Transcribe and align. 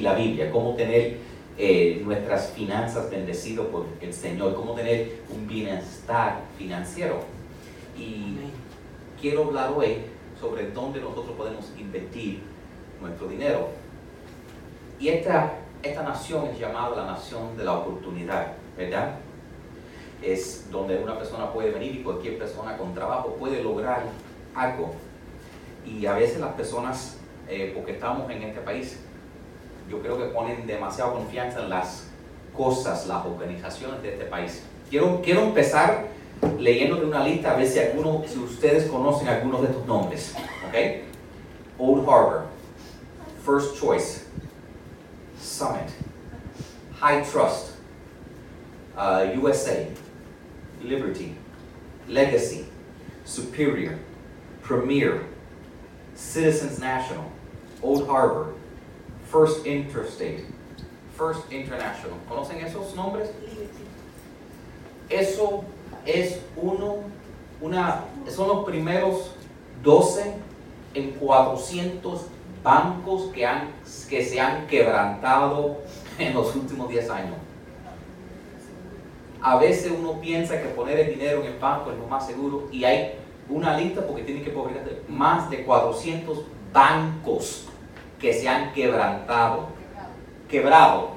y 0.00 0.02
la 0.02 0.14
Biblia, 0.14 0.50
cómo 0.50 0.74
tener 0.74 1.18
eh, 1.58 2.00
nuestras 2.02 2.52
finanzas 2.52 3.10
bendecidas 3.10 3.66
por 3.66 3.86
el 4.00 4.14
Señor, 4.14 4.54
cómo 4.54 4.74
tener 4.74 5.20
un 5.28 5.46
bienestar 5.46 6.40
financiero. 6.56 7.20
Y 7.98 8.36
quiero 9.20 9.44
hablar 9.44 9.74
hoy 9.76 9.98
sobre 10.40 10.70
dónde 10.70 11.00
nosotros 11.00 11.36
podemos 11.36 11.70
invertir 11.78 12.40
nuestro 12.98 13.28
dinero. 13.28 13.68
Y 14.98 15.08
esta, 15.08 15.52
esta 15.82 16.02
nación 16.02 16.46
es 16.46 16.58
llamada 16.58 16.96
la 16.96 17.04
nación 17.04 17.54
de 17.58 17.64
la 17.64 17.74
oportunidad, 17.74 18.54
¿verdad? 18.78 19.16
Es 20.22 20.70
donde 20.70 20.96
una 20.96 21.18
persona 21.18 21.52
puede 21.52 21.72
venir 21.72 21.96
y 21.96 22.02
cualquier 22.02 22.38
persona 22.38 22.78
con 22.78 22.94
trabajo 22.94 23.36
puede 23.38 23.62
lograr 23.62 24.04
algo. 24.54 24.94
Y 25.84 26.06
a 26.06 26.14
veces 26.14 26.40
las 26.40 26.54
personas, 26.54 27.18
eh, 27.48 27.72
porque 27.74 27.92
estamos 27.92 28.30
en 28.30 28.42
este 28.44 28.60
país, 28.60 28.98
yo 29.90 30.00
creo 30.00 30.16
que 30.16 30.26
ponen 30.26 30.66
demasiada 30.66 31.12
confianza 31.12 31.60
en 31.60 31.70
las 31.70 32.04
cosas, 32.56 33.06
las 33.06 33.26
organizaciones 33.26 34.02
de 34.02 34.12
este 34.12 34.24
país. 34.26 34.62
Quiero, 34.88 35.20
quiero 35.22 35.42
empezar 35.42 36.06
leyéndole 36.58 37.06
una 37.06 37.24
lista 37.24 37.52
a 37.52 37.56
ver 37.56 37.66
si, 37.66 37.78
alguno, 37.80 38.22
si 38.26 38.38
ustedes 38.38 38.88
conocen 38.88 39.28
algunos 39.28 39.62
de 39.62 39.68
estos 39.68 39.86
nombres. 39.86 40.34
¿okay? 40.68 41.04
Old 41.78 42.08
Harbor, 42.08 42.46
First 43.44 43.80
Choice, 43.80 44.26
Summit, 45.40 45.90
High 47.00 47.24
Trust, 47.24 47.76
uh, 48.96 49.24
USA, 49.40 49.88
Liberty, 50.82 51.36
Legacy, 52.06 52.66
Superior, 53.24 53.98
Premier, 54.62 55.22
Citizens 56.14 56.78
National, 56.78 57.24
Old 57.82 58.08
Harbor, 58.08 58.54
First 59.30 59.64
Interstate, 59.64 60.44
First 61.16 61.52
International. 61.52 62.18
¿Conocen 62.28 62.58
esos 62.58 62.94
nombres? 62.96 63.30
Eso 65.08 65.64
es 66.04 66.40
uno, 66.56 66.98
una, 67.60 68.04
son 68.28 68.48
los 68.48 68.64
primeros 68.64 69.32
12 69.82 70.34
en 70.94 71.10
400 71.12 72.26
bancos 72.64 73.30
que, 73.32 73.46
han, 73.46 73.70
que 74.08 74.24
se 74.24 74.40
han 74.40 74.66
quebrantado 74.66 75.78
en 76.18 76.34
los 76.34 76.54
últimos 76.56 76.88
10 76.88 77.10
años. 77.10 77.36
A 79.40 79.56
veces 79.56 79.92
uno 79.96 80.20
piensa 80.20 80.60
que 80.60 80.68
poner 80.68 80.98
el 80.98 81.14
dinero 81.14 81.40
en 81.40 81.52
el 81.52 81.58
banco 81.58 81.92
es 81.92 81.98
lo 81.98 82.06
más 82.06 82.26
seguro 82.26 82.68
y 82.72 82.84
hay 82.84 83.14
una 83.48 83.76
lista 83.76 84.06
porque 84.06 84.22
tiene 84.22 84.42
que 84.42 84.50
publicar 84.50 84.84
más 85.08 85.48
de 85.48 85.64
400 85.64 86.44
bancos 86.72 87.69
que 88.20 88.34
se 88.34 88.48
han 88.48 88.72
quebrantado, 88.72 89.68
quebrado, 90.48 91.12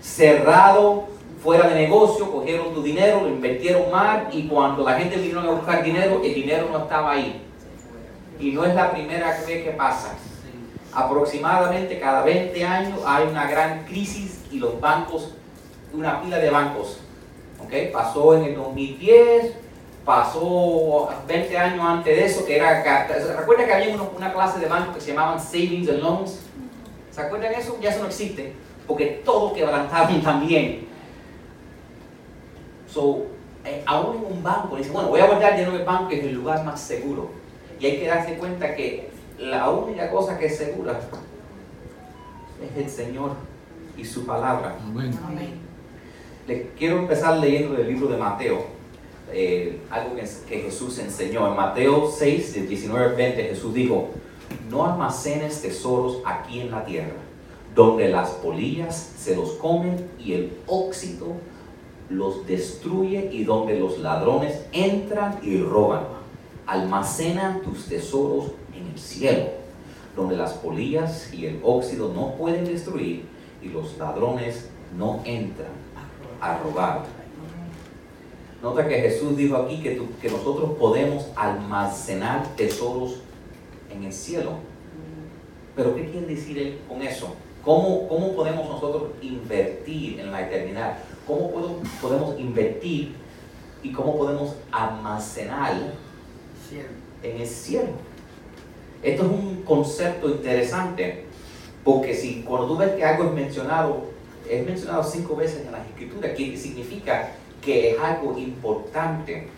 cerrado, 0.00 1.08
fuera 1.42 1.68
de 1.68 1.74
negocio, 1.74 2.30
cogieron 2.30 2.74
tu 2.74 2.82
dinero, 2.82 3.20
lo 3.22 3.28
invirtieron 3.28 3.90
mal 3.90 4.28
y 4.32 4.48
cuando 4.48 4.84
la 4.84 4.98
gente 4.98 5.16
vino 5.16 5.40
a 5.40 5.52
buscar 5.52 5.82
dinero, 5.82 6.20
el 6.24 6.34
dinero 6.34 6.68
no 6.72 6.78
estaba 6.78 7.12
ahí. 7.12 7.42
Y 8.40 8.52
no 8.52 8.64
es 8.64 8.74
la 8.74 8.90
primera 8.92 9.28
vez 9.28 9.64
que 9.64 9.74
pasa. 9.76 10.16
Aproximadamente 10.92 12.00
cada 12.00 12.22
20 12.22 12.64
años 12.64 13.00
hay 13.06 13.26
una 13.28 13.48
gran 13.50 13.84
crisis 13.84 14.44
y 14.50 14.58
los 14.58 14.80
bancos, 14.80 15.34
una 15.92 16.20
pila 16.22 16.38
de 16.38 16.50
bancos. 16.50 17.00
Pasó 17.92 18.34
en 18.34 18.44
el 18.44 18.54
2010, 18.54 19.54
pasó 20.08 21.10
20 21.26 21.58
años 21.58 21.84
antes 21.84 22.16
de 22.16 22.24
eso, 22.24 22.46
que 22.46 22.56
era, 22.56 22.82
recuerda 23.36 23.66
que 23.66 23.74
había 23.74 23.94
una 23.94 24.32
clase 24.32 24.58
de 24.58 24.66
bancos 24.66 24.94
que 24.94 25.00
se 25.02 25.10
llamaban 25.12 25.38
Savings 25.38 25.86
and 25.90 26.00
Loans? 26.00 26.40
¿Se 27.10 27.20
acuerdan 27.20 27.52
de 27.52 27.58
eso? 27.58 27.76
Ya 27.78 27.90
eso 27.90 28.00
no 28.00 28.06
existe, 28.06 28.54
porque 28.86 29.20
todo 29.22 29.52
quebrantaron 29.52 30.22
también. 30.22 30.88
So, 32.90 33.26
eh, 33.66 33.82
aún 33.84 34.16
en 34.16 34.32
un 34.32 34.42
banco, 34.42 34.76
dice, 34.76 34.88
bueno, 34.92 35.10
voy 35.10 35.20
a 35.20 35.26
guardar 35.26 35.52
dinero 35.52 35.72
en 35.72 35.80
el 35.80 35.84
banco, 35.84 36.08
que 36.08 36.20
es 36.20 36.24
el 36.24 36.36
lugar 36.36 36.64
más 36.64 36.80
seguro. 36.80 37.28
Y 37.78 37.84
hay 37.84 38.00
que 38.00 38.06
darse 38.06 38.38
cuenta 38.38 38.74
que 38.74 39.10
la 39.38 39.68
única 39.68 40.10
cosa 40.10 40.38
que 40.38 40.46
es 40.46 40.56
segura 40.56 40.98
es 42.62 42.82
el 42.82 42.88
Señor 42.88 43.32
y 43.94 44.06
su 44.06 44.24
palabra. 44.24 44.74
Amén. 44.80 45.12
Les 46.46 46.66
quiero 46.78 46.96
empezar 46.96 47.36
leyendo 47.36 47.76
el 47.76 47.86
libro 47.86 48.08
de 48.08 48.16
Mateo 48.16 48.77
eh, 49.32 49.80
algo 49.90 50.16
que, 50.16 50.60
Jesús 50.60 50.98
enseñó. 50.98 51.46
En 51.48 51.56
Mateo 51.56 52.10
6, 52.10 52.54
de 52.54 52.66
19 52.66 53.04
al 53.04 53.14
20, 53.14 53.42
Jesús 53.44 53.74
dijo, 53.74 54.10
no 54.70 54.86
almacenes 54.86 55.60
tesoros 55.62 56.18
aquí 56.24 56.60
en 56.60 56.70
la 56.70 56.84
tierra, 56.84 57.16
donde 57.74 58.08
las 58.08 58.30
polillas 58.30 59.12
se 59.18 59.36
los 59.36 59.52
comen 59.52 60.08
y 60.18 60.32
el 60.34 60.52
óxido 60.66 61.36
los 62.08 62.46
destruye 62.46 63.30
y 63.32 63.44
donde 63.44 63.78
los 63.78 63.98
ladrones 63.98 64.64
entran 64.72 65.38
y 65.42 65.58
roban. 65.58 66.04
Almacena 66.66 67.60
tus 67.64 67.86
tesoros 67.86 68.52
en 68.74 68.86
el 68.88 68.98
cielo, 68.98 69.44
donde 70.16 70.36
las 70.36 70.52
polillas 70.54 71.32
y 71.32 71.46
el 71.46 71.60
óxido 71.62 72.12
no 72.14 72.34
pueden 72.34 72.64
destruir 72.64 73.24
y 73.62 73.68
los 73.68 73.96
ladrones 73.98 74.68
no 74.96 75.20
entran 75.24 75.72
a 76.40 76.58
robar. 76.58 77.17
Nota 78.62 78.88
que 78.88 79.00
Jesús 79.00 79.36
dijo 79.36 79.56
aquí 79.56 79.80
que, 79.80 80.02
que 80.20 80.30
nosotros 80.30 80.70
podemos 80.78 81.28
almacenar 81.36 82.56
tesoros 82.56 83.20
en 83.90 84.04
el 84.04 84.12
cielo. 84.12 84.52
Pero 85.76 85.94
¿qué 85.94 86.10
quiere 86.10 86.26
decir 86.26 86.58
él 86.58 86.78
con 86.88 87.00
eso? 87.02 87.36
¿Cómo, 87.64 88.08
¿Cómo 88.08 88.34
podemos 88.34 88.68
nosotros 88.68 89.10
invertir 89.22 90.18
en 90.18 90.32
la 90.32 90.46
eternidad? 90.46 90.98
¿Cómo 91.26 91.52
podemos 92.00 92.40
invertir 92.40 93.14
y 93.82 93.92
cómo 93.92 94.16
podemos 94.16 94.56
almacenar 94.72 95.74
en 97.22 97.40
el 97.40 97.46
cielo? 97.46 97.90
Esto 99.02 99.22
es 99.22 99.28
un 99.28 99.62
concepto 99.62 100.28
interesante, 100.30 101.26
porque 101.84 102.14
si 102.14 102.42
cuando 102.42 102.66
tú 102.66 102.76
ves 102.76 102.92
que 102.92 103.04
algo 103.04 103.24
es 103.24 103.32
mencionado, 103.32 104.06
es 104.50 104.66
mencionado 104.66 105.04
cinco 105.04 105.36
veces 105.36 105.64
en 105.64 105.72
las 105.72 105.86
escrituras, 105.86 106.32
¿qué 106.36 106.56
significa 106.56 107.32
que 107.62 107.92
es 107.92 108.00
algo 108.00 108.36
importante. 108.38 109.48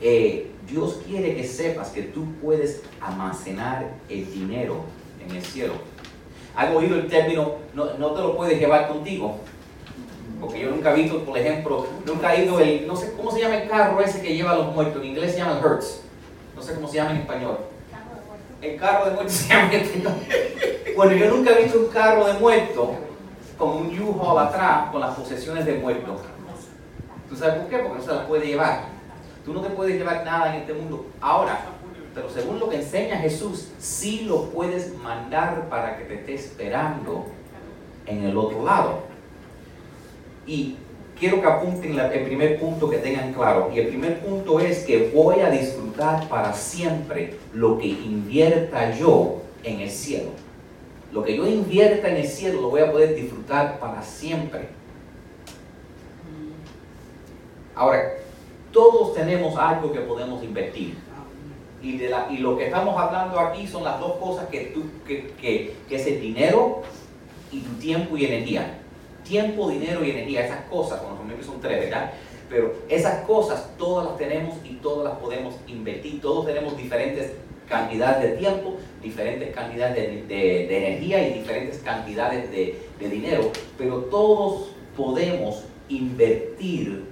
Eh, 0.00 0.50
Dios 0.68 1.00
quiere 1.06 1.36
que 1.36 1.44
sepas 1.44 1.90
que 1.90 2.02
tú 2.02 2.26
puedes 2.42 2.82
almacenar 3.00 3.90
el 4.08 4.32
dinero 4.32 4.84
en 5.26 5.36
el 5.36 5.42
cielo. 5.42 5.74
¿Has 6.56 6.74
oído 6.74 6.96
el 6.96 7.08
término, 7.08 7.56
no, 7.74 7.94
no 7.98 8.12
te 8.12 8.22
lo 8.22 8.36
puedes 8.36 8.58
llevar 8.58 8.88
contigo? 8.88 9.38
Porque 10.40 10.60
yo 10.60 10.70
nunca 10.70 10.92
he 10.92 11.02
visto, 11.02 11.24
por 11.24 11.38
ejemplo, 11.38 11.86
nunca 12.06 12.34
he 12.34 12.44
ido 12.44 12.60
el, 12.60 12.86
no 12.86 12.96
sé 12.96 13.12
cómo 13.16 13.30
se 13.30 13.40
llama 13.40 13.56
el 13.56 13.68
carro 13.68 14.00
ese 14.00 14.20
que 14.20 14.34
lleva 14.34 14.52
a 14.52 14.56
los 14.56 14.74
muertos, 14.74 15.02
en 15.02 15.08
inglés 15.08 15.32
se 15.32 15.38
llama 15.38 15.58
el 15.58 15.64
Hertz, 15.64 16.00
no 16.54 16.62
sé 16.62 16.74
cómo 16.74 16.88
se 16.88 16.96
llama 16.96 17.12
en 17.12 17.16
español. 17.18 17.58
El 18.60 18.76
carro 18.76 19.06
de 19.06 19.14
muertos 19.14 19.34
se 19.34 19.48
llama 19.48 19.70
Bueno, 20.96 21.16
yo 21.16 21.30
nunca 21.30 21.52
he 21.52 21.64
visto 21.64 21.78
un 21.78 21.88
carro 21.88 22.26
de 22.26 22.34
muertos 22.34 22.88
con 23.58 23.70
un 23.70 23.98
U-Haul 23.98 24.38
atrás 24.38 24.90
con 24.90 25.00
las 25.00 25.14
posesiones 25.14 25.64
de 25.66 25.74
muertos. 25.74 26.20
¿Tú 27.28 27.36
sabes 27.36 27.56
por 27.56 27.68
qué? 27.68 27.78
Porque 27.78 27.98
no 27.98 28.04
se 28.04 28.12
las 28.12 28.26
puede 28.26 28.46
llevar. 28.46 28.84
Tú 29.44 29.52
no 29.52 29.60
te 29.60 29.70
puedes 29.70 29.96
llevar 29.96 30.24
nada 30.24 30.54
en 30.54 30.62
este 30.62 30.72
mundo. 30.72 31.06
Ahora, 31.20 31.60
pero 32.14 32.30
según 32.30 32.60
lo 32.60 32.68
que 32.68 32.76
enseña 32.76 33.16
Jesús, 33.16 33.68
sí 33.78 34.22
lo 34.26 34.44
puedes 34.50 34.96
mandar 34.98 35.68
para 35.68 35.96
que 35.96 36.04
te 36.04 36.14
esté 36.14 36.34
esperando 36.34 37.26
en 38.06 38.24
el 38.24 38.36
otro 38.36 38.64
lado. 38.64 39.00
Y 40.46 40.76
quiero 41.18 41.40
que 41.40 41.46
apunten 41.46 41.98
el 41.98 42.24
primer 42.24 42.60
punto 42.60 42.88
que 42.88 42.98
tengan 42.98 43.32
claro. 43.32 43.70
Y 43.74 43.80
el 43.80 43.88
primer 43.88 44.20
punto 44.20 44.60
es 44.60 44.84
que 44.84 45.10
voy 45.14 45.40
a 45.40 45.50
disfrutar 45.50 46.28
para 46.28 46.52
siempre 46.52 47.38
lo 47.52 47.78
que 47.78 47.88
invierta 47.88 48.96
yo 48.96 49.42
en 49.62 49.80
el 49.80 49.90
cielo. 49.90 50.43
Lo 51.14 51.22
que 51.22 51.36
yo 51.36 51.46
invierta 51.46 52.08
en 52.08 52.16
el 52.16 52.26
cielo 52.26 52.60
lo 52.60 52.70
voy 52.70 52.80
a 52.80 52.90
poder 52.90 53.14
disfrutar 53.14 53.78
para 53.78 54.02
siempre. 54.02 54.66
Ahora, 57.76 58.14
todos 58.72 59.14
tenemos 59.14 59.56
algo 59.56 59.92
que 59.92 60.00
podemos 60.00 60.42
invertir. 60.42 60.96
Y, 61.80 61.98
de 61.98 62.08
la, 62.08 62.26
y 62.32 62.38
lo 62.38 62.58
que 62.58 62.64
estamos 62.64 63.00
hablando 63.00 63.38
aquí 63.38 63.64
son 63.64 63.84
las 63.84 64.00
dos 64.00 64.16
cosas 64.16 64.48
que, 64.48 64.72
tú, 64.74 64.86
que, 65.06 65.28
que, 65.40 65.76
que 65.88 65.94
es 65.94 66.06
el 66.08 66.20
dinero 66.20 66.82
y 67.52 67.60
tu 67.60 67.74
tiempo 67.74 68.16
y 68.16 68.24
energía. 68.24 68.80
Tiempo, 69.22 69.68
dinero 69.68 70.04
y 70.04 70.10
energía, 70.10 70.46
esas 70.46 70.64
cosas, 70.64 71.00
bueno, 71.00 71.42
son 71.44 71.60
tres, 71.60 71.78
¿verdad? 71.78 72.12
Pero 72.50 72.74
esas 72.88 73.24
cosas 73.24 73.70
todas 73.78 74.04
las 74.04 74.18
tenemos 74.18 74.56
y 74.64 74.74
todas 74.74 75.04
las 75.04 75.18
podemos 75.20 75.54
invertir. 75.68 76.20
Todos 76.20 76.44
tenemos 76.44 76.76
diferentes 76.76 77.34
cantidades 77.68 78.22
de 78.22 78.36
tiempo, 78.36 78.76
diferentes 79.02 79.54
cantidades 79.54 80.28
de, 80.28 80.76
energía 80.76 81.28
y 81.28 81.38
diferentes 81.40 81.78
cantidades 81.78 82.50
de, 82.50 82.80
dinero, 82.98 83.50
pero 83.76 83.98
todos 84.04 84.70
podemos 84.96 85.64
invertir 85.88 87.04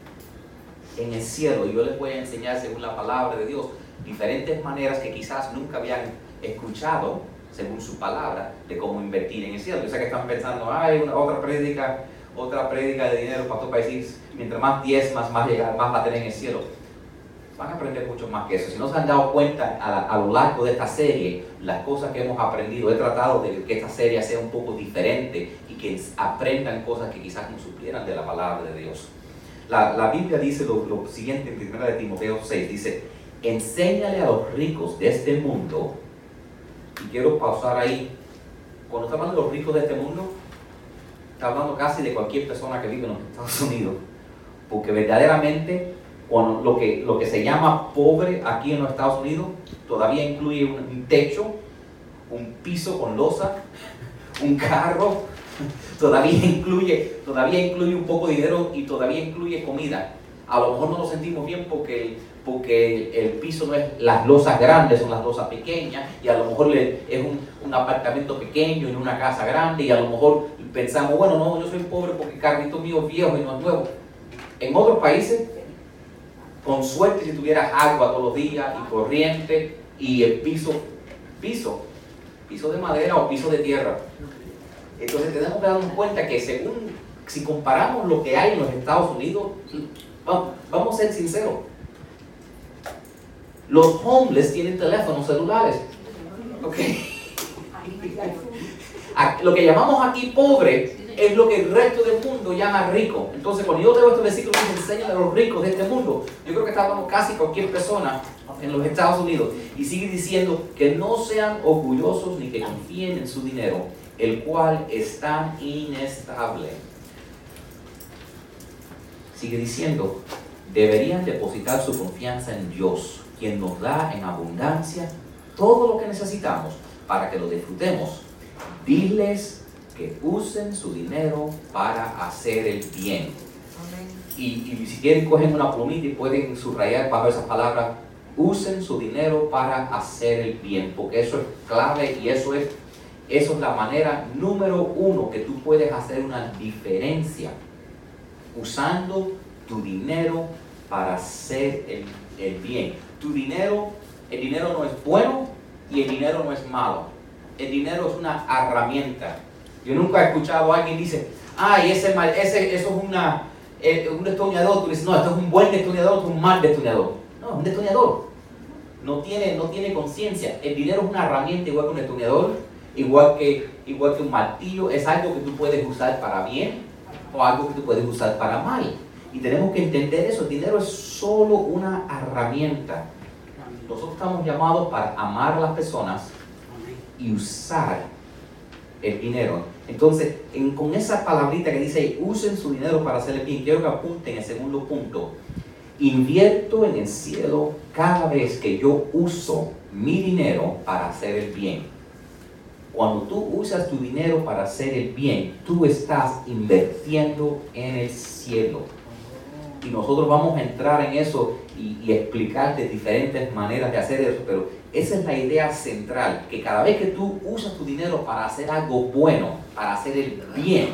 en 0.97 1.13
el 1.13 1.23
cielo. 1.23 1.67
Y 1.67 1.75
yo 1.75 1.85
les 1.85 1.99
voy 1.99 2.11
a 2.11 2.19
enseñar, 2.19 2.59
según 2.59 2.81
la 2.81 2.97
palabra 2.97 3.37
de 3.37 3.47
Dios, 3.47 3.67
diferentes 4.05 4.65
maneras 4.65 5.01
que 5.01 5.13
quizás 5.13 5.53
nunca 5.53 5.79
habían 5.79 6.01
escuchado 6.43 7.23
según 7.53 7.81
su 7.81 7.99
palabra, 7.99 8.55
de 8.67 8.79
cómo 8.79 9.01
invertir 9.01 9.45
en 9.45 9.55
el 9.55 9.61
cielo. 9.61 9.83
Yo 9.83 9.91
sé 9.91 9.99
que 9.99 10.05
están 10.05 10.27
pensando, 10.27 10.73
hay 10.73 11.01
otra 11.01 11.41
prédica, 11.41 12.05
otra 12.35 12.69
prédica 12.71 13.11
de 13.11 13.19
dinero, 13.19 13.47
pastor, 13.47 13.71
para 13.71 13.85
decir, 13.85 14.09
mientras 14.35 14.61
más 14.61 14.83
diez, 14.83 15.15
más, 15.15 15.47
llegar, 15.47 15.77
más 15.77 15.93
va 15.93 16.01
a 16.01 16.05
tener 16.05 16.21
en 16.21 16.27
el 16.27 16.33
cielo. 16.33 16.63
Van 17.59 17.69
a 17.69 17.75
aprender 17.75 18.07
mucho 18.07 18.29
más 18.29 18.49
que 18.49 18.57
eso. 18.57 18.71
Si 18.71 18.79
no 18.79 18.91
se 18.91 18.99
han 18.99 19.07
dado 19.07 19.33
cuenta 19.33 19.79
a, 19.81 20.09
a, 20.09 20.19
lo 20.19 20.33
largo 20.33 20.65
de 20.65 20.73
esta 20.73 20.87
serie, 20.87 21.45
las 21.61 21.85
cosas 21.85 22.11
que 22.13 22.25
hemos 22.25 22.39
aprendido, 22.41 22.91
he 22.91 22.95
tratado 22.95 23.43
de 23.43 23.63
que 23.65 23.75
esta 23.75 23.89
serie 23.89 24.23
sea 24.23 24.39
un 24.39 24.51
poco 24.51 24.73
diferente 24.73 25.57
y 25.69 25.75
que 25.75 26.01
aprendan 26.17 26.83
cosas 26.83 27.13
que 27.13 27.21
quizás 27.21 27.51
no 27.51 27.59
supieran 27.59 28.07
de 28.07 28.17
la 28.17 28.25
palabra 28.25 28.71
de 28.71 28.81
Dios. 28.81 29.09
La, 29.69 29.97
la 29.97 30.11
Biblia 30.11 30.39
dice 30.39 30.65
lo, 30.65 30.87
lo 30.87 31.07
siguiente 31.07 31.51
en 31.51 31.75
1 31.75 31.87
de 31.87 31.93
Timoteo 31.95 32.39
6, 32.43 32.69
dice, 32.69 33.05
enséñale 33.43 34.21
a 34.21 34.27
los 34.27 34.53
ricos 34.55 34.99
de 34.99 35.09
este 35.09 35.39
mundo, 35.41 35.95
y 37.05 37.09
quiero 37.11 37.39
pausar 37.39 37.77
ahí, 37.77 38.11
cuando 38.91 39.09
está 39.09 39.19
hablando 39.19 39.41
de 39.41 39.47
los 39.47 39.53
ricos 39.53 39.75
de 39.75 39.81
este 39.81 39.95
mundo, 39.95 40.33
está 41.35 41.49
hablando 41.49 41.77
casi 41.77 42.03
de 42.03 42.15
cualquier 42.15 42.47
persona 42.47 42.81
que 42.81 42.89
vive 42.89 43.07
en 43.07 43.15
los 43.15 43.23
Estados 43.23 43.61
Unidos, 43.63 43.95
porque 44.69 44.93
verdaderamente 44.93 45.92
cuando 46.33 46.63
lo, 46.63 46.79
que, 46.79 47.03
lo 47.05 47.19
que 47.19 47.27
se 47.27 47.45
llama 47.45 47.93
pobre 47.93 48.43
aquí 48.43 48.73
en 48.73 48.81
los 48.81 48.91
Estados 48.91 49.21
Unidos 49.21 49.49
todavía 49.87 50.25
incluye 50.25 50.65
un 50.65 51.05
techo, 51.07 51.45
un 52.31 52.55
piso 52.63 52.99
con 52.99 53.19
losa, 53.19 53.57
un 54.43 54.57
carro, 54.57 55.25
todavía 56.01 56.33
incluye, 56.33 57.17
todavía 57.23 57.67
incluye 57.67 57.95
un 57.95 58.05
poco 58.05 58.29
de 58.29 58.37
dinero 58.37 58.71
y 58.75 58.85
todavía 58.85 59.21
incluye 59.21 59.63
comida. 59.63 60.15
A 60.49 60.59
lo 60.61 60.73
mejor 60.73 60.91
no 60.91 60.99
nos 60.99 61.11
sentimos 61.11 61.45
bien 61.45 61.67
porque 61.69 62.17
porque 62.45 63.13
el 63.21 63.39
piso 63.39 63.67
no 63.67 63.75
es 63.75 63.85
las 64.01 64.27
losas 64.27 64.59
grandes, 64.59 65.01
son 65.01 65.11
las 65.11 65.23
losas 65.23 65.47
pequeñas, 65.47 66.09
y 66.25 66.29
a 66.29 66.37
lo 66.37 66.47
mejor 66.47 66.77
es 66.77 67.25
un, 67.25 67.39
un, 67.65 67.73
apartamento 67.73 68.37
pequeño 68.37 68.89
en 68.89 68.97
una 68.97 69.17
casa 69.17 69.47
grande, 69.47 69.85
y 69.85 69.93
a 69.93 70.01
lo 70.01 70.11
mejor 70.11 70.47
pensamos, 70.73 71.17
bueno, 71.17 71.39
no, 71.39 71.61
yo 71.61 71.69
soy 71.69 71.79
pobre 71.85 72.15
porque 72.19 72.35
el 72.35 72.41
carrito 72.41 72.81
mío 72.81 72.99
es 73.03 73.15
viejo 73.15 73.39
y 73.39 73.43
no 73.43 73.57
es 73.57 73.63
nuevo. 73.63 73.85
En 74.59 74.75
otros 74.75 74.99
países, 74.99 75.51
con 76.65 76.85
suerte 76.85 77.25
si 77.25 77.33
tuvieras 77.33 77.73
agua 77.75 78.13
todos 78.13 78.23
los 78.25 78.35
días 78.35 78.75
y 78.81 78.91
corriente 78.91 79.77
y 79.99 80.23
el 80.23 80.41
piso, 80.41 80.73
piso, 81.41 81.83
piso 82.49 82.71
de 82.71 82.79
madera 82.79 83.17
o 83.17 83.29
piso 83.29 83.51
de 83.51 83.59
tierra. 83.59 83.99
Entonces 85.01 85.33
tenemos 85.33 85.59
que 85.59 85.67
darnos 85.67 85.93
cuenta 85.95 86.27
que 86.27 86.41
según, 86.41 86.93
si 87.27 87.43
comparamos 87.43 88.09
lo 88.09 88.23
que 88.23 88.37
hay 88.37 88.53
en 88.53 88.61
los 88.61 88.71
Estados 88.73 89.17
Unidos, 89.17 89.53
vamos, 90.25 90.51
vamos 90.71 90.95
a 90.95 90.99
ser 90.99 91.13
sinceros, 91.13 91.55
los 93.69 94.01
homeless 94.05 94.53
tienen 94.53 94.79
teléfonos 94.79 95.27
celulares. 95.27 95.77
Lo 99.43 99.55
que 99.55 99.67
llamamos 99.67 100.07
aquí 100.07 100.33
pobre 100.35 100.97
es 101.17 101.37
lo 101.37 101.49
que 101.49 101.63
el 101.63 101.71
resto 101.71 102.03
del 102.03 102.25
mundo 102.25 102.53
llama 102.53 102.91
rico. 102.91 103.31
Entonces, 103.35 103.65
cuando 103.65 103.85
yo 103.85 103.93
tengo 103.93 104.11
este 104.11 104.23
versículo 104.23 104.53
que 104.53 104.81
enseña 104.81 105.07
a 105.09 105.15
los 105.15 105.35
ricos 105.35 105.63
de 105.63 105.71
este 105.71 105.85
mundo, 105.85 106.25
yo 106.47 106.53
creo 106.53 106.65
que 106.65 106.71
está 106.71 106.85
hablando 106.85 107.07
casi 107.07 107.35
cualquier 107.35 107.71
persona 107.71 108.23
en 108.61 108.73
los 108.73 108.85
Estados 108.87 109.21
Unidos. 109.21 109.51
Y 109.77 109.85
sigue 109.85 110.09
diciendo 110.09 110.69
que 110.77 110.95
no 110.95 111.17
sean 111.19 111.59
orgullosos 111.65 112.39
ni 112.39 112.51
que 112.51 112.61
confíen 112.61 113.19
en 113.19 113.29
su 113.29 113.43
dinero, 113.43 113.87
el 114.19 114.45
cual 114.45 114.87
está 114.91 115.57
inestable. 115.61 116.69
Sigue 119.37 119.59
diciendo, 119.59 120.21
deberían 120.73 121.25
depositar 121.25 121.83
su 121.85 121.99
confianza 121.99 122.57
en 122.57 122.71
Dios 122.71 123.21
quien 123.39 123.59
nos 123.59 123.81
da 123.81 124.13
en 124.15 124.23
abundancia 124.23 125.11
todo 125.57 125.95
lo 125.95 125.99
que 125.99 126.07
necesitamos 126.07 126.75
para 127.09 127.31
que 127.31 127.39
lo 127.39 127.49
disfrutemos. 127.49 128.23
Diles 128.87 129.62
que 130.03 130.19
usen 130.23 130.75
su 130.75 130.93
dinero 130.93 131.51
para 131.73 132.27
hacer 132.27 132.67
el 132.67 132.85
bien. 132.97 133.31
Y, 134.37 134.87
si 134.87 134.99
quieren, 135.01 135.29
cogen 135.29 135.55
una 135.55 135.75
plumita 135.75 136.07
y 136.07 136.11
pueden 136.11 136.57
subrayar 136.57 137.11
bajo 137.11 137.29
esa 137.29 137.47
palabra, 137.47 137.99
usen 138.37 138.83
su 138.83 138.99
dinero 138.99 139.51
para 139.51 139.87
hacer 139.95 140.41
el 140.41 140.53
bien, 140.55 140.95
porque 140.97 141.21
eso 141.21 141.39
es 141.39 141.47
clave 141.69 142.19
y 142.23 142.29
eso 142.29 142.55
es, 142.55 142.69
eso 143.29 143.53
es 143.53 143.61
la 143.61 143.75
manera 143.75 144.27
número 144.35 144.83
uno 144.85 145.31
que 145.31 145.41
tú 145.41 145.61
puedes 145.61 145.93
hacer 145.93 146.25
una 146.25 146.53
diferencia, 146.59 147.51
usando 148.61 149.33
tu 149.69 149.83
dinero 149.83 150.47
para 150.89 151.17
hacer 151.17 151.85
el, 151.89 152.05
el 152.43 152.55
bien 152.61 152.95
tu 153.23 153.33
dinero, 153.33 153.93
el 154.31 154.41
dinero 154.41 154.75
no 154.77 154.85
es 154.85 155.05
bueno 155.05 155.47
y 155.91 156.03
el 156.03 156.11
dinero 156.11 156.43
no 156.45 156.53
es 156.53 156.69
malo. 156.69 157.05
El 157.57 157.71
dinero 157.71 158.09
es 158.09 158.17
una 158.17 158.45
herramienta. 158.51 159.39
Yo 159.85 159.95
nunca 159.95 160.23
he 160.23 160.29
escuchado 160.29 160.73
a 160.73 160.79
alguien 160.79 160.99
dice, 160.99 161.29
ay, 161.57 161.93
ese, 161.93 162.15
ese, 162.41 162.75
eso 162.75 162.89
es 162.89 163.05
una, 163.05 163.45
eh, 163.81 164.09
un 164.17 164.25
destornillador. 164.25 164.85
Tú 164.85 164.91
dices, 164.91 165.05
no, 165.05 165.17
esto 165.17 165.31
es 165.31 165.37
un 165.37 165.51
buen 165.51 165.71
destornillador, 165.71 166.19
esto 166.19 166.29
es 166.29 166.35
un 166.35 166.41
mal 166.41 166.63
destornillador. 166.63 167.13
No, 167.41 167.49
es 167.49 167.55
un 167.55 167.65
destornillador. 167.65 168.33
No 169.05 169.19
tiene, 169.19 169.57
no 169.57 169.65
tiene 169.65 169.93
conciencia. 169.93 170.61
El 170.63 170.77
dinero 170.77 171.03
es 171.03 171.11
una 171.11 171.27
herramienta 171.27 171.71
igual 171.71 171.87
que 171.87 171.91
un 171.91 171.97
destornillador, 171.97 172.51
igual 172.95 173.39
que, 173.39 173.71
igual 173.87 174.17
que 174.17 174.23
un 174.23 174.31
martillo. 174.31 174.91
Es 174.91 175.07
algo 175.07 175.35
que 175.35 175.41
tú 175.41 175.57
puedes 175.57 175.85
usar 175.87 176.21
para 176.21 176.47
bien 176.47 176.83
o 177.35 177.43
algo 177.43 177.69
que 177.69 177.75
tú 177.75 177.83
puedes 177.83 178.05
usar 178.05 178.39
para 178.39 178.63
mal. 178.63 178.95
Y 179.33 179.41
tenemos 179.41 179.73
que 179.73 179.83
entender 179.83 180.27
eso. 180.27 180.43
El 180.43 180.51
dinero 180.51 180.79
es 180.79 180.85
solo 180.85 181.57
una 181.57 182.07
herramienta. 182.09 183.07
Nosotros 183.89 184.13
estamos 184.13 184.47
llamados 184.47 184.89
para 184.89 185.15
amar 185.17 185.55
a 185.55 185.61
las 185.61 185.73
personas 185.73 186.29
y 187.19 187.33
usar 187.33 188.03
el 189.03 189.21
dinero. 189.21 189.65
Entonces, 189.89 190.37
con 190.77 190.95
esa 190.95 191.25
palabrita 191.25 191.71
que 191.71 191.81
dice, 191.81 192.19
usen 192.21 192.57
su 192.57 192.73
dinero 192.73 193.03
para 193.03 193.19
hacer 193.19 193.41
el 193.41 193.47
bien, 193.47 193.65
quiero 193.65 193.81
que 193.81 193.89
apunten 193.89 194.39
el 194.39 194.45
segundo 194.45 194.85
punto. 194.85 195.33
Invierto 195.99 196.85
en 196.85 196.97
el 196.97 197.09
cielo 197.09 197.73
cada 197.93 198.29
vez 198.29 198.59
que 198.59 198.79
yo 198.79 199.07
uso 199.13 199.73
mi 199.93 200.23
dinero 200.23 200.79
para 200.85 201.11
hacer 201.11 201.37
el 201.37 201.53
bien. 201.53 201.83
Cuando 202.93 203.23
tú 203.23 203.37
usas 203.55 203.89
tu 203.89 203.97
dinero 203.97 204.45
para 204.45 204.65
hacer 204.65 204.95
el 204.95 205.09
bien, 205.13 205.55
tú 205.67 205.85
estás 205.85 206.47
invirtiendo 206.47 207.63
en 207.75 207.97
el 207.97 208.11
cielo 208.11 208.81
y 209.85 209.91
nosotros 209.91 210.29
vamos 210.29 210.57
a 210.57 210.63
entrar 210.63 211.05
en 211.05 211.19
eso 211.19 211.59
y, 211.79 211.99
y, 212.05 212.13
explicarte 212.13 212.89
diferentes 212.89 213.55
maneras 213.55 213.93
de 213.93 213.99
hacer 213.99 214.21
eso, 214.21 214.43
pero 214.47 214.71
esa 214.93 215.19
es 215.19 215.25
la 215.25 215.37
idea 215.37 215.73
central, 215.73 216.47
que 216.51 216.63
cada 216.63 216.83
vez 216.83 216.99
que 216.99 217.07
tú 217.07 217.41
usas 217.45 217.77
tu 217.79 217.85
dinero 217.85 218.25
para 218.25 218.47
hacer 218.47 218.71
algo 218.71 219.05
bueno, 219.05 219.57
para 219.75 219.95
hacer 219.95 220.17
el 220.17 220.43
bien, 220.55 220.91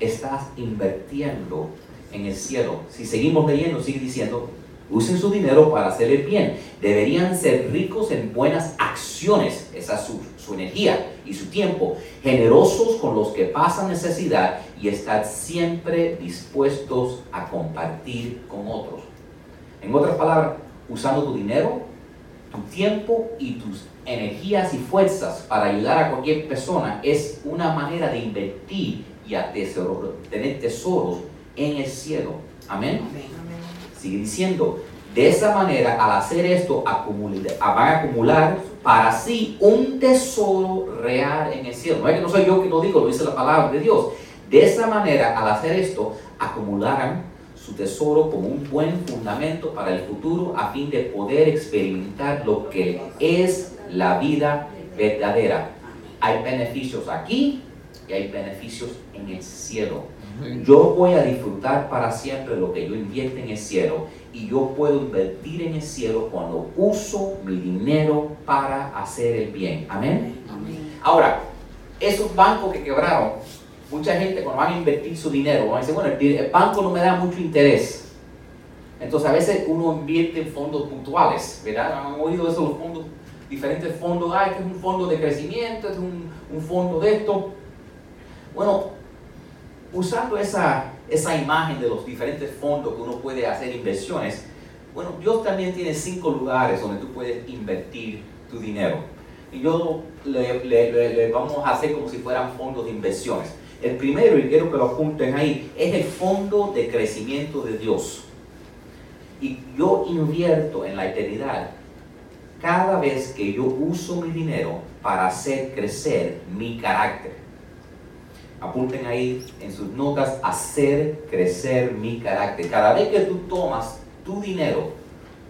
estás 0.00 0.44
invirtiendo 0.56 1.70
en 2.12 2.26
el 2.26 2.34
cielo. 2.34 2.80
Si 2.90 3.04
seguimos 3.04 3.50
leyendo, 3.50 3.82
sigue 3.82 4.00
diciendo, 4.00 4.50
usen 4.90 5.18
su 5.18 5.30
dinero 5.30 5.70
para 5.70 5.88
hacer 5.88 6.10
el 6.10 6.22
bien. 6.22 6.56
Deberían 6.80 7.36
ser 7.36 7.70
ricos 7.72 8.10
en 8.10 8.32
buenas 8.32 8.74
acciones, 8.78 9.70
esa 9.74 9.96
es 9.96 10.02
su, 10.02 10.20
su 10.36 10.54
energía 10.54 11.12
y 11.24 11.34
su 11.34 11.46
tiempo, 11.46 11.96
generosos 12.22 12.96
con 12.96 13.14
los 13.14 13.28
que 13.28 13.44
pasan 13.46 13.88
necesidad 13.88 14.60
y 14.80 14.88
estar 14.88 15.24
siempre 15.24 16.16
dispuestos 16.16 17.20
a 17.32 17.50
compartir 17.50 18.42
con 18.48 18.68
otros. 18.68 19.15
En 19.86 19.94
otras 19.94 20.16
palabras, 20.16 20.54
usando 20.88 21.22
tu 21.22 21.34
dinero, 21.34 21.82
tu 22.50 22.58
tiempo 22.62 23.30
y 23.38 23.52
tus 23.52 23.84
energías 24.04 24.74
y 24.74 24.78
fuerzas 24.78 25.46
para 25.48 25.66
ayudar 25.66 25.98
a 25.98 26.10
cualquier 26.10 26.48
persona 26.48 27.00
es 27.04 27.40
una 27.44 27.72
manera 27.72 28.08
de 28.08 28.18
invertir 28.18 29.04
y 29.28 29.34
a 29.36 29.52
tener 29.52 30.58
tesoros 30.58 31.18
en 31.54 31.76
el 31.76 31.86
cielo. 31.86 32.32
Amén. 32.68 33.00
Sigue 33.96 34.18
diciendo, 34.18 34.80
de 35.14 35.28
esa 35.28 35.54
manera, 35.54 36.04
al 36.04 36.18
hacer 36.18 36.44
esto, 36.46 36.82
van 36.82 37.78
a 37.78 38.00
acumular 38.00 38.58
para 38.82 39.12
sí 39.12 39.56
un 39.60 40.00
tesoro 40.00 40.98
real 41.00 41.52
en 41.52 41.64
el 41.64 41.74
cielo. 41.74 41.98
No 42.02 42.08
es 42.08 42.16
que 42.16 42.22
no 42.22 42.28
soy 42.28 42.44
yo 42.44 42.60
que 42.60 42.68
lo 42.68 42.80
digo, 42.80 43.00
lo 43.00 43.06
dice 43.06 43.22
la 43.22 43.36
palabra 43.36 43.70
de 43.70 43.78
Dios. 43.78 44.08
De 44.50 44.64
esa 44.64 44.88
manera, 44.88 45.38
al 45.38 45.48
hacer 45.48 45.78
esto, 45.78 46.16
acumularán 46.40 47.35
su 47.66 47.72
tesoro 47.72 48.30
como 48.30 48.46
un 48.46 48.70
buen 48.70 49.04
fundamento 49.06 49.74
para 49.74 49.92
el 49.92 50.02
futuro 50.02 50.54
a 50.56 50.72
fin 50.72 50.88
de 50.88 51.00
poder 51.00 51.48
experimentar 51.48 52.46
lo 52.46 52.70
que 52.70 53.02
es 53.18 53.76
la 53.90 54.20
vida 54.20 54.68
verdadera. 54.96 55.72
Hay 56.20 56.44
beneficios 56.44 57.08
aquí 57.08 57.62
y 58.08 58.12
hay 58.12 58.28
beneficios 58.28 58.90
en 59.14 59.28
el 59.30 59.42
cielo. 59.42 60.04
Yo 60.64 60.94
voy 60.96 61.14
a 61.14 61.24
disfrutar 61.24 61.88
para 61.88 62.12
siempre 62.12 62.56
lo 62.56 62.72
que 62.72 62.86
yo 62.86 62.94
invierto 62.94 63.38
en 63.38 63.50
el 63.50 63.58
cielo 63.58 64.06
y 64.32 64.46
yo 64.46 64.74
puedo 64.76 64.98
invertir 64.98 65.62
en 65.62 65.74
el 65.74 65.82
cielo 65.82 66.28
cuando 66.30 66.70
uso 66.76 67.38
mi 67.44 67.56
dinero 67.56 68.36
para 68.44 68.96
hacer 68.96 69.34
el 69.34 69.50
bien. 69.50 69.86
Amén. 69.88 70.36
Ahora, 71.02 71.40
esos 71.98 72.32
bancos 72.36 72.72
que 72.72 72.84
quebraron, 72.84 73.32
mucha 73.90 74.18
gente 74.18 74.42
cuando 74.42 74.62
van 74.62 74.74
a 74.74 74.78
invertir 74.78 75.16
su 75.16 75.30
dinero, 75.30 75.66
van 75.66 75.76
a 75.76 75.80
decir, 75.80 75.94
bueno, 75.94 76.12
el, 76.18 76.50
banco 76.50 76.82
no 76.82 76.90
me 76.90 77.00
da 77.00 77.16
mucho 77.16 77.38
interés. 77.38 78.12
Entonces 78.98 79.28
a 79.28 79.32
veces 79.32 79.64
uno 79.68 79.92
invierte 79.92 80.40
en 80.40 80.48
fondos 80.48 80.88
puntuales, 80.88 81.62
¿verdad? 81.64 82.06
¿Han 82.06 82.20
oído 82.20 82.48
eso 82.48 82.62
los 82.62 82.78
fondos? 82.78 83.04
diferentes 83.48 83.96
fondos. 83.96 84.32
Ah, 84.34 84.46
este 84.46 84.60
es 84.60 84.66
un 84.66 84.74
fondo 84.80 85.06
de 85.06 85.18
crecimiento, 85.18 85.88
este 85.88 85.92
es 85.92 85.98
un, 85.98 86.30
un 86.52 86.60
fondo 86.60 87.00
de 87.00 87.16
esto. 87.16 87.52
Bueno, 88.54 88.90
usando 89.92 90.36
esa, 90.36 90.92
esa 91.08 91.36
imagen 91.36 91.80
de 91.80 91.88
los 91.88 92.04
diferentes 92.04 92.50
fondos 92.50 92.94
que 92.94 93.02
uno 93.02 93.18
puede 93.18 93.46
hacer 93.46 93.74
inversiones, 93.74 94.46
bueno, 94.94 95.12
Dios 95.20 95.44
también 95.44 95.74
tiene 95.74 95.92
cinco 95.92 96.30
lugares 96.30 96.80
donde 96.80 97.00
tú 97.00 97.08
puedes 97.08 97.48
invertir 97.48 98.22
tu 98.50 98.58
dinero. 98.58 98.98
Y 99.52 99.60
yo 99.60 100.02
le, 100.24 100.64
le, 100.64 101.14
le, 101.14 101.30
vamos 101.30 101.54
a 101.64 101.70
hacer 101.70 101.92
como 101.92 102.08
si 102.08 102.18
fueran 102.18 102.52
fondos 102.52 102.86
de 102.86 102.90
inversiones. 102.90 103.54
El 103.86 103.96
primero, 103.96 104.36
y 104.36 104.48
quiero 104.48 104.70
que 104.70 104.76
lo 104.76 104.86
apunten 104.86 105.34
ahí, 105.34 105.70
es 105.76 105.94
el 105.94 106.02
fondo 106.02 106.72
de 106.74 106.88
crecimiento 106.88 107.62
de 107.62 107.78
Dios. 107.78 108.24
Y 109.40 109.60
yo 109.78 110.06
invierto 110.08 110.84
en 110.84 110.96
la 110.96 111.08
eternidad 111.08 111.70
cada 112.60 112.98
vez 112.98 113.32
que 113.32 113.52
yo 113.52 113.62
uso 113.64 114.20
mi 114.22 114.32
dinero 114.32 114.80
para 115.02 115.28
hacer 115.28 115.72
crecer 115.72 116.40
mi 116.52 116.78
carácter. 116.78 117.32
Apunten 118.60 119.06
ahí 119.06 119.46
en 119.60 119.72
sus 119.72 119.88
notas, 119.90 120.40
hacer 120.42 121.26
crecer 121.30 121.92
mi 121.92 122.18
carácter. 122.18 122.68
Cada 122.68 122.92
vez 122.94 123.08
que 123.08 123.20
tú 123.20 123.36
tomas 123.48 124.00
tu 124.24 124.40
dinero, 124.40 124.94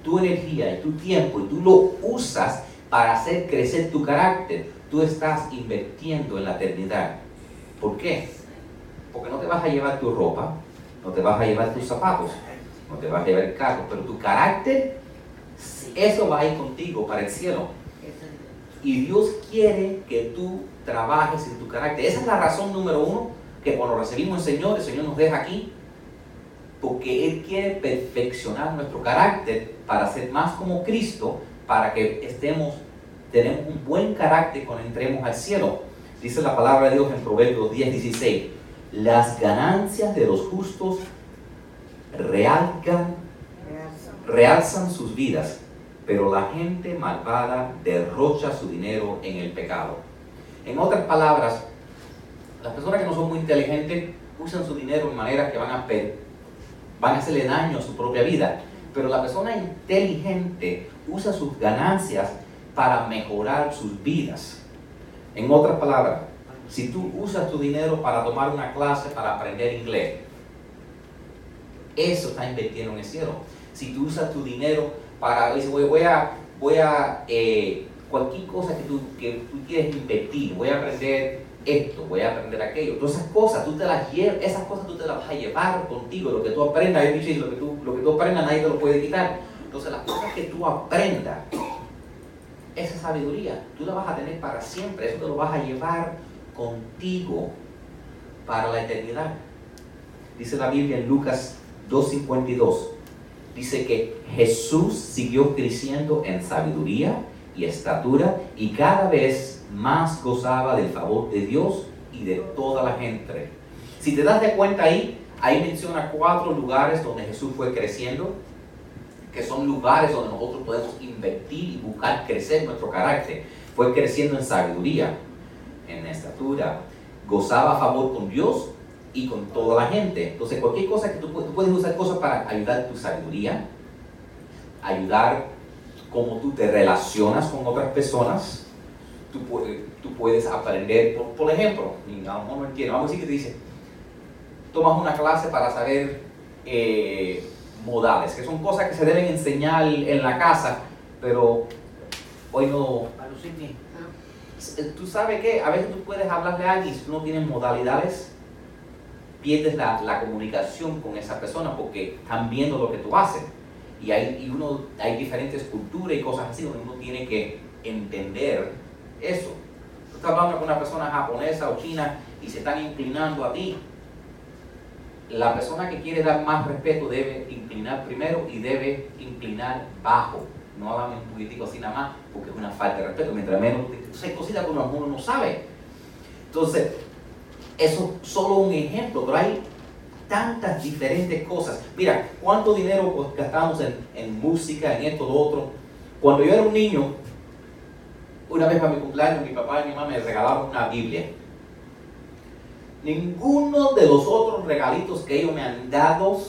tu 0.05 0.19
energía 0.19 0.75
y 0.75 0.83
tu 0.83 0.93
tiempo 0.93 1.41
y 1.41 1.45
tú 1.45 1.61
lo 1.63 1.95
usas 2.07 2.65
para 2.91 3.15
hacer 3.15 3.47
crecer 3.47 3.91
tu 3.91 4.03
carácter, 4.05 4.67
tú 4.91 5.01
estás 5.01 5.51
invirtiendo 5.53 6.37
en 6.37 6.45
la 6.45 6.57
eternidad. 6.57 7.26
¿Por 7.81 7.97
qué? 7.97 8.29
Porque 9.13 9.31
no 9.31 9.39
te 9.39 9.47
vas 9.47 9.65
a 9.65 9.69
llevar 9.69 10.01
tu 10.01 10.15
ropa, 10.15 10.55
no 11.05 11.11
te 11.13 11.21
vas 11.21 11.41
a 11.41 11.47
llevar 11.47 11.75
tus 11.75 11.85
zapatos, 11.85 12.31
no 12.91 12.97
te 12.97 13.07
vas 13.09 13.23
a 13.23 13.27
llevar 13.27 13.45
el 13.45 13.57
carro, 13.57 13.85
pero 13.89 14.03
tu 14.03 14.19
carácter, 14.19 14.99
eso 15.95 16.29
va 16.29 16.41
a 16.41 16.47
ir 16.47 16.57
contigo 16.59 17.07
para 17.07 17.21
el 17.21 17.31
cielo. 17.31 17.69
Y 18.83 19.07
Dios 19.07 19.31
quiere 19.51 20.03
que 20.09 20.33
tú 20.37 20.63
trabajes 20.85 21.47
en 21.49 21.59
tu 21.59 21.67
carácter. 21.67 22.05
Esa 22.05 22.21
es 22.21 22.27
la 22.27 22.39
razón 22.39 22.73
número 22.73 23.05
uno, 23.05 23.31
que 23.65 23.77
cuando 23.77 23.99
recibimos 23.99 24.47
el 24.47 24.55
Señor, 24.55 24.79
el 24.79 24.85
Señor 24.85 25.05
nos 25.05 25.17
deja 25.17 25.39
aquí, 25.39 25.73
porque 26.81 27.29
Él 27.29 27.43
quiere 27.43 27.71
perfeccionar 27.77 28.75
nuestro 28.75 29.03
carácter 29.03 29.75
para 29.87 30.13
ser 30.13 30.31
más 30.31 30.53
como 30.53 30.85
Cristo, 30.85 31.41
para 31.67 31.93
que 31.93 32.25
estemos, 32.25 32.75
tenemos 33.33 33.67
un 33.67 33.85
buen 33.85 34.15
carácter 34.15 34.65
cuando 34.65 34.85
entremos 34.87 35.25
al 35.25 35.35
cielo. 35.35 35.86
Dice 36.23 36.41
la 36.41 36.57
palabra 36.57 36.89
de 36.89 36.97
Dios 36.97 37.13
en 37.13 37.21
Proverbios 37.21 37.71
10, 37.71 37.93
16, 37.93 38.47
las 38.93 39.39
ganancias 39.39 40.15
de 40.15 40.27
los 40.27 40.41
justos 40.49 40.99
realcan, 42.19 43.15
realzan 44.27 44.91
sus 44.91 45.15
vidas, 45.15 45.61
pero 46.07 46.33
la 46.35 46.49
gente 46.55 46.95
malvada 46.95 47.73
derrocha 47.85 48.57
su 48.57 48.69
dinero 48.69 49.19
en 49.23 49.37
el 49.37 49.53
pecado. 49.53 49.99
En 50.65 50.79
otras 50.79 51.05
palabras, 51.05 51.65
las 52.63 52.73
personas 52.73 53.01
que 53.01 53.07
no 53.07 53.15
son 53.15 53.29
muy 53.29 53.39
inteligentes 53.39 54.15
usan 54.41 54.67
su 54.67 54.75
dinero 54.75 55.09
de 55.09 55.15
manera 55.15 55.53
que 55.53 55.59
van 55.59 55.71
a, 55.71 55.87
van 57.01 57.15
a 57.15 57.19
hacerle 57.19 57.45
daño 57.45 57.79
a 57.79 57.83
su 57.83 57.95
propia 57.95 58.23
vida. 58.23 58.63
Pero 58.95 59.09
la 59.09 59.21
persona 59.21 59.55
inteligente 59.55 60.89
usa 61.07 61.33
sus 61.33 61.59
ganancias 61.59 62.31
para 62.75 63.07
mejorar 63.07 63.73
sus 63.75 64.03
vidas. 64.03 64.66
En 65.37 65.51
otras 65.51 65.79
palabras, 65.79 66.21
si 66.69 66.89
tú 66.89 67.13
usas 67.15 67.51
tu 67.51 67.59
dinero 67.59 68.01
para 68.01 68.25
tomar 68.25 68.51
una 68.51 68.73
clase 68.73 69.11
para 69.11 69.37
aprender 69.37 69.75
inglés, 69.75 70.15
eso 71.95 72.29
está 72.29 72.49
invirtiendo 72.49 72.93
en 72.93 72.99
el 72.99 73.05
cielo. 73.05 73.33
Si 73.75 73.93
tú 73.93 74.07
usas 74.07 74.33
tu 74.33 74.43
dinero 74.43 74.95
para, 75.21 75.55
dices, 75.55 75.71
voy, 75.71 76.03
a, 76.03 76.33
voy 76.59 76.79
a 76.79 77.25
eh, 77.29 77.87
cualquier 78.11 78.47
cosa 78.47 78.77
que 78.77 78.85
tú, 78.85 79.01
que 79.21 79.43
tú 79.51 79.59
quieres 79.69 79.95
invertir, 79.95 80.55
voy 80.55 80.71
a 80.71 80.79
aprender 80.79 81.45
esto, 81.67 82.07
voy 82.09 82.23
a 82.23 82.33
aprender 82.33 82.63
aquello. 82.63 82.95
Todas 82.95 83.17
esas 83.17 83.27
cosas, 83.29 83.65
tú 83.67 83.77
te 83.77 83.85
las 83.85 84.11
llevas, 84.11 84.37
esas 84.41 84.65
cosas 84.65 84.87
tú 84.87 84.97
te 84.97 85.07
las 85.07 85.19
vas 85.19 85.29
a 85.29 85.35
llevar 85.35 85.87
contigo. 85.87 86.31
Lo 86.31 86.43
que 86.43 86.51
tú 86.51 86.63
aprendas, 86.63 87.05
yo 87.05 87.13
dicho, 87.13 87.41
lo 87.45 87.51
que 87.51 87.57
tú, 87.57 87.77
lo 87.85 87.95
que 87.95 88.03
tú 88.03 88.13
aprendas 88.13 88.47
nadie 88.47 88.63
te 88.63 88.69
lo 88.69 88.79
puede 88.79 89.03
quitar. 89.03 89.41
Entonces 89.67 89.93
las 89.93 90.01
cosas 90.03 90.33
que 90.33 90.45
tú 90.45 90.65
aprendas, 90.65 91.39
esa 92.77 92.99
sabiduría, 92.99 93.65
tú 93.77 93.87
la 93.87 93.95
vas 93.95 94.09
a 94.09 94.17
tener 94.17 94.39
para 94.39 94.61
siempre. 94.61 95.09
Eso 95.09 95.17
te 95.17 95.29
lo 95.29 95.37
vas 95.37 95.55
a 95.55 95.65
llevar 95.65 96.19
contigo 96.55 97.51
para 98.47 98.71
la 98.71 98.85
eternidad. 98.85 99.35
Dice 100.39 100.57
la 100.57 100.71
Biblia 100.71 100.99
en 100.99 101.09
Lucas 101.09 101.57
2.52. 101.91 102.89
Dice 103.55 103.87
que 103.87 104.21
Jesús 104.35 104.95
siguió 104.95 105.57
creciendo 105.57 106.23
en 106.27 106.43
sabiduría 106.43 107.17
y 107.57 107.65
estatura 107.65 108.37
y 108.55 108.71
cada 108.71 109.09
vez 109.09 109.65
más 109.75 110.23
gozaba 110.23 110.77
del 110.77 110.91
favor 110.91 111.31
de 111.31 111.47
Dios 111.47 111.87
y 112.13 112.25
de 112.25 112.37
toda 112.55 112.83
la 112.83 112.93
gente. 112.95 113.49
Si 114.01 114.15
te 114.15 114.23
das 114.23 114.43
de 114.43 114.53
cuenta 114.53 114.85
ahí, 114.85 115.19
ahí 115.41 115.63
menciona 115.63 116.11
cuatro 116.11 116.53
lugares 116.53 117.03
donde 117.03 117.25
Jesús 117.25 117.53
fue 117.57 117.73
creciendo, 117.73 118.35
que 119.37 119.43
son 119.43 119.67
lugares 119.67 120.13
donde 120.13 120.31
nosotros 120.31 120.63
podemos 120.65 120.97
invertir 120.99 121.75
y 121.75 121.81
buscar 121.85 122.27
crecer 122.27 122.65
nuestro 122.65 122.89
carácter. 122.89 123.45
Fue 123.77 123.93
creciendo 123.93 124.39
en 124.39 124.45
sabiduría, 124.45 125.19
en 125.87 126.07
estatura, 126.07 126.81
gozaba 127.29 127.77
a 127.77 127.79
favor 127.79 128.15
con 128.15 128.31
Dios 128.31 128.71
y 129.13 129.29
con 129.29 129.45
toda 129.47 129.85
la 129.85 129.91
gente. 129.91 130.33
Entonces, 130.33 130.59
cualquier 130.59 130.89
cosa 130.89 131.13
que 131.13 131.19
tú, 131.19 131.29
tú 131.29 131.55
puedes 131.55 131.71
usar 131.71 131.95
cosas 131.97 132.17
para 132.17 132.49
ayudar 132.49 132.89
tu 132.89 132.97
sabiduría, 132.97 133.69
ayudar 134.83 135.49
cómo 136.11 136.39
tú 136.39 136.53
te 136.53 136.71
relacionas 136.71 137.47
con 137.49 137.67
otras 137.67 137.91
personas. 137.93 138.67
Tú, 139.31 139.41
tú 140.03 140.15
puedes 140.15 140.47
aprender, 140.47 141.19
por, 141.37 141.51
ejemplo, 141.51 141.93
y 142.09 142.27
a 142.27 142.33
lo 142.33 142.43
mejor 142.45 142.59
no 142.59 142.67
entiendo, 142.67 142.95
vamos 142.95 143.11
a 143.11 143.13
decir 143.13 143.21
que 143.21 143.27
te 143.27 143.39
dice, 143.39 143.57
tomas 144.73 144.99
una 144.99 145.13
clase 145.13 145.49
para 145.49 145.71
saber 145.71 146.23
eh, 146.65 147.45
modales, 147.87 148.35
que 148.35 148.45
son 148.45 148.59
cosas 148.59 148.91
que 148.91 148.97
se 148.97 149.05
deben 149.05 149.27
enseñar 149.27 149.85
en 149.87 150.23
la 150.23 150.37
casa, 150.39 150.81
pero 151.21 151.67
hoy 152.53 152.67
no... 152.67 153.05
Tú 154.97 155.07
sabes 155.07 155.41
que 155.41 155.63
a 155.63 155.71
veces 155.71 155.93
tú 155.93 156.03
puedes 156.03 156.29
hablarle 156.29 156.65
a 156.67 156.73
alguien 156.73 156.95
y 156.95 156.99
si 156.99 157.05
tú 157.05 157.13
no 157.13 157.23
tienes 157.23 157.47
modalidades, 157.47 158.33
pierdes 159.41 159.77
la, 159.77 160.03
la, 160.03 160.21
comunicación 160.21 161.01
con 161.01 161.17
esa 161.17 161.39
persona 161.39 161.77
porque 161.77 162.17
están 162.17 162.51
viendo 162.51 162.79
lo 162.79 162.91
que 162.91 162.99
tú 162.99 163.15
haces 163.15 163.43
y 164.03 164.11
hay, 164.11 164.45
y 164.45 164.51
uno, 164.51 164.81
hay 164.99 165.17
diferentes 165.17 165.63
culturas 165.65 166.19
y 166.19 166.21
cosas 166.21 166.49
así 166.51 166.65
donde 166.65 166.81
uno 166.81 166.95
tiene 166.95 167.29
que 167.29 167.61
entender 167.85 168.73
eso. 169.21 169.53
Tú 170.11 170.17
estás 170.17 170.33
hablando 170.33 170.59
con 170.59 170.65
una 170.65 170.79
persona 170.79 171.07
japonesa 171.07 171.71
o 171.71 171.77
china 171.77 172.19
y 172.43 172.49
se 172.49 172.59
están 172.59 172.85
inclinando 172.85 173.45
a 173.45 173.53
ti. 173.53 173.77
La 175.31 175.55
persona 175.55 175.91
que 175.91 176.01
quiere 176.01 176.23
dar 176.23 176.45
más 176.45 176.67
respeto 176.67 177.09
debe 177.09 177.47
inclinar 177.51 178.05
primero 178.05 178.47
y 178.51 178.61
debe 178.61 179.09
inclinar 179.19 179.87
bajo. 180.03 180.45
No 180.79 180.93
hagan 180.93 181.19
un 181.19 181.25
poquitico 181.25 181.65
así 181.65 181.79
nada 181.79 181.95
más 181.95 182.13
porque 182.33 182.51
es 182.51 182.57
una 182.57 182.71
falta 182.71 182.99
de 182.99 183.09
respeto. 183.09 183.33
Mientras 183.33 183.61
menos, 183.61 183.87
hay 184.23 184.31
cositas 184.33 184.65
que 184.65 184.73
no 184.73 185.19
sabe. 185.19 185.65
Entonces, 186.47 186.93
eso 187.79 188.15
es 188.23 188.29
solo 188.29 188.55
un 188.57 188.73
ejemplo, 188.73 189.25
pero 189.27 189.37
hay 189.37 189.63
tantas 190.29 190.83
diferentes 190.83 191.47
cosas. 191.47 191.83
Mira, 191.97 192.29
cuánto 192.43 192.75
dinero 192.75 193.13
pues, 193.15 193.37
gastamos 193.37 193.81
en, 194.15 194.41
música, 194.41 194.99
en 194.99 195.05
esto, 195.05 195.25
lo 195.25 195.35
otro. 195.35 195.71
Cuando 196.21 196.45
yo 196.45 196.53
era 196.53 196.63
un 196.63 196.73
niño, 196.73 197.15
una 198.49 198.67
vez 198.67 198.79
para 198.81 198.93
mi 198.93 199.01
cumpleaños, 199.01 199.47
mi 199.47 199.55
papá 199.55 199.83
y 199.85 199.89
mi 199.89 199.95
mamá 199.95 200.09
me 200.09 200.19
regalaron 200.19 200.71
una 200.71 200.89
Biblia. 200.89 201.27
Ninguno 203.07 203.93
de 203.93 204.05
los 204.05 204.27
otros 204.27 204.65
regalitos 204.65 205.21
que 205.21 205.41
ellos 205.41 205.55
me 205.55 205.63
han 205.63 205.89
dado 205.89 206.41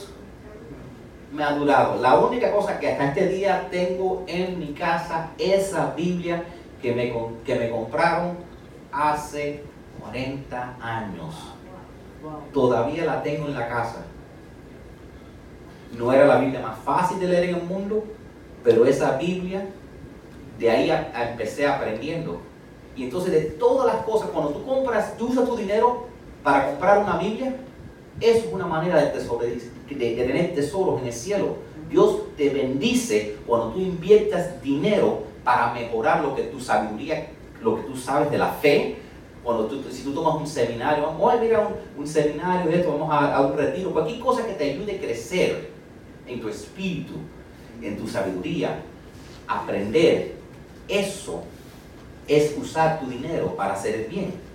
me 1.32 1.44
ha 1.44 1.52
durado. 1.52 2.02
La 2.02 2.18
única 2.18 2.50
cosa 2.50 2.80
que 2.80 2.90
hasta 2.90 3.10
este 3.10 3.28
día 3.28 3.68
tengo 3.70 4.24
en 4.26 4.58
mi 4.58 4.72
casa, 4.72 5.30
esa 5.38 5.94
Biblia 5.94 6.42
que 6.82 6.92
me, 6.92 7.14
que 7.44 7.54
me 7.54 7.70
compraron 7.70 8.38
hace 8.90 9.62
40 10.00 10.76
años 10.80 11.34
todavía 12.52 13.04
la 13.04 13.22
tengo 13.22 13.46
en 13.46 13.54
la 13.54 13.68
casa. 13.68 14.04
No 15.96 16.12
era 16.12 16.26
la 16.26 16.38
Biblia 16.38 16.60
más 16.60 16.78
fácil 16.80 17.20
de 17.20 17.28
leer 17.28 17.50
en 17.50 17.54
el 17.54 17.62
mundo, 17.62 18.02
pero 18.64 18.84
esa 18.84 19.16
Biblia, 19.16 19.64
de 20.58 20.70
ahí 20.70 20.90
empecé 21.30 21.68
aprendiendo. 21.68 22.40
Y 22.96 23.04
entonces 23.04 23.30
de 23.30 23.42
todas 23.42 23.94
las 23.94 24.04
cosas, 24.04 24.30
cuando 24.30 24.50
tú 24.50 24.66
compras, 24.66 25.16
tú 25.16 25.28
usas 25.28 25.44
tu 25.44 25.56
dinero 25.56 26.08
para 26.48 26.66
comprar 26.66 26.98
una 27.00 27.18
Biblia, 27.18 27.54
es 28.18 28.46
una 28.50 28.66
manera 28.66 28.96
de, 29.04 29.10
tener 29.86 30.54
tesoros 30.54 31.02
en 31.02 31.08
el 31.08 31.12
cielo. 31.12 31.56
Dios 31.90 32.22
te 32.38 32.48
bendice 32.48 33.36
cuando 33.46 33.72
tú 33.72 33.80
inviertas 33.80 34.62
dinero 34.62 35.24
para 35.44 35.74
mejorar 35.74 36.22
lo 36.22 36.34
que 36.34 36.44
tu 36.44 36.58
sabiduría, 36.58 37.28
lo 37.62 37.76
que 37.76 37.82
tú 37.82 37.94
sabes 37.94 38.30
de 38.30 38.38
la 38.38 38.48
fe, 38.48 38.96
cuando 39.44 39.66
tú, 39.66 39.82
si 39.90 40.02
tú 40.02 40.14
tomas 40.14 40.36
un 40.36 40.46
seminario, 40.46 41.04
vamos 41.04 41.34
a 41.34 41.44
ir 41.44 41.54
a 41.54 41.68
un, 41.98 42.06
seminario 42.06 42.70
de 42.70 42.78
esto, 42.78 42.92
vamos 42.92 43.10
a, 43.12 43.42
un 43.42 43.54
retiro, 43.54 43.92
cualquier 43.92 44.18
cosa 44.18 44.46
que 44.46 44.54
te 44.54 44.72
ayude 44.72 44.96
a 44.96 45.00
crecer 45.00 45.68
en 46.26 46.40
tu 46.40 46.48
espíritu, 46.48 47.12
en 47.82 47.98
tu 47.98 48.08
sabiduría, 48.08 48.80
aprender, 49.46 50.36
Eso 50.88 51.42
es 52.26 52.56
usar 52.56 53.00
tu 53.00 53.06
dinero 53.06 53.54
para 53.54 53.74
hacer 53.74 53.94
el 53.94 54.04
bien. 54.06 54.47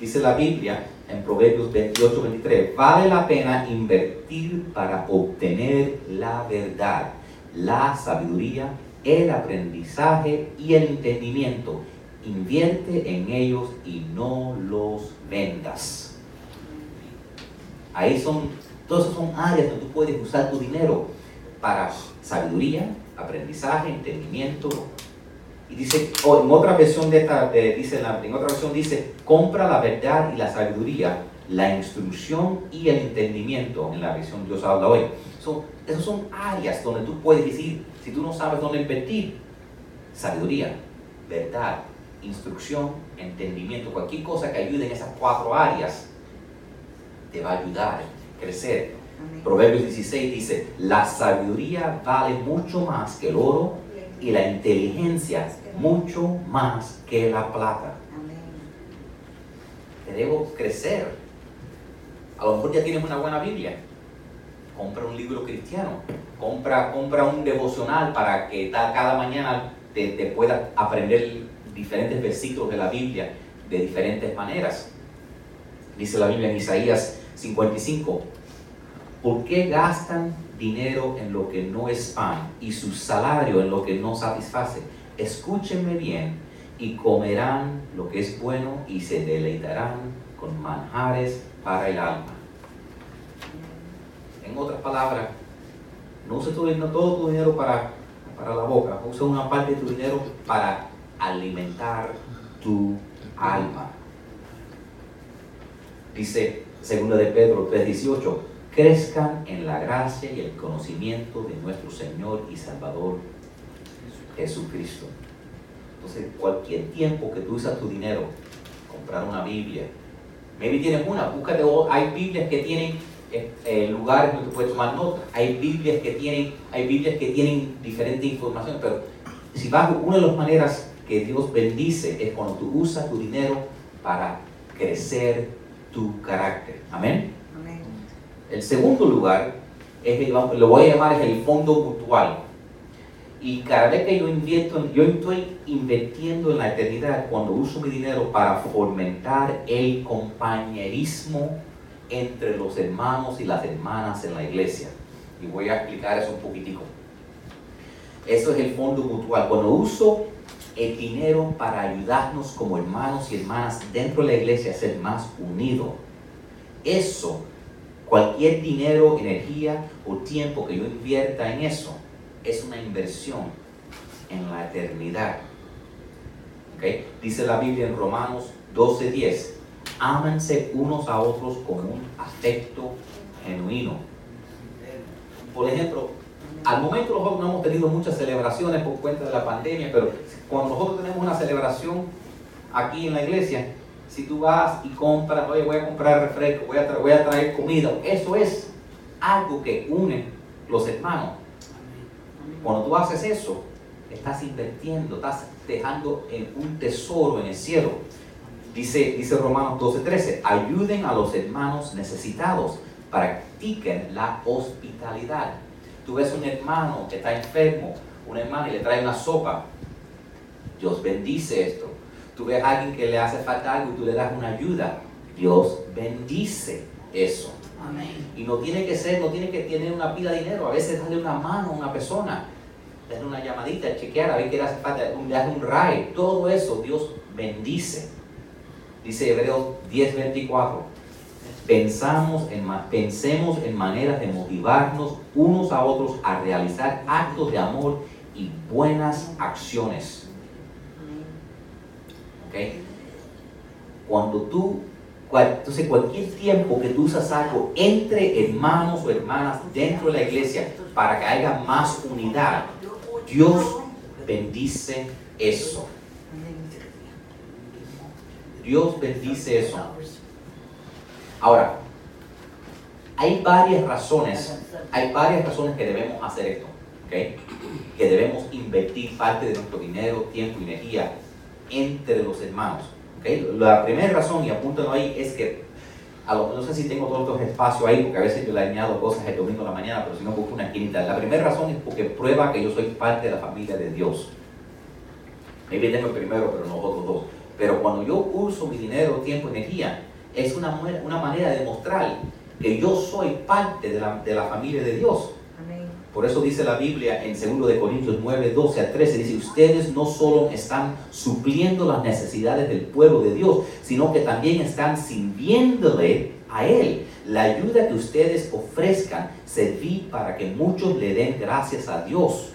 Dice 0.00 0.20
la 0.20 0.34
Biblia 0.34 0.86
en 1.08 1.22
Proverbios 1.22 1.72
28, 1.72 2.22
23, 2.22 2.76
vale 2.76 3.08
la 3.08 3.26
pena 3.26 3.66
invertir 3.70 4.64
para 4.74 5.06
obtener 5.08 6.00
la 6.10 6.46
verdad, 6.48 7.14
la 7.54 7.96
sabiduría, 7.96 8.72
el 9.04 9.30
aprendizaje 9.30 10.50
y 10.58 10.74
el 10.74 10.82
entendimiento. 10.82 11.80
Invierte 12.26 13.08
en 13.10 13.30
ellos 13.30 13.70
y 13.86 14.00
no 14.14 14.54
los 14.68 15.14
vendas. 15.30 16.18
Ahí 17.94 18.20
son, 18.20 18.50
todas 18.86 19.14
son 19.14 19.32
áreas 19.34 19.70
donde 19.70 19.86
tú 19.86 19.92
puedes 19.92 20.20
usar 20.20 20.50
tu 20.50 20.58
dinero 20.58 21.06
para 21.58 21.90
sabiduría, 22.20 22.94
aprendizaje, 23.16 23.88
entendimiento, 23.88 24.68
y 25.68 25.74
dice, 25.74 26.12
o 26.24 26.42
en 26.42 26.50
otra 26.50 26.76
versión 26.76 27.10
de 27.10 27.22
esta, 27.22 27.50
dice, 27.50 28.00
en 28.00 28.34
otra 28.34 28.46
versión 28.46 28.72
dice, 28.72 29.12
compra 29.24 29.68
la 29.68 29.80
verdad 29.80 30.32
y 30.32 30.38
la 30.38 30.52
sabiduría, 30.52 31.22
la 31.48 31.76
instrucción 31.76 32.60
y 32.70 32.88
el 32.88 32.98
entendimiento, 32.98 33.92
en 33.92 34.00
la 34.00 34.14
versión 34.14 34.46
Dios 34.46 34.62
habla 34.62 34.88
hoy. 34.88 35.00
So, 35.40 35.64
esas 35.86 36.04
son 36.04 36.28
áreas 36.32 36.82
donde 36.84 37.00
tú 37.00 37.20
puedes 37.20 37.44
decir, 37.44 37.84
si 38.04 38.10
tú 38.12 38.22
no 38.22 38.32
sabes 38.32 38.60
dónde 38.60 38.80
invertir, 38.80 39.38
sabiduría, 40.14 40.76
verdad, 41.28 41.78
instrucción, 42.22 42.92
entendimiento, 43.16 43.92
cualquier 43.92 44.22
cosa 44.22 44.52
que 44.52 44.58
ayude 44.58 44.86
en 44.86 44.92
esas 44.92 45.10
cuatro 45.18 45.54
áreas, 45.54 46.06
te 47.32 47.40
va 47.40 47.52
a 47.52 47.58
ayudar 47.58 48.00
a 48.00 48.40
crecer. 48.40 48.94
Proverbios 49.42 49.82
16 49.82 50.34
dice, 50.34 50.68
la 50.78 51.04
sabiduría 51.04 52.00
vale 52.04 52.34
mucho 52.34 52.80
más 52.82 53.16
que 53.16 53.30
el 53.30 53.36
oro 53.36 53.74
y 54.20 54.30
la 54.30 54.48
inteligencia 54.48 55.48
mucho 55.78 56.38
más 56.48 57.02
que 57.08 57.30
la 57.30 57.52
plata. 57.52 57.94
Debemos 60.06 60.48
crecer. 60.56 61.14
A 62.38 62.44
lo 62.44 62.56
mejor 62.56 62.72
ya 62.72 62.84
tienes 62.84 63.04
una 63.04 63.16
buena 63.18 63.40
Biblia. 63.40 63.76
Compra 64.76 65.04
un 65.04 65.16
libro 65.16 65.44
cristiano. 65.44 66.02
Compra, 66.38 66.92
compra 66.92 67.24
un 67.24 67.44
devocional 67.44 68.12
para 68.12 68.48
que 68.48 68.70
cada 68.70 69.16
mañana 69.16 69.72
te, 69.94 70.08
te 70.08 70.26
puedas 70.26 70.68
aprender 70.76 71.44
diferentes 71.74 72.22
versículos 72.22 72.70
de 72.70 72.76
la 72.76 72.90
Biblia 72.90 73.32
de 73.68 73.78
diferentes 73.78 74.34
maneras. 74.34 74.90
Dice 75.98 76.18
la 76.18 76.28
Biblia 76.28 76.50
en 76.50 76.56
Isaías 76.56 77.18
55. 77.34 78.22
¿Por 79.22 79.44
qué 79.44 79.68
gastan 79.68 80.34
dinero 80.58 81.16
en 81.18 81.32
lo 81.32 81.48
que 81.48 81.62
no 81.62 81.88
es 81.88 82.12
pan 82.16 82.50
y 82.60 82.72
su 82.72 82.92
salario 82.92 83.60
en 83.60 83.70
lo 83.70 83.82
que 83.82 83.98
no 83.98 84.14
satisface. 84.14 84.82
Escúchenme 85.16 85.94
bien 85.94 86.38
y 86.78 86.94
comerán 86.96 87.82
lo 87.96 88.08
que 88.08 88.20
es 88.20 88.40
bueno 88.40 88.84
y 88.88 89.00
se 89.00 89.24
deleitarán 89.24 89.94
con 90.38 90.60
manjares 90.60 91.42
para 91.64 91.88
el 91.88 91.98
alma. 91.98 92.32
En 94.44 94.56
otras 94.56 94.80
palabras, 94.80 95.28
no 96.28 96.36
uses 96.36 96.54
todo 96.54 97.16
tu 97.16 97.28
dinero 97.28 97.56
para, 97.56 97.90
para 98.36 98.54
la 98.54 98.62
boca, 98.62 99.00
usa 99.08 99.26
una 99.26 99.48
parte 99.48 99.74
de 99.74 99.80
tu 99.80 99.88
dinero 99.88 100.22
para 100.46 100.88
alimentar 101.18 102.12
tu 102.62 102.96
alma. 103.36 103.90
Dice 106.14 106.64
2 106.80 107.18
de 107.18 107.26
Pedro 107.26 107.70
3:18, 107.70 108.38
crezcan 108.76 109.42
en 109.46 109.66
la 109.66 109.80
gracia 109.80 110.30
y 110.30 110.40
el 110.40 110.50
conocimiento 110.52 111.42
de 111.44 111.56
nuestro 111.62 111.90
Señor 111.90 112.46
y 112.52 112.56
Salvador 112.56 113.16
Jesucristo. 114.36 115.06
Entonces, 115.96 116.26
cualquier 116.38 116.90
tiempo 116.90 117.32
que 117.32 117.40
tú 117.40 117.54
usas 117.54 117.80
tu 117.80 117.88
dinero, 117.88 118.24
comprar 118.86 119.24
una 119.24 119.42
Biblia, 119.42 119.84
maybe 120.60 120.78
tienes 120.78 121.08
una, 121.08 121.30
búscate, 121.30 121.64
hay 121.90 122.10
Biblias 122.10 122.50
que 122.50 122.58
tienen 122.58 122.98
eh, 123.32 123.50
eh, 123.64 123.88
lugares 123.88 124.34
donde 124.34 124.50
tú 124.50 124.54
puedes 124.54 124.70
tomar 124.70 124.94
notas, 124.94 125.22
hay 125.32 125.54
Biblias 125.56 126.02
que 126.02 126.12
tienen, 126.12 126.52
hay 126.70 126.86
Biblias 126.86 127.16
que 127.16 127.30
tienen 127.30 127.78
diferente 127.82 128.26
información, 128.26 128.76
pero 128.78 129.04
si 129.54 129.70
vas, 129.70 129.90
una 130.04 130.16
de 130.16 130.26
las 130.26 130.36
maneras 130.36 130.90
que 131.08 131.24
Dios 131.24 131.50
bendice 131.50 132.22
es 132.22 132.34
cuando 132.34 132.54
tú 132.56 132.70
usas 132.74 133.08
tu 133.08 133.16
dinero 133.16 133.56
para 134.02 134.40
crecer 134.76 135.48
tu 135.90 136.20
carácter. 136.20 136.82
Amén. 136.92 137.36
El 138.50 138.62
segundo 138.62 139.06
lugar, 139.06 139.54
es 140.04 140.28
lo 140.28 140.68
voy 140.68 140.84
a 140.84 140.94
llamar 140.94 141.20
es 141.20 141.20
el 141.20 141.42
fondo 141.42 141.74
mutual. 141.74 142.38
Y 143.40 143.60
cada 143.60 143.88
vez 143.88 144.06
que 144.06 144.18
yo 144.18 144.28
invierto, 144.28 144.88
yo 144.94 145.02
estoy 145.02 145.58
invirtiendo 145.66 146.52
en 146.52 146.58
la 146.58 146.72
eternidad 146.72 147.26
cuando 147.28 147.52
uso 147.52 147.80
mi 147.80 147.90
dinero 147.90 148.30
para 148.32 148.56
fomentar 148.56 149.62
el 149.66 150.04
compañerismo 150.04 151.58
entre 152.08 152.56
los 152.56 152.78
hermanos 152.78 153.40
y 153.40 153.44
las 153.44 153.64
hermanas 153.64 154.24
en 154.24 154.34
la 154.34 154.44
iglesia. 154.44 154.88
Y 155.42 155.46
voy 155.46 155.68
a 155.68 155.76
explicar 155.76 156.18
eso 156.18 156.34
un 156.34 156.40
poquitico. 156.40 156.82
Eso 158.26 158.52
es 158.52 158.60
el 158.60 158.74
fondo 158.74 159.02
mutual. 159.02 159.48
Cuando 159.48 159.70
uso 159.70 160.26
el 160.76 160.96
dinero 160.96 161.54
para 161.58 161.82
ayudarnos 161.82 162.52
como 162.52 162.78
hermanos 162.78 163.30
y 163.32 163.40
hermanas 163.40 163.80
dentro 163.92 164.22
de 164.22 164.28
la 164.28 164.42
iglesia 164.42 164.70
a 164.70 164.74
ser 164.74 164.98
más 164.98 165.28
unidos, 165.38 165.90
eso 166.84 167.42
Cualquier 168.08 168.62
dinero, 168.62 169.18
energía 169.18 169.90
o 170.06 170.16
tiempo 170.18 170.66
que 170.66 170.76
yo 170.76 170.84
invierta 170.84 171.52
en 171.52 171.62
eso 171.62 171.96
es 172.44 172.62
una 172.64 172.80
inversión 172.80 173.46
en 174.30 174.50
la 174.50 174.66
eternidad. 174.66 175.38
¿Okay? 176.76 177.06
Dice 177.20 177.46
la 177.46 177.58
Biblia 177.58 177.88
en 177.88 177.96
Romanos 177.96 178.50
12:10, 178.74 179.54
ámense 179.98 180.70
unos 180.74 181.08
a 181.08 181.20
otros 181.20 181.58
con 181.66 181.78
un 181.78 182.02
afecto 182.18 182.92
genuino. 183.44 183.94
Por 185.54 185.68
ejemplo, 185.68 186.10
al 186.64 186.82
momento 186.82 187.14
nosotros 187.14 187.40
no 187.40 187.48
hemos 187.48 187.62
tenido 187.62 187.88
muchas 187.88 188.18
celebraciones 188.18 188.82
por 188.82 188.94
cuenta 188.96 189.24
de 189.24 189.32
la 189.32 189.44
pandemia, 189.44 189.90
pero 189.92 190.10
cuando 190.48 190.74
nosotros 190.74 190.98
tenemos 190.98 191.22
una 191.22 191.34
celebración 191.34 192.04
aquí 192.72 193.06
en 193.06 193.14
la 193.14 193.22
iglesia, 193.22 193.74
si 194.08 194.24
tú 194.24 194.40
vas 194.40 194.84
y 194.84 194.88
compras, 194.90 195.48
oye, 195.48 195.62
voy 195.62 195.76
a 195.76 195.86
comprar 195.86 196.20
refresco, 196.20 196.66
voy 196.66 196.78
a, 196.78 196.98
voy 196.98 197.12
a 197.12 197.28
traer 197.28 197.56
comida, 197.56 197.90
eso 198.04 198.36
es 198.36 198.70
algo 199.20 199.62
que 199.62 199.86
une 199.90 200.26
los 200.68 200.88
hermanos. 200.88 201.30
Cuando 202.62 202.84
tú 202.84 202.96
haces 202.96 203.22
eso, 203.24 203.62
estás 204.10 204.42
invirtiendo, 204.42 205.16
estás 205.16 205.46
dejando 205.66 206.26
en 206.30 206.52
un 206.56 206.78
tesoro 206.78 207.40
en 207.40 207.46
el 207.46 207.54
cielo. 207.54 207.90
Dice, 208.74 209.14
dice 209.16 209.36
Romanos 209.36 209.80
12:13, 209.80 210.40
ayuden 210.44 211.04
a 211.04 211.12
los 211.12 211.34
hermanos 211.34 211.94
necesitados, 211.94 212.78
practiquen 213.10 214.14
la 214.14 214.42
hospitalidad. 214.44 215.54
Tú 216.04 216.14
ves 216.14 216.32
un 216.32 216.44
hermano 216.44 217.06
que 217.08 217.16
está 217.16 217.34
enfermo, 217.36 217.94
un 218.28 218.36
hermano 218.36 218.68
y 218.68 218.72
le 218.72 218.80
trae 218.80 219.02
una 219.02 219.14
sopa. 219.14 219.64
Dios 220.78 221.02
bendice 221.02 221.68
esto 221.68 221.95
tú 222.36 222.44
ves 222.44 222.62
a 222.62 222.78
alguien 222.78 222.96
que 222.96 223.06
le 223.06 223.18
hace 223.18 223.38
falta 223.38 223.72
algo 223.72 223.92
y 223.92 223.96
tú 223.96 224.04
le 224.04 224.12
das 224.12 224.32
una 224.36 224.48
ayuda, 224.48 224.98
Dios 225.36 225.80
bendice 225.94 226.84
eso. 227.12 227.52
Y 228.36 228.42
no 228.42 228.56
tiene 228.56 228.84
que 228.84 228.96
ser, 228.96 229.20
no 229.20 229.28
tiene 229.28 229.48
que 229.50 229.60
tener 229.60 229.92
una 229.92 230.14
pila 230.14 230.32
de 230.32 230.40
dinero, 230.40 230.66
a 230.66 230.72
veces 230.72 231.00
darle 231.00 231.18
una 231.18 231.34
mano 231.34 231.68
a 231.68 231.72
una 231.72 231.92
persona, 231.92 232.46
darle 233.08 233.26
una 233.26 233.42
llamadita, 233.42 233.96
chequear, 233.96 234.30
a 234.30 234.36
ver 234.36 234.50
qué 234.50 234.56
le 234.56 234.64
hace 234.64 234.76
falta, 234.80 235.04
darle 235.28 235.54
un 235.54 235.62
ray, 235.62 236.12
todo 236.14 236.48
eso 236.48 236.82
Dios 236.82 237.12
bendice. 237.34 238.10
Dice 239.04 239.32
Hebreos 239.32 239.76
10:24. 239.90 240.82
Pensamos 241.66 242.50
en, 242.50 242.66
pensemos 242.90 243.58
en 243.64 243.76
maneras 243.76 244.20
de 244.20 244.28
motivarnos 244.28 245.18
unos 245.34 245.72
a 245.72 245.84
otros 245.84 246.18
a 246.22 246.40
realizar 246.40 247.04
actos 247.06 247.52
de 247.52 247.58
amor 247.58 248.04
y 248.34 248.50
buenas 248.70 249.34
acciones 249.38 250.25
cuando 254.08 254.42
tú, 254.42 254.80
entonces 255.32 255.88
cualquier 255.88 256.30
tiempo 256.32 256.80
que 256.80 256.90
tú 256.90 257.04
usas 257.04 257.30
algo 257.32 257.72
entre 257.74 258.44
hermanos 258.44 259.02
o 259.04 259.10
hermanas 259.10 259.60
dentro 259.74 260.06
de 260.06 260.12
la 260.12 260.22
iglesia 260.22 260.72
para 260.94 261.18
que 261.18 261.24
haya 261.24 261.58
más 261.66 262.04
unidad, 262.10 262.66
Dios 263.28 263.76
bendice 264.26 265.08
eso. 265.38 265.88
Dios 268.62 268.98
bendice 269.00 269.60
eso. 269.60 269.78
Ahora, 271.40 271.78
hay 273.16 273.40
varias 273.42 273.86
razones, 273.86 274.58
hay 274.90 275.12
varias 275.12 275.44
razones 275.44 275.76
que 275.76 275.86
debemos 275.86 276.22
hacer 276.22 276.46
esto, 276.46 276.66
Que 277.08 277.38
debemos 277.98 278.44
invertir 278.52 279.16
parte 279.16 279.46
de 279.46 279.54
nuestro 279.54 279.78
dinero, 279.78 280.28
tiempo 280.32 280.58
y 280.60 280.64
energía 280.64 281.12
entre 281.70 282.22
los 282.22 282.40
hermanos. 282.42 282.82
La 283.58 283.84
primera 283.84 284.12
razón, 284.12 284.44
y 284.44 284.50
apúntalo 284.50 284.92
ahí, 284.92 285.16
es 285.18 285.32
que, 285.32 285.64
a 286.26 286.34
lo, 286.34 286.52
no 286.54 286.62
sé 286.62 286.74
si 286.74 286.88
tengo 286.88 287.06
todos 287.08 287.28
los 287.28 287.40
espacios 287.40 287.88
ahí, 287.88 288.04
porque 288.04 288.18
a 288.18 288.22
veces 288.22 288.46
yo 288.46 288.52
le 288.52 288.60
añado 288.60 289.00
cosas 289.00 289.26
el 289.26 289.36
domingo 289.36 289.62
a 289.62 289.66
la 289.66 289.72
mañana, 289.72 290.04
pero 290.04 290.16
si 290.16 290.24
no 290.24 290.30
busco 290.30 290.54
una 290.54 290.66
esquinita. 290.66 291.02
La 291.02 291.16
primera 291.16 291.44
razón 291.44 291.70
es 291.70 291.76
porque 291.84 292.04
prueba 292.04 292.52
que 292.52 292.62
yo 292.62 292.70
soy 292.70 292.84
parte 292.84 293.26
de 293.26 293.34
la 293.34 293.40
familia 293.40 293.76
de 293.76 293.90
Dios. 293.90 294.30
maybe 295.70 295.88
tengo 295.88 296.08
el 296.08 296.12
primero, 296.12 296.52
pero 296.52 296.66
no 296.66 296.76
los 296.76 296.84
otros 296.84 297.06
dos. 297.06 297.22
Pero 297.58 297.82
cuando 297.82 298.04
yo 298.04 298.16
uso 298.16 298.66
mi 298.66 298.76
dinero, 298.76 299.14
tiempo, 299.24 299.48
energía, 299.48 300.02
es 300.34 300.54
una, 300.54 300.80
una 301.04 301.18
manera 301.18 301.50
de 301.50 301.64
mostrar 301.64 302.18
que 302.60 302.78
yo 302.78 302.94
soy 302.96 303.38
parte 303.46 303.88
de 303.88 304.00
la, 304.00 304.22
de 304.22 304.34
la 304.34 304.44
familia 304.44 304.82
de 304.82 304.96
Dios. 304.96 305.30
Por 306.16 306.24
eso 306.24 306.40
dice 306.40 306.64
la 306.64 306.78
Biblia 306.78 307.22
en 307.22 307.34
2 307.34 307.68
de 307.68 307.78
Corintios 307.78 308.16
9, 308.22 308.52
12 308.54 308.80
a 308.80 308.90
13, 308.90 309.18
dice, 309.18 309.36
ustedes 309.36 309.94
no 309.94 310.06
solo 310.06 310.48
están 310.48 310.96
supliendo 311.10 311.84
las 311.84 312.02
necesidades 312.02 312.70
del 312.70 312.86
pueblo 312.86 313.20
de 313.20 313.34
Dios, 313.34 313.58
sino 313.82 314.14
que 314.14 314.20
también 314.20 314.62
están 314.62 314.96
sirviéndole 314.96 316.32
a 316.48 316.66
Él. 316.66 317.02
La 317.26 317.42
ayuda 317.42 317.86
que 317.86 317.92
ustedes 317.92 318.48
ofrezcan 318.50 319.30
serví 319.44 320.08
para 320.10 320.38
que 320.38 320.46
muchos 320.46 320.96
le 320.96 321.12
den 321.12 321.36
gracias 321.38 321.86
a 321.86 322.06
Dios. 322.06 322.52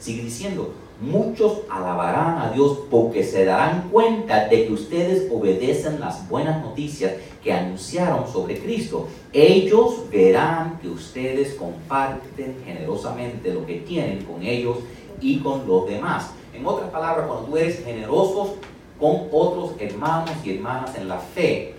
Sigue 0.00 0.24
diciendo, 0.24 0.74
muchos 1.00 1.60
alabarán 1.70 2.38
a 2.38 2.50
Dios 2.52 2.78
porque 2.90 3.22
se 3.22 3.44
darán 3.44 3.88
cuenta 3.90 4.48
de 4.48 4.66
que 4.66 4.72
ustedes 4.72 5.30
obedecen 5.30 6.00
las 6.00 6.28
buenas 6.28 6.62
noticias 6.62 7.12
que 7.42 7.52
anunciaron 7.52 8.26
sobre 8.30 8.58
Cristo. 8.58 9.08
Ellos 9.32 10.08
verán 10.10 10.78
que 10.80 10.88
ustedes 10.88 11.54
comparten 11.54 12.56
generosamente 12.64 13.52
lo 13.52 13.66
que 13.66 13.76
tienen 13.80 14.24
con 14.24 14.42
ellos 14.42 14.78
y 15.20 15.38
con 15.38 15.66
los 15.66 15.86
demás. 15.86 16.30
En 16.52 16.66
otras 16.66 16.90
palabras, 16.90 17.26
cuando 17.26 17.46
tú 17.46 17.56
eres 17.56 17.84
generosos 17.84 18.52
con 18.98 19.28
otros 19.30 19.72
hermanos 19.78 20.30
y 20.42 20.56
hermanas 20.56 20.96
en 20.96 21.08
la 21.08 21.18
fe, 21.18 21.75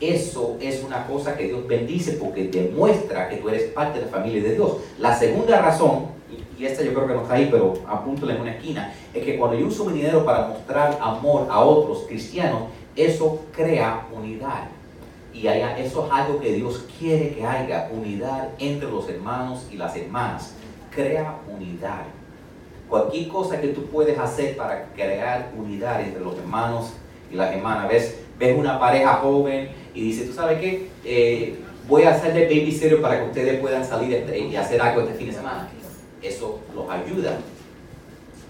eso 0.00 0.56
es 0.60 0.82
una 0.84 1.06
cosa 1.06 1.36
que 1.36 1.44
Dios 1.44 1.66
bendice 1.66 2.12
porque 2.12 2.48
demuestra 2.48 3.28
que 3.28 3.36
tú 3.36 3.48
eres 3.48 3.70
parte 3.72 3.98
de 3.98 4.06
la 4.06 4.10
familia 4.10 4.42
de 4.42 4.54
Dios. 4.54 4.76
La 4.98 5.16
segunda 5.16 5.60
razón 5.60 6.16
y 6.58 6.64
esta 6.64 6.82
yo 6.82 6.94
creo 6.94 7.06
que 7.06 7.14
no 7.14 7.22
está 7.22 7.34
ahí, 7.34 7.48
pero 7.50 7.74
apúntale 7.86 8.34
en 8.34 8.40
una 8.40 8.52
esquina, 8.52 8.92
es 9.12 9.22
que 9.22 9.36
cuando 9.36 9.58
yo 9.58 9.66
uso 9.66 9.84
mi 9.84 9.92
dinero 9.92 10.24
para 10.24 10.48
mostrar 10.48 10.98
amor 11.00 11.46
a 11.50 11.60
otros 11.60 12.04
cristianos, 12.08 12.62
eso 12.94 13.42
crea 13.52 14.06
unidad. 14.12 14.68
Y 15.34 15.46
eso 15.48 16.06
es 16.06 16.12
algo 16.12 16.40
que 16.40 16.54
Dios 16.54 16.86
quiere 16.98 17.34
que 17.34 17.44
haya, 17.44 17.90
unidad 17.92 18.48
entre 18.58 18.90
los 18.90 19.06
hermanos 19.06 19.66
y 19.70 19.76
las 19.76 19.94
hermanas. 19.94 20.54
Crea 20.90 21.38
unidad. 21.54 22.04
Cualquier 22.88 23.28
cosa 23.28 23.60
que 23.60 23.68
tú 23.68 23.84
puedes 23.86 24.18
hacer 24.18 24.56
para 24.56 24.86
crear 24.94 25.50
unidad 25.58 26.00
entre 26.00 26.22
los 26.22 26.38
hermanos 26.38 26.94
y 27.30 27.34
las 27.34 27.54
hermanas. 27.54 27.86
Ves, 27.90 28.18
ves 28.38 28.58
una 28.58 28.80
pareja 28.80 29.14
joven 29.16 29.68
y 29.96 30.02
dice, 30.02 30.26
¿tú 30.26 30.32
sabes 30.32 30.60
qué? 30.60 30.88
Eh, 31.04 31.56
voy 31.88 32.02
a 32.02 32.10
hacerle 32.10 32.44
babysitter 32.44 33.00
para 33.00 33.20
que 33.20 33.26
ustedes 33.26 33.60
puedan 33.60 33.84
salir 33.84 34.24
y 34.50 34.54
hacer 34.56 34.80
algo 34.80 35.00
este 35.00 35.14
fin 35.14 35.28
de 35.28 35.32
semana 35.32 35.68
eso 36.28 36.60
los 36.74 36.88
ayuda. 36.90 37.38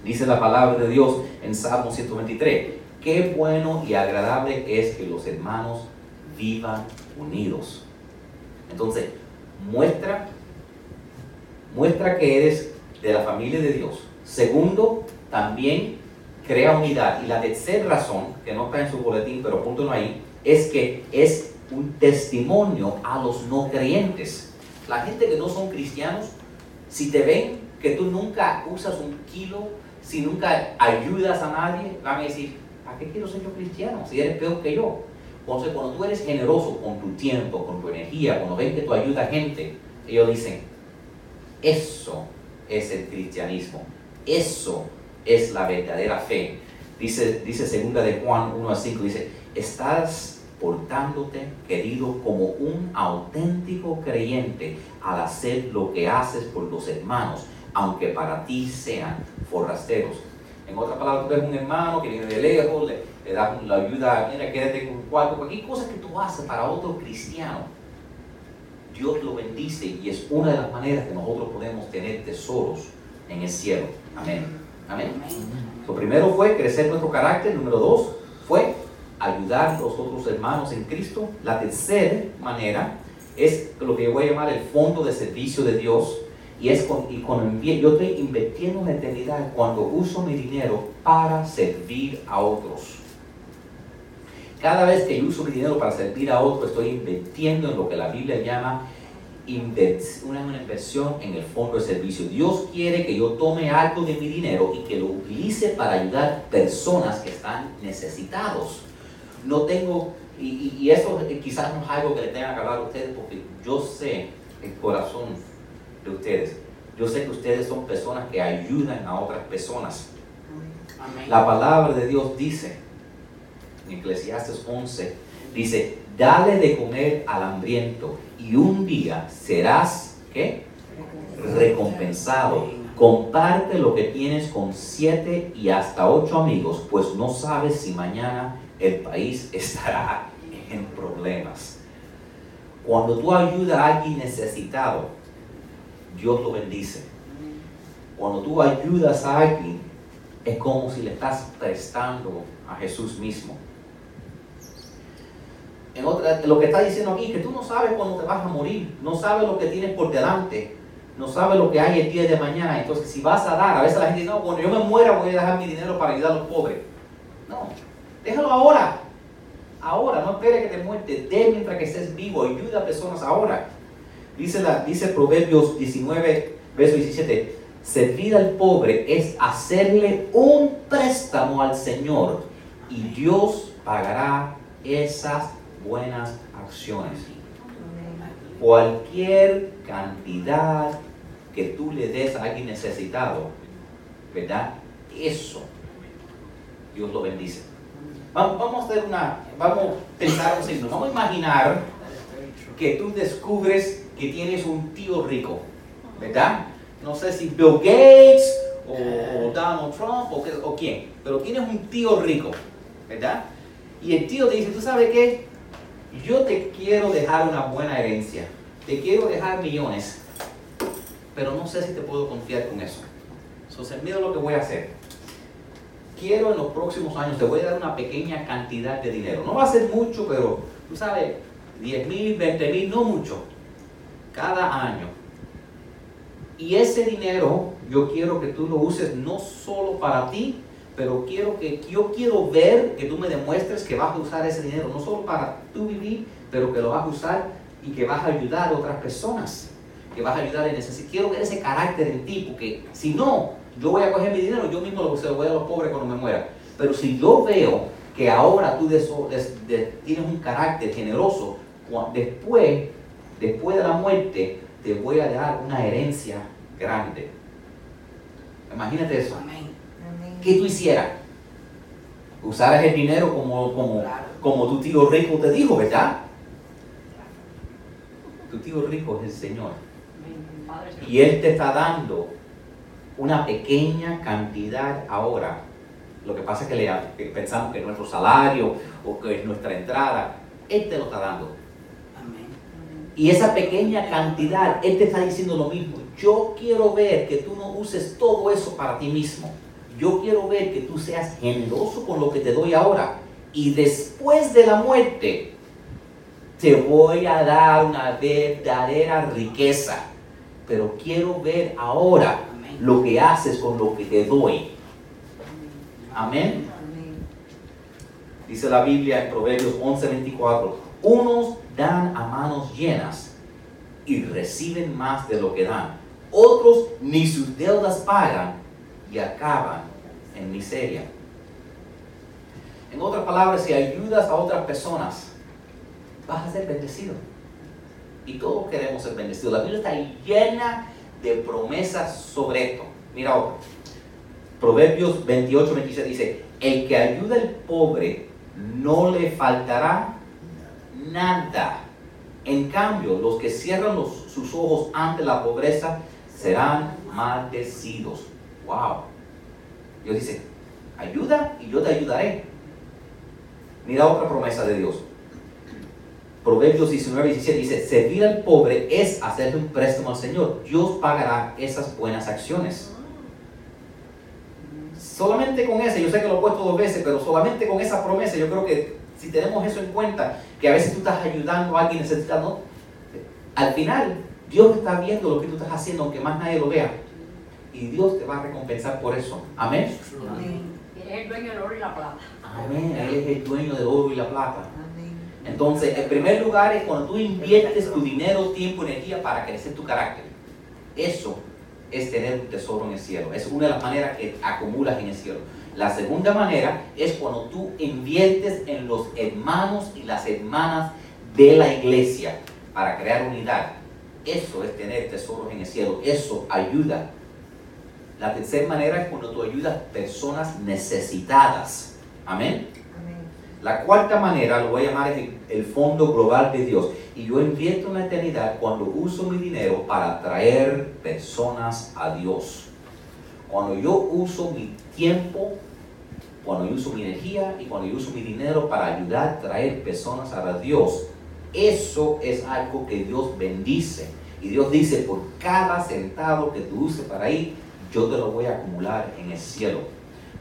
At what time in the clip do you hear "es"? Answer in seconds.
4.69-4.97, 20.47-20.69, 21.11-21.55, 42.69-42.93, 45.25-45.53, 70.09-70.27, 83.37-83.73, 86.71-86.85, 111.83-111.89, 150.45-150.59, 179.17-179.37, 279.23-279.31, 286.65-286.71, 287.79-287.85, 289.41-289.45, 368.89-369.21, 391.11-391.23, 393.17-393.37, 396.75-396.85, 401.91-402.11, 403.33-403.47, 406.97-407.15, 414.65-414.77, 419.03-419.09, 442.23-442.45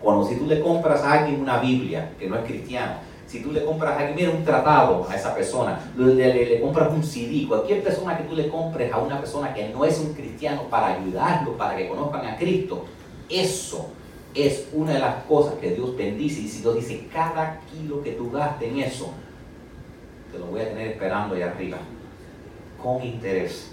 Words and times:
Cuando 0.06 0.24
si 0.24 0.36
tú 0.36 0.46
le 0.46 0.62
compras 0.62 1.02
a 1.02 1.14
alguien 1.14 1.42
una 1.42 1.58
Biblia 1.58 2.12
que 2.20 2.30
no 2.30 2.36
es 2.36 2.46
cristiano, 2.46 2.98
si 3.26 3.42
tú 3.42 3.52
le 3.52 3.66
compras 3.66 3.98
a 3.98 4.06
alguien, 4.06 4.30
un 4.30 4.46
tratado 4.46 5.08
a 5.10 5.16
esa 5.16 5.34
persona, 5.34 5.80
le, 5.98 6.62
compras 6.62 6.94
un 6.94 7.04
CD, 7.04 7.48
cualquier 7.48 7.82
persona 7.82 8.16
que 8.16 8.26
tú 8.26 8.36
le 8.36 8.48
compres 8.48 8.94
a 8.94 9.00
una 9.00 9.18
persona 9.18 9.52
que 9.52 9.68
no 9.70 9.84
es 9.84 9.98
un 9.98 10.14
cristiano 10.14 10.70
para 10.70 10.94
ayudarlo, 10.94 11.58
para 11.58 11.76
que 11.76 11.90
conozcan 11.90 12.24
a 12.24 12.38
Cristo, 12.38 12.86
eso 13.28 13.90
es 14.36 14.68
una 14.74 14.94
de 14.94 15.00
las 15.00 15.24
cosas 15.24 15.56
que 15.56 15.72
Dios 15.72 15.98
bendice. 15.98 16.42
Y 16.42 16.50
si 16.50 16.62
Dios 16.62 16.76
dice, 16.76 17.08
cada 17.12 17.62
kilo 17.72 18.04
que 18.04 18.12
tú 18.12 18.30
gastes 18.30 18.70
en 18.70 18.82
eso, 18.82 19.12
te 20.32 20.38
lo 20.38 20.46
voy 20.46 20.62
a 20.62 20.70
tener 20.70 20.90
esperando 20.90 21.34
ahí 21.34 21.42
arriba, 21.42 21.80
con 22.80 23.04
interés. 23.04 23.72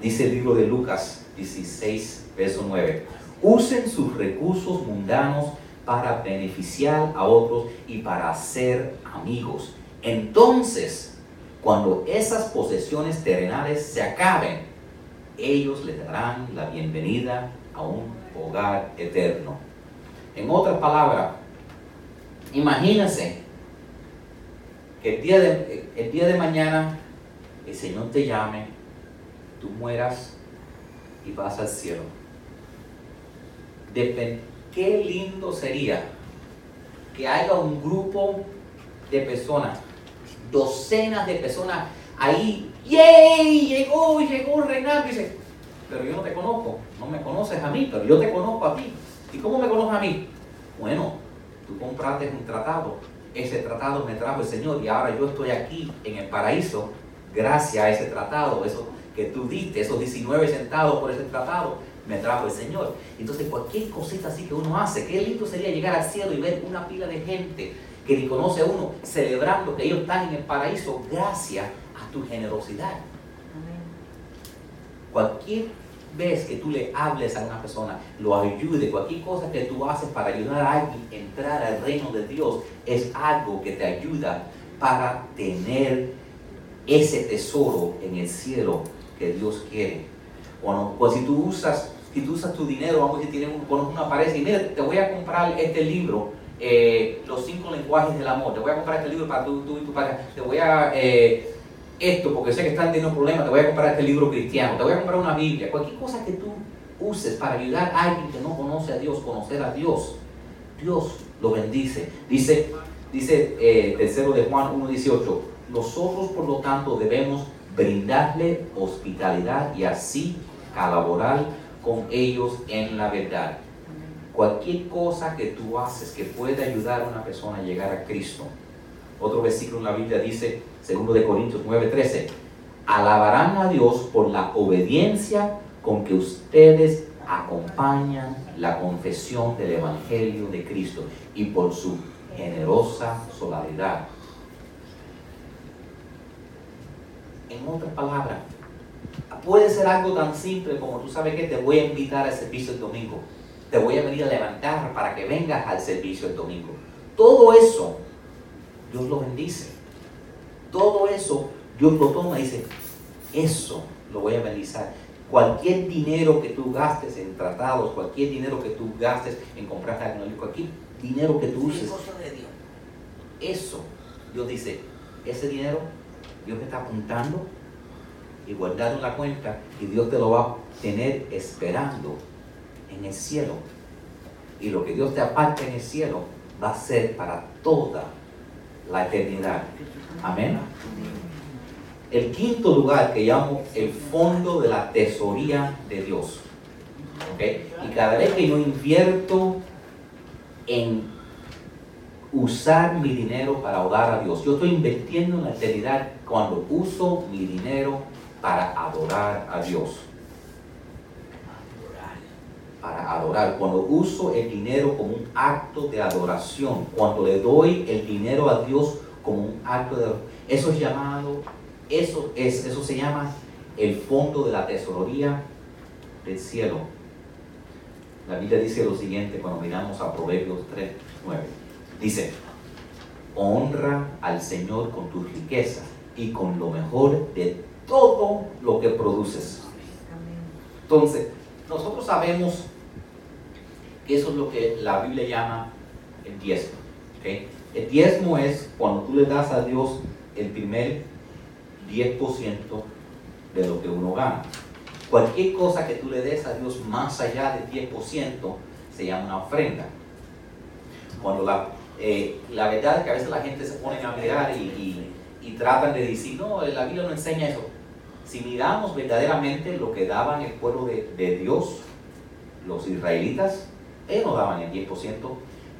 Dice 0.00 0.28
el 0.28 0.36
libro 0.36 0.54
de 0.54 0.66
Lucas 0.66 1.26
16, 1.36 2.30
verso 2.38 2.64
9. 2.66 3.17
Usen 3.42 3.88
sus 3.88 4.16
recursos 4.16 4.84
mundanos 4.86 5.46
para 5.84 6.22
beneficiar 6.22 7.12
a 7.14 7.24
otros 7.24 7.66
y 7.86 7.98
para 7.98 8.34
ser 8.34 8.96
amigos. 9.04 9.74
Entonces, 10.02 11.18
cuando 11.62 12.04
esas 12.06 12.46
posesiones 12.46 13.22
terrenales 13.22 13.86
se 13.86 14.02
acaben, 14.02 14.62
ellos 15.36 15.84
le 15.84 15.96
darán 15.96 16.48
la 16.54 16.68
bienvenida 16.70 17.50
a 17.74 17.82
un 17.82 18.12
hogar 18.36 18.92
eterno. 18.98 19.56
En 20.34 20.50
otras 20.50 20.78
palabras, 20.78 21.32
imagínense 22.52 23.42
que 25.02 25.16
el 25.16 25.22
día 25.22 25.38
de, 25.40 25.90
el 25.96 26.10
día 26.10 26.26
de 26.26 26.36
mañana 26.36 26.98
el 27.66 27.74
Señor 27.74 28.10
te 28.10 28.26
llame, 28.26 28.66
tú 29.60 29.70
mueras 29.70 30.36
y 31.24 31.32
vas 31.32 31.58
al 31.58 31.68
cielo 31.68 32.17
qué 34.74 35.04
lindo 35.04 35.52
sería 35.52 36.04
que 37.16 37.26
haya 37.26 37.52
un 37.54 37.82
grupo 37.82 38.40
de 39.10 39.20
personas, 39.22 39.80
docenas 40.52 41.26
de 41.26 41.34
personas 41.36 41.88
ahí, 42.16 42.70
¡yay! 42.86 43.66
Llegó, 43.66 44.20
llegó 44.20 44.60
Reinaldo, 44.62 45.08
dice, 45.08 45.36
pero 45.90 46.04
yo 46.04 46.12
no 46.12 46.22
te 46.22 46.32
conozco, 46.32 46.78
no 47.00 47.06
me 47.06 47.20
conoces 47.22 47.62
a 47.62 47.70
mí, 47.70 47.88
pero 47.90 48.04
yo 48.04 48.20
te 48.20 48.30
conozco 48.30 48.66
a 48.66 48.76
ti. 48.76 48.92
¿Y 49.32 49.38
cómo 49.38 49.58
me 49.58 49.68
conoces 49.68 49.96
a 49.96 50.00
mí? 50.00 50.28
Bueno, 50.78 51.14
tú 51.66 51.76
compraste 51.78 52.28
un 52.28 52.46
tratado, 52.46 52.98
ese 53.34 53.58
tratado 53.58 54.04
me 54.04 54.14
trajo 54.14 54.42
el 54.42 54.46
Señor 54.46 54.80
y 54.82 54.88
ahora 54.88 55.16
yo 55.18 55.26
estoy 55.28 55.50
aquí 55.50 55.92
en 56.04 56.18
el 56.18 56.28
paraíso 56.28 56.90
gracias 57.34 57.84
a 57.84 57.90
ese 57.90 58.04
tratado, 58.06 58.64
eso 58.64 58.88
que 59.16 59.24
tú 59.24 59.48
diste, 59.48 59.80
esos 59.80 59.98
19 59.98 60.46
centavos 60.46 61.00
por 61.00 61.10
ese 61.10 61.24
tratado, 61.24 61.78
me 62.08 62.18
trajo 62.18 62.46
el 62.46 62.52
Señor. 62.52 62.94
Entonces 63.18 63.48
cualquier 63.48 63.90
cosita 63.90 64.28
así 64.28 64.44
que 64.44 64.54
uno 64.54 64.76
hace, 64.76 65.06
qué 65.06 65.20
lindo 65.20 65.46
sería 65.46 65.70
llegar 65.70 65.94
al 65.94 66.10
cielo 66.10 66.32
y 66.32 66.40
ver 66.40 66.64
una 66.66 66.88
pila 66.88 67.06
de 67.06 67.20
gente 67.20 67.74
que 68.06 68.16
ni 68.16 68.26
conoce 68.26 68.62
a 68.62 68.64
uno 68.64 68.92
celebrando 69.02 69.76
que 69.76 69.84
ellos 69.84 70.00
están 70.00 70.28
en 70.28 70.36
el 70.36 70.44
paraíso 70.44 71.02
gracias 71.12 71.66
a 71.94 72.10
tu 72.10 72.26
generosidad. 72.26 72.94
Cualquier 75.12 75.66
vez 76.16 76.46
que 76.46 76.56
tú 76.56 76.70
le 76.70 76.90
hables 76.94 77.36
a 77.36 77.44
una 77.44 77.60
persona, 77.60 77.98
lo 78.18 78.40
ayude, 78.40 78.90
cualquier 78.90 79.22
cosa 79.22 79.52
que 79.52 79.64
tú 79.64 79.84
haces 79.88 80.08
para 80.08 80.34
ayudar 80.34 80.60
a 80.60 80.72
alguien 80.80 81.06
a 81.10 81.14
entrar 81.14 81.62
al 81.62 81.82
reino 81.82 82.10
de 82.10 82.26
Dios, 82.26 82.60
es 82.86 83.14
algo 83.14 83.62
que 83.62 83.72
te 83.72 83.84
ayuda 83.84 84.44
para 84.80 85.26
tener 85.36 86.12
ese 86.86 87.24
tesoro 87.24 87.94
en 88.02 88.16
el 88.16 88.28
cielo 88.28 88.82
que 89.18 89.32
Dios 89.34 89.64
quiere. 89.70 90.06
Cuando, 90.62 90.96
pues 90.98 91.14
si 91.14 91.24
tú 91.24 91.44
usas, 91.48 91.92
si 92.12 92.22
tú 92.22 92.32
usas 92.34 92.54
tu 92.54 92.66
dinero, 92.66 93.00
vamos 93.00 93.16
a 93.16 93.18
decir, 93.20 93.32
tienes 93.32 93.50
conoces 93.68 93.92
una 93.92 94.08
pareja 94.08 94.36
y 94.36 94.42
mira, 94.42 94.68
te 94.74 94.80
voy 94.80 94.98
a 94.98 95.14
comprar 95.14 95.58
este 95.58 95.84
libro, 95.84 96.32
eh, 96.60 97.22
Los 97.26 97.46
cinco 97.46 97.70
lenguajes 97.70 98.18
del 98.18 98.26
amor, 98.26 98.54
te 98.54 98.60
voy 98.60 98.72
a 98.72 98.74
comprar 98.76 98.98
este 98.98 99.10
libro 99.10 99.28
para 99.28 99.44
tú, 99.44 99.62
tú 99.62 99.78
y 99.78 99.86
tu 99.86 99.92
pareja, 99.92 100.20
te 100.34 100.40
voy 100.40 100.58
a... 100.58 100.92
eh, 100.94 101.54
esto 102.00 102.32
porque 102.32 102.52
sé 102.52 102.62
que 102.62 102.68
están 102.68 102.92
teniendo 102.92 103.12
problemas, 103.12 103.44
te 103.44 103.50
voy 103.50 103.60
a 103.60 103.66
comprar 103.66 103.90
este 103.90 104.02
libro 104.02 104.30
cristiano, 104.30 104.76
te 104.76 104.82
voy 104.84 104.92
a 104.92 104.98
comprar 104.98 105.18
una 105.18 105.34
Biblia, 105.34 105.70
cualquier 105.70 105.98
cosa 105.98 106.24
que 106.24 106.32
tú 106.32 106.46
uses 107.00 107.34
para 107.34 107.54
ayudar 107.54 107.92
a 107.94 108.04
alguien 108.04 108.30
que 108.30 108.40
no 108.40 108.56
conoce 108.56 108.92
a 108.92 108.98
Dios, 108.98 109.18
conocer 109.20 109.62
a 109.62 109.72
Dios, 109.72 110.16
Dios 110.80 111.16
lo 111.40 111.52
bendice. 111.52 112.10
Dice, 112.28 112.72
dice 113.12 113.56
eh, 113.60 113.94
tercero 113.98 114.32
de 114.32 114.44
Juan 114.44 114.80
1.18, 114.80 115.40
nosotros 115.70 116.28
por 116.28 116.46
lo 116.46 116.56
tanto 116.56 116.96
debemos 116.96 117.46
brindarle 117.76 118.64
hospitalidad 118.76 119.74
y 119.76 119.84
así 119.84 120.36
colaborar 120.74 121.46
con 121.82 122.06
ellos 122.10 122.58
en 122.68 122.96
la 122.96 123.10
verdad. 123.10 123.58
Cualquier 124.32 124.88
cosa 124.88 125.36
que 125.36 125.46
tú 125.46 125.78
haces 125.78 126.12
que 126.12 126.24
pueda 126.24 126.64
ayudar 126.64 127.02
a 127.02 127.08
una 127.08 127.24
persona 127.24 127.58
a 127.58 127.62
llegar 127.62 127.90
a 127.92 128.04
Cristo. 128.04 128.44
Otro 129.20 129.42
versículo 129.42 129.78
en 129.78 129.84
la 129.84 129.92
Biblia 129.92 130.18
dice, 130.20 130.62
segundo 130.82 131.12
de 131.12 131.24
Corintios 131.24 131.62
9:13, 131.66 132.28
alabarán 132.86 133.56
a 133.56 133.68
Dios 133.68 134.08
por 134.12 134.30
la 134.30 134.52
obediencia 134.54 135.58
con 135.82 136.04
que 136.04 136.14
ustedes 136.14 137.04
acompañan 137.26 138.36
la 138.56 138.80
confesión 138.80 139.56
del 139.58 139.72
Evangelio 139.72 140.46
de 140.46 140.64
Cristo 140.64 141.02
y 141.34 141.46
por 141.46 141.74
su 141.74 141.98
generosa 142.36 143.20
solidaridad. 143.36 144.08
En 147.50 147.66
otras 147.66 147.92
palabras, 147.92 148.38
puede 149.44 149.70
ser 149.70 149.86
algo 149.86 150.14
tan 150.14 150.34
simple 150.34 150.78
como 150.78 150.98
tú 151.00 151.08
sabes 151.08 151.34
que 151.34 151.44
te 151.44 151.56
voy 151.56 151.78
a 151.78 151.84
invitar 151.86 152.26
al 152.26 152.34
servicio 152.34 152.72
el 152.72 152.80
domingo. 152.80 153.20
Te 153.70 153.78
voy 153.78 153.98
a 153.98 154.02
venir 154.02 154.24
a 154.24 154.28
levantar 154.28 154.92
para 154.94 155.14
que 155.14 155.26
vengas 155.26 155.66
al 155.66 155.80
servicio 155.80 156.28
el 156.28 156.36
domingo. 156.36 156.68
Todo 157.16 157.52
eso, 157.52 157.98
Dios 158.92 159.04
lo 159.04 159.20
bendice. 159.20 159.72
Todo 160.70 161.08
eso, 161.08 161.50
Dios 161.78 161.92
lo 161.94 162.08
toma 162.08 162.38
y 162.38 162.42
dice, 162.42 162.64
eso 163.32 163.84
lo 164.12 164.20
voy 164.20 164.34
a 164.34 164.42
bendizar. 164.42 164.92
Cualquier 165.30 165.88
dinero 165.88 166.40
que 166.40 166.50
tú 166.50 166.72
gastes 166.72 167.18
en 167.18 167.36
tratados, 167.36 167.92
cualquier 167.92 168.30
dinero 168.30 168.62
que 168.62 168.70
tú 168.70 168.92
gastes 168.98 169.38
en 169.56 169.66
comprar 169.66 169.98
tecnología, 169.98 170.38
cualquier 170.38 170.68
dinero 171.02 171.38
que 171.38 171.48
tú 171.48 171.68
Es 171.68 171.76
uses, 171.76 171.92
eso, 173.40 173.80
Dios 174.34 174.48
dice, 174.48 174.80
ese 175.24 175.48
dinero 175.48 175.80
Dios 176.46 176.58
te 176.58 176.64
está 176.64 176.78
apuntando 176.78 177.46
y 178.48 178.54
guardando 178.54 178.96
en 178.96 179.02
la 179.02 179.14
cuenta 179.14 179.58
y 179.78 179.86
Dios 179.86 180.08
te 180.08 180.18
lo 180.18 180.30
va 180.30 180.40
a 180.40 180.56
tener 180.80 181.26
esperando 181.30 182.16
en 182.90 183.04
el 183.04 183.12
cielo. 183.12 183.54
Y 184.58 184.70
lo 184.70 184.84
que 184.84 184.94
Dios 184.94 185.14
te 185.14 185.20
aparte 185.20 185.68
en 185.68 185.74
el 185.74 185.80
cielo 185.80 186.22
va 186.62 186.70
a 186.70 186.74
ser 186.74 187.14
para 187.14 187.44
toda 187.62 188.04
la 188.90 189.06
eternidad. 189.06 189.64
Amén. 190.22 190.58
El 192.10 192.32
quinto 192.32 192.74
lugar 192.74 193.12
que 193.12 193.26
llamo 193.26 193.62
el 193.74 193.92
fondo 193.92 194.62
de 194.62 194.68
la 194.68 194.90
tesoría 194.92 195.76
de 195.88 196.02
Dios. 196.02 196.40
¿Ok? 197.34 197.42
Y 197.86 197.94
cada 197.94 198.16
vez 198.16 198.32
que 198.32 198.48
yo 198.48 198.56
invierto 198.56 199.56
en 200.66 201.02
usar 202.32 202.98
mi 202.98 203.10
dinero 203.10 203.62
para 203.62 203.82
orar 203.82 204.20
a 204.20 204.24
Dios. 204.24 204.42
Yo 204.44 204.54
estoy 204.54 204.70
invirtiendo 204.70 205.38
en 205.38 205.44
la 205.44 205.50
eternidad 205.50 206.08
cuando 206.26 206.66
uso 206.70 207.24
mi 207.30 207.46
dinero 207.46 208.02
para 208.40 208.72
adorar 208.72 209.48
a 209.52 209.60
Dios. 209.62 210.00
Para 212.80 213.12
adorar. 213.12 213.56
Cuando 213.58 213.80
uso 213.80 214.32
el 214.32 214.50
dinero 214.50 214.96
como 214.96 215.14
un 215.14 215.28
acto 215.34 215.88
de 215.88 216.00
adoración. 216.00 216.86
Cuando 216.96 217.24
le 217.24 217.40
doy 217.40 217.84
el 217.88 218.06
dinero 218.06 218.48
a 218.48 218.64
Dios 218.64 218.98
como 219.22 219.38
un 219.38 219.60
acto 219.64 219.96
de 219.96 220.06
Eso 220.48 220.70
es 220.70 220.78
llamado, 220.78 221.42
eso, 221.90 222.32
es, 222.34 222.64
eso 222.64 222.82
se 222.82 222.96
llama 222.96 223.32
el 223.76 223.96
fondo 223.96 224.44
de 224.44 224.52
la 224.52 224.66
tesorería 224.66 225.42
del 226.24 226.38
cielo. 226.38 226.78
La 228.28 228.38
Biblia 228.38 228.58
dice 228.58 228.84
lo 228.84 228.94
siguiente 228.94 229.38
cuando 229.38 229.60
miramos 229.60 230.00
a 230.00 230.12
Proverbios 230.12 230.60
3, 230.74 230.90
9. 231.26 231.42
Dice, 232.00 232.32
honra 233.34 234.08
al 234.20 234.40
Señor 234.40 234.90
con 234.90 235.08
tus 235.08 235.32
riquezas 235.32 235.84
y 236.16 236.30
con 236.32 236.58
lo 236.58 236.70
mejor 236.70 237.32
de 237.34 237.64
todo 237.88 238.42
lo 238.62 238.80
que 238.80 238.90
produces. 238.90 239.62
Entonces, 240.82 241.28
nosotros 241.68 242.06
sabemos 242.06 242.64
que 244.06 244.16
eso 244.16 244.30
es 244.30 244.34
lo 244.36 244.50
que 244.50 244.78
la 244.80 245.00
Biblia 245.02 245.28
llama 245.28 245.72
el 246.24 246.38
diezmo. 246.38 246.78
El 247.74 247.88
diezmo 247.90 248.38
es 248.38 248.70
cuando 248.78 249.02
tú 249.02 249.14
le 249.14 249.24
das 249.26 249.50
a 249.52 249.64
Dios 249.64 250.00
el 250.36 250.46
primer 250.48 251.02
10% 251.90 252.18
de 253.54 253.66
lo 253.66 253.82
que 253.82 253.88
uno 253.88 254.14
gana. 254.14 254.42
Cualquier 255.10 255.54
cosa 255.54 255.86
que 255.86 255.94
tú 255.94 256.08
le 256.10 256.20
des 256.22 256.46
a 256.46 256.54
Dios 256.54 256.80
más 256.86 257.20
allá 257.20 257.58
del 257.70 257.90
10% 257.90 258.56
se 258.94 259.06
llama 259.06 259.24
una 259.24 259.36
ofrenda. 259.38 259.86
Cuando 261.22 261.44
la, 261.44 261.68
eh, 261.98 262.40
la 262.52 262.68
verdad 262.68 262.98
es 262.98 263.04
que 263.04 263.10
a 263.10 263.14
veces 263.14 263.28
la 263.30 263.40
gente 263.42 263.66
se 263.66 263.74
pone 263.74 264.00
a 264.02 264.12
mirar 264.12 264.54
y, 264.56 264.60
y- 264.60 265.12
y 265.40 265.52
tratan 265.52 265.94
de 265.94 266.06
decir, 266.08 266.38
no, 266.38 266.60
la 266.62 266.84
Biblia 266.84 267.04
no 267.04 267.10
enseña 267.10 267.48
eso. 267.48 267.60
Si 268.28 268.40
miramos 268.40 268.94
verdaderamente 268.94 269.76
lo 269.78 269.92
que 269.92 270.06
daban 270.06 270.42
el 270.42 270.52
pueblo 270.52 270.84
de, 270.84 271.08
de 271.16 271.38
Dios, 271.38 271.78
los 272.66 272.86
israelitas, 272.86 273.66
ellos 274.08 274.36
daban 274.36 274.60
el 274.62 274.70
10%. 274.72 274.86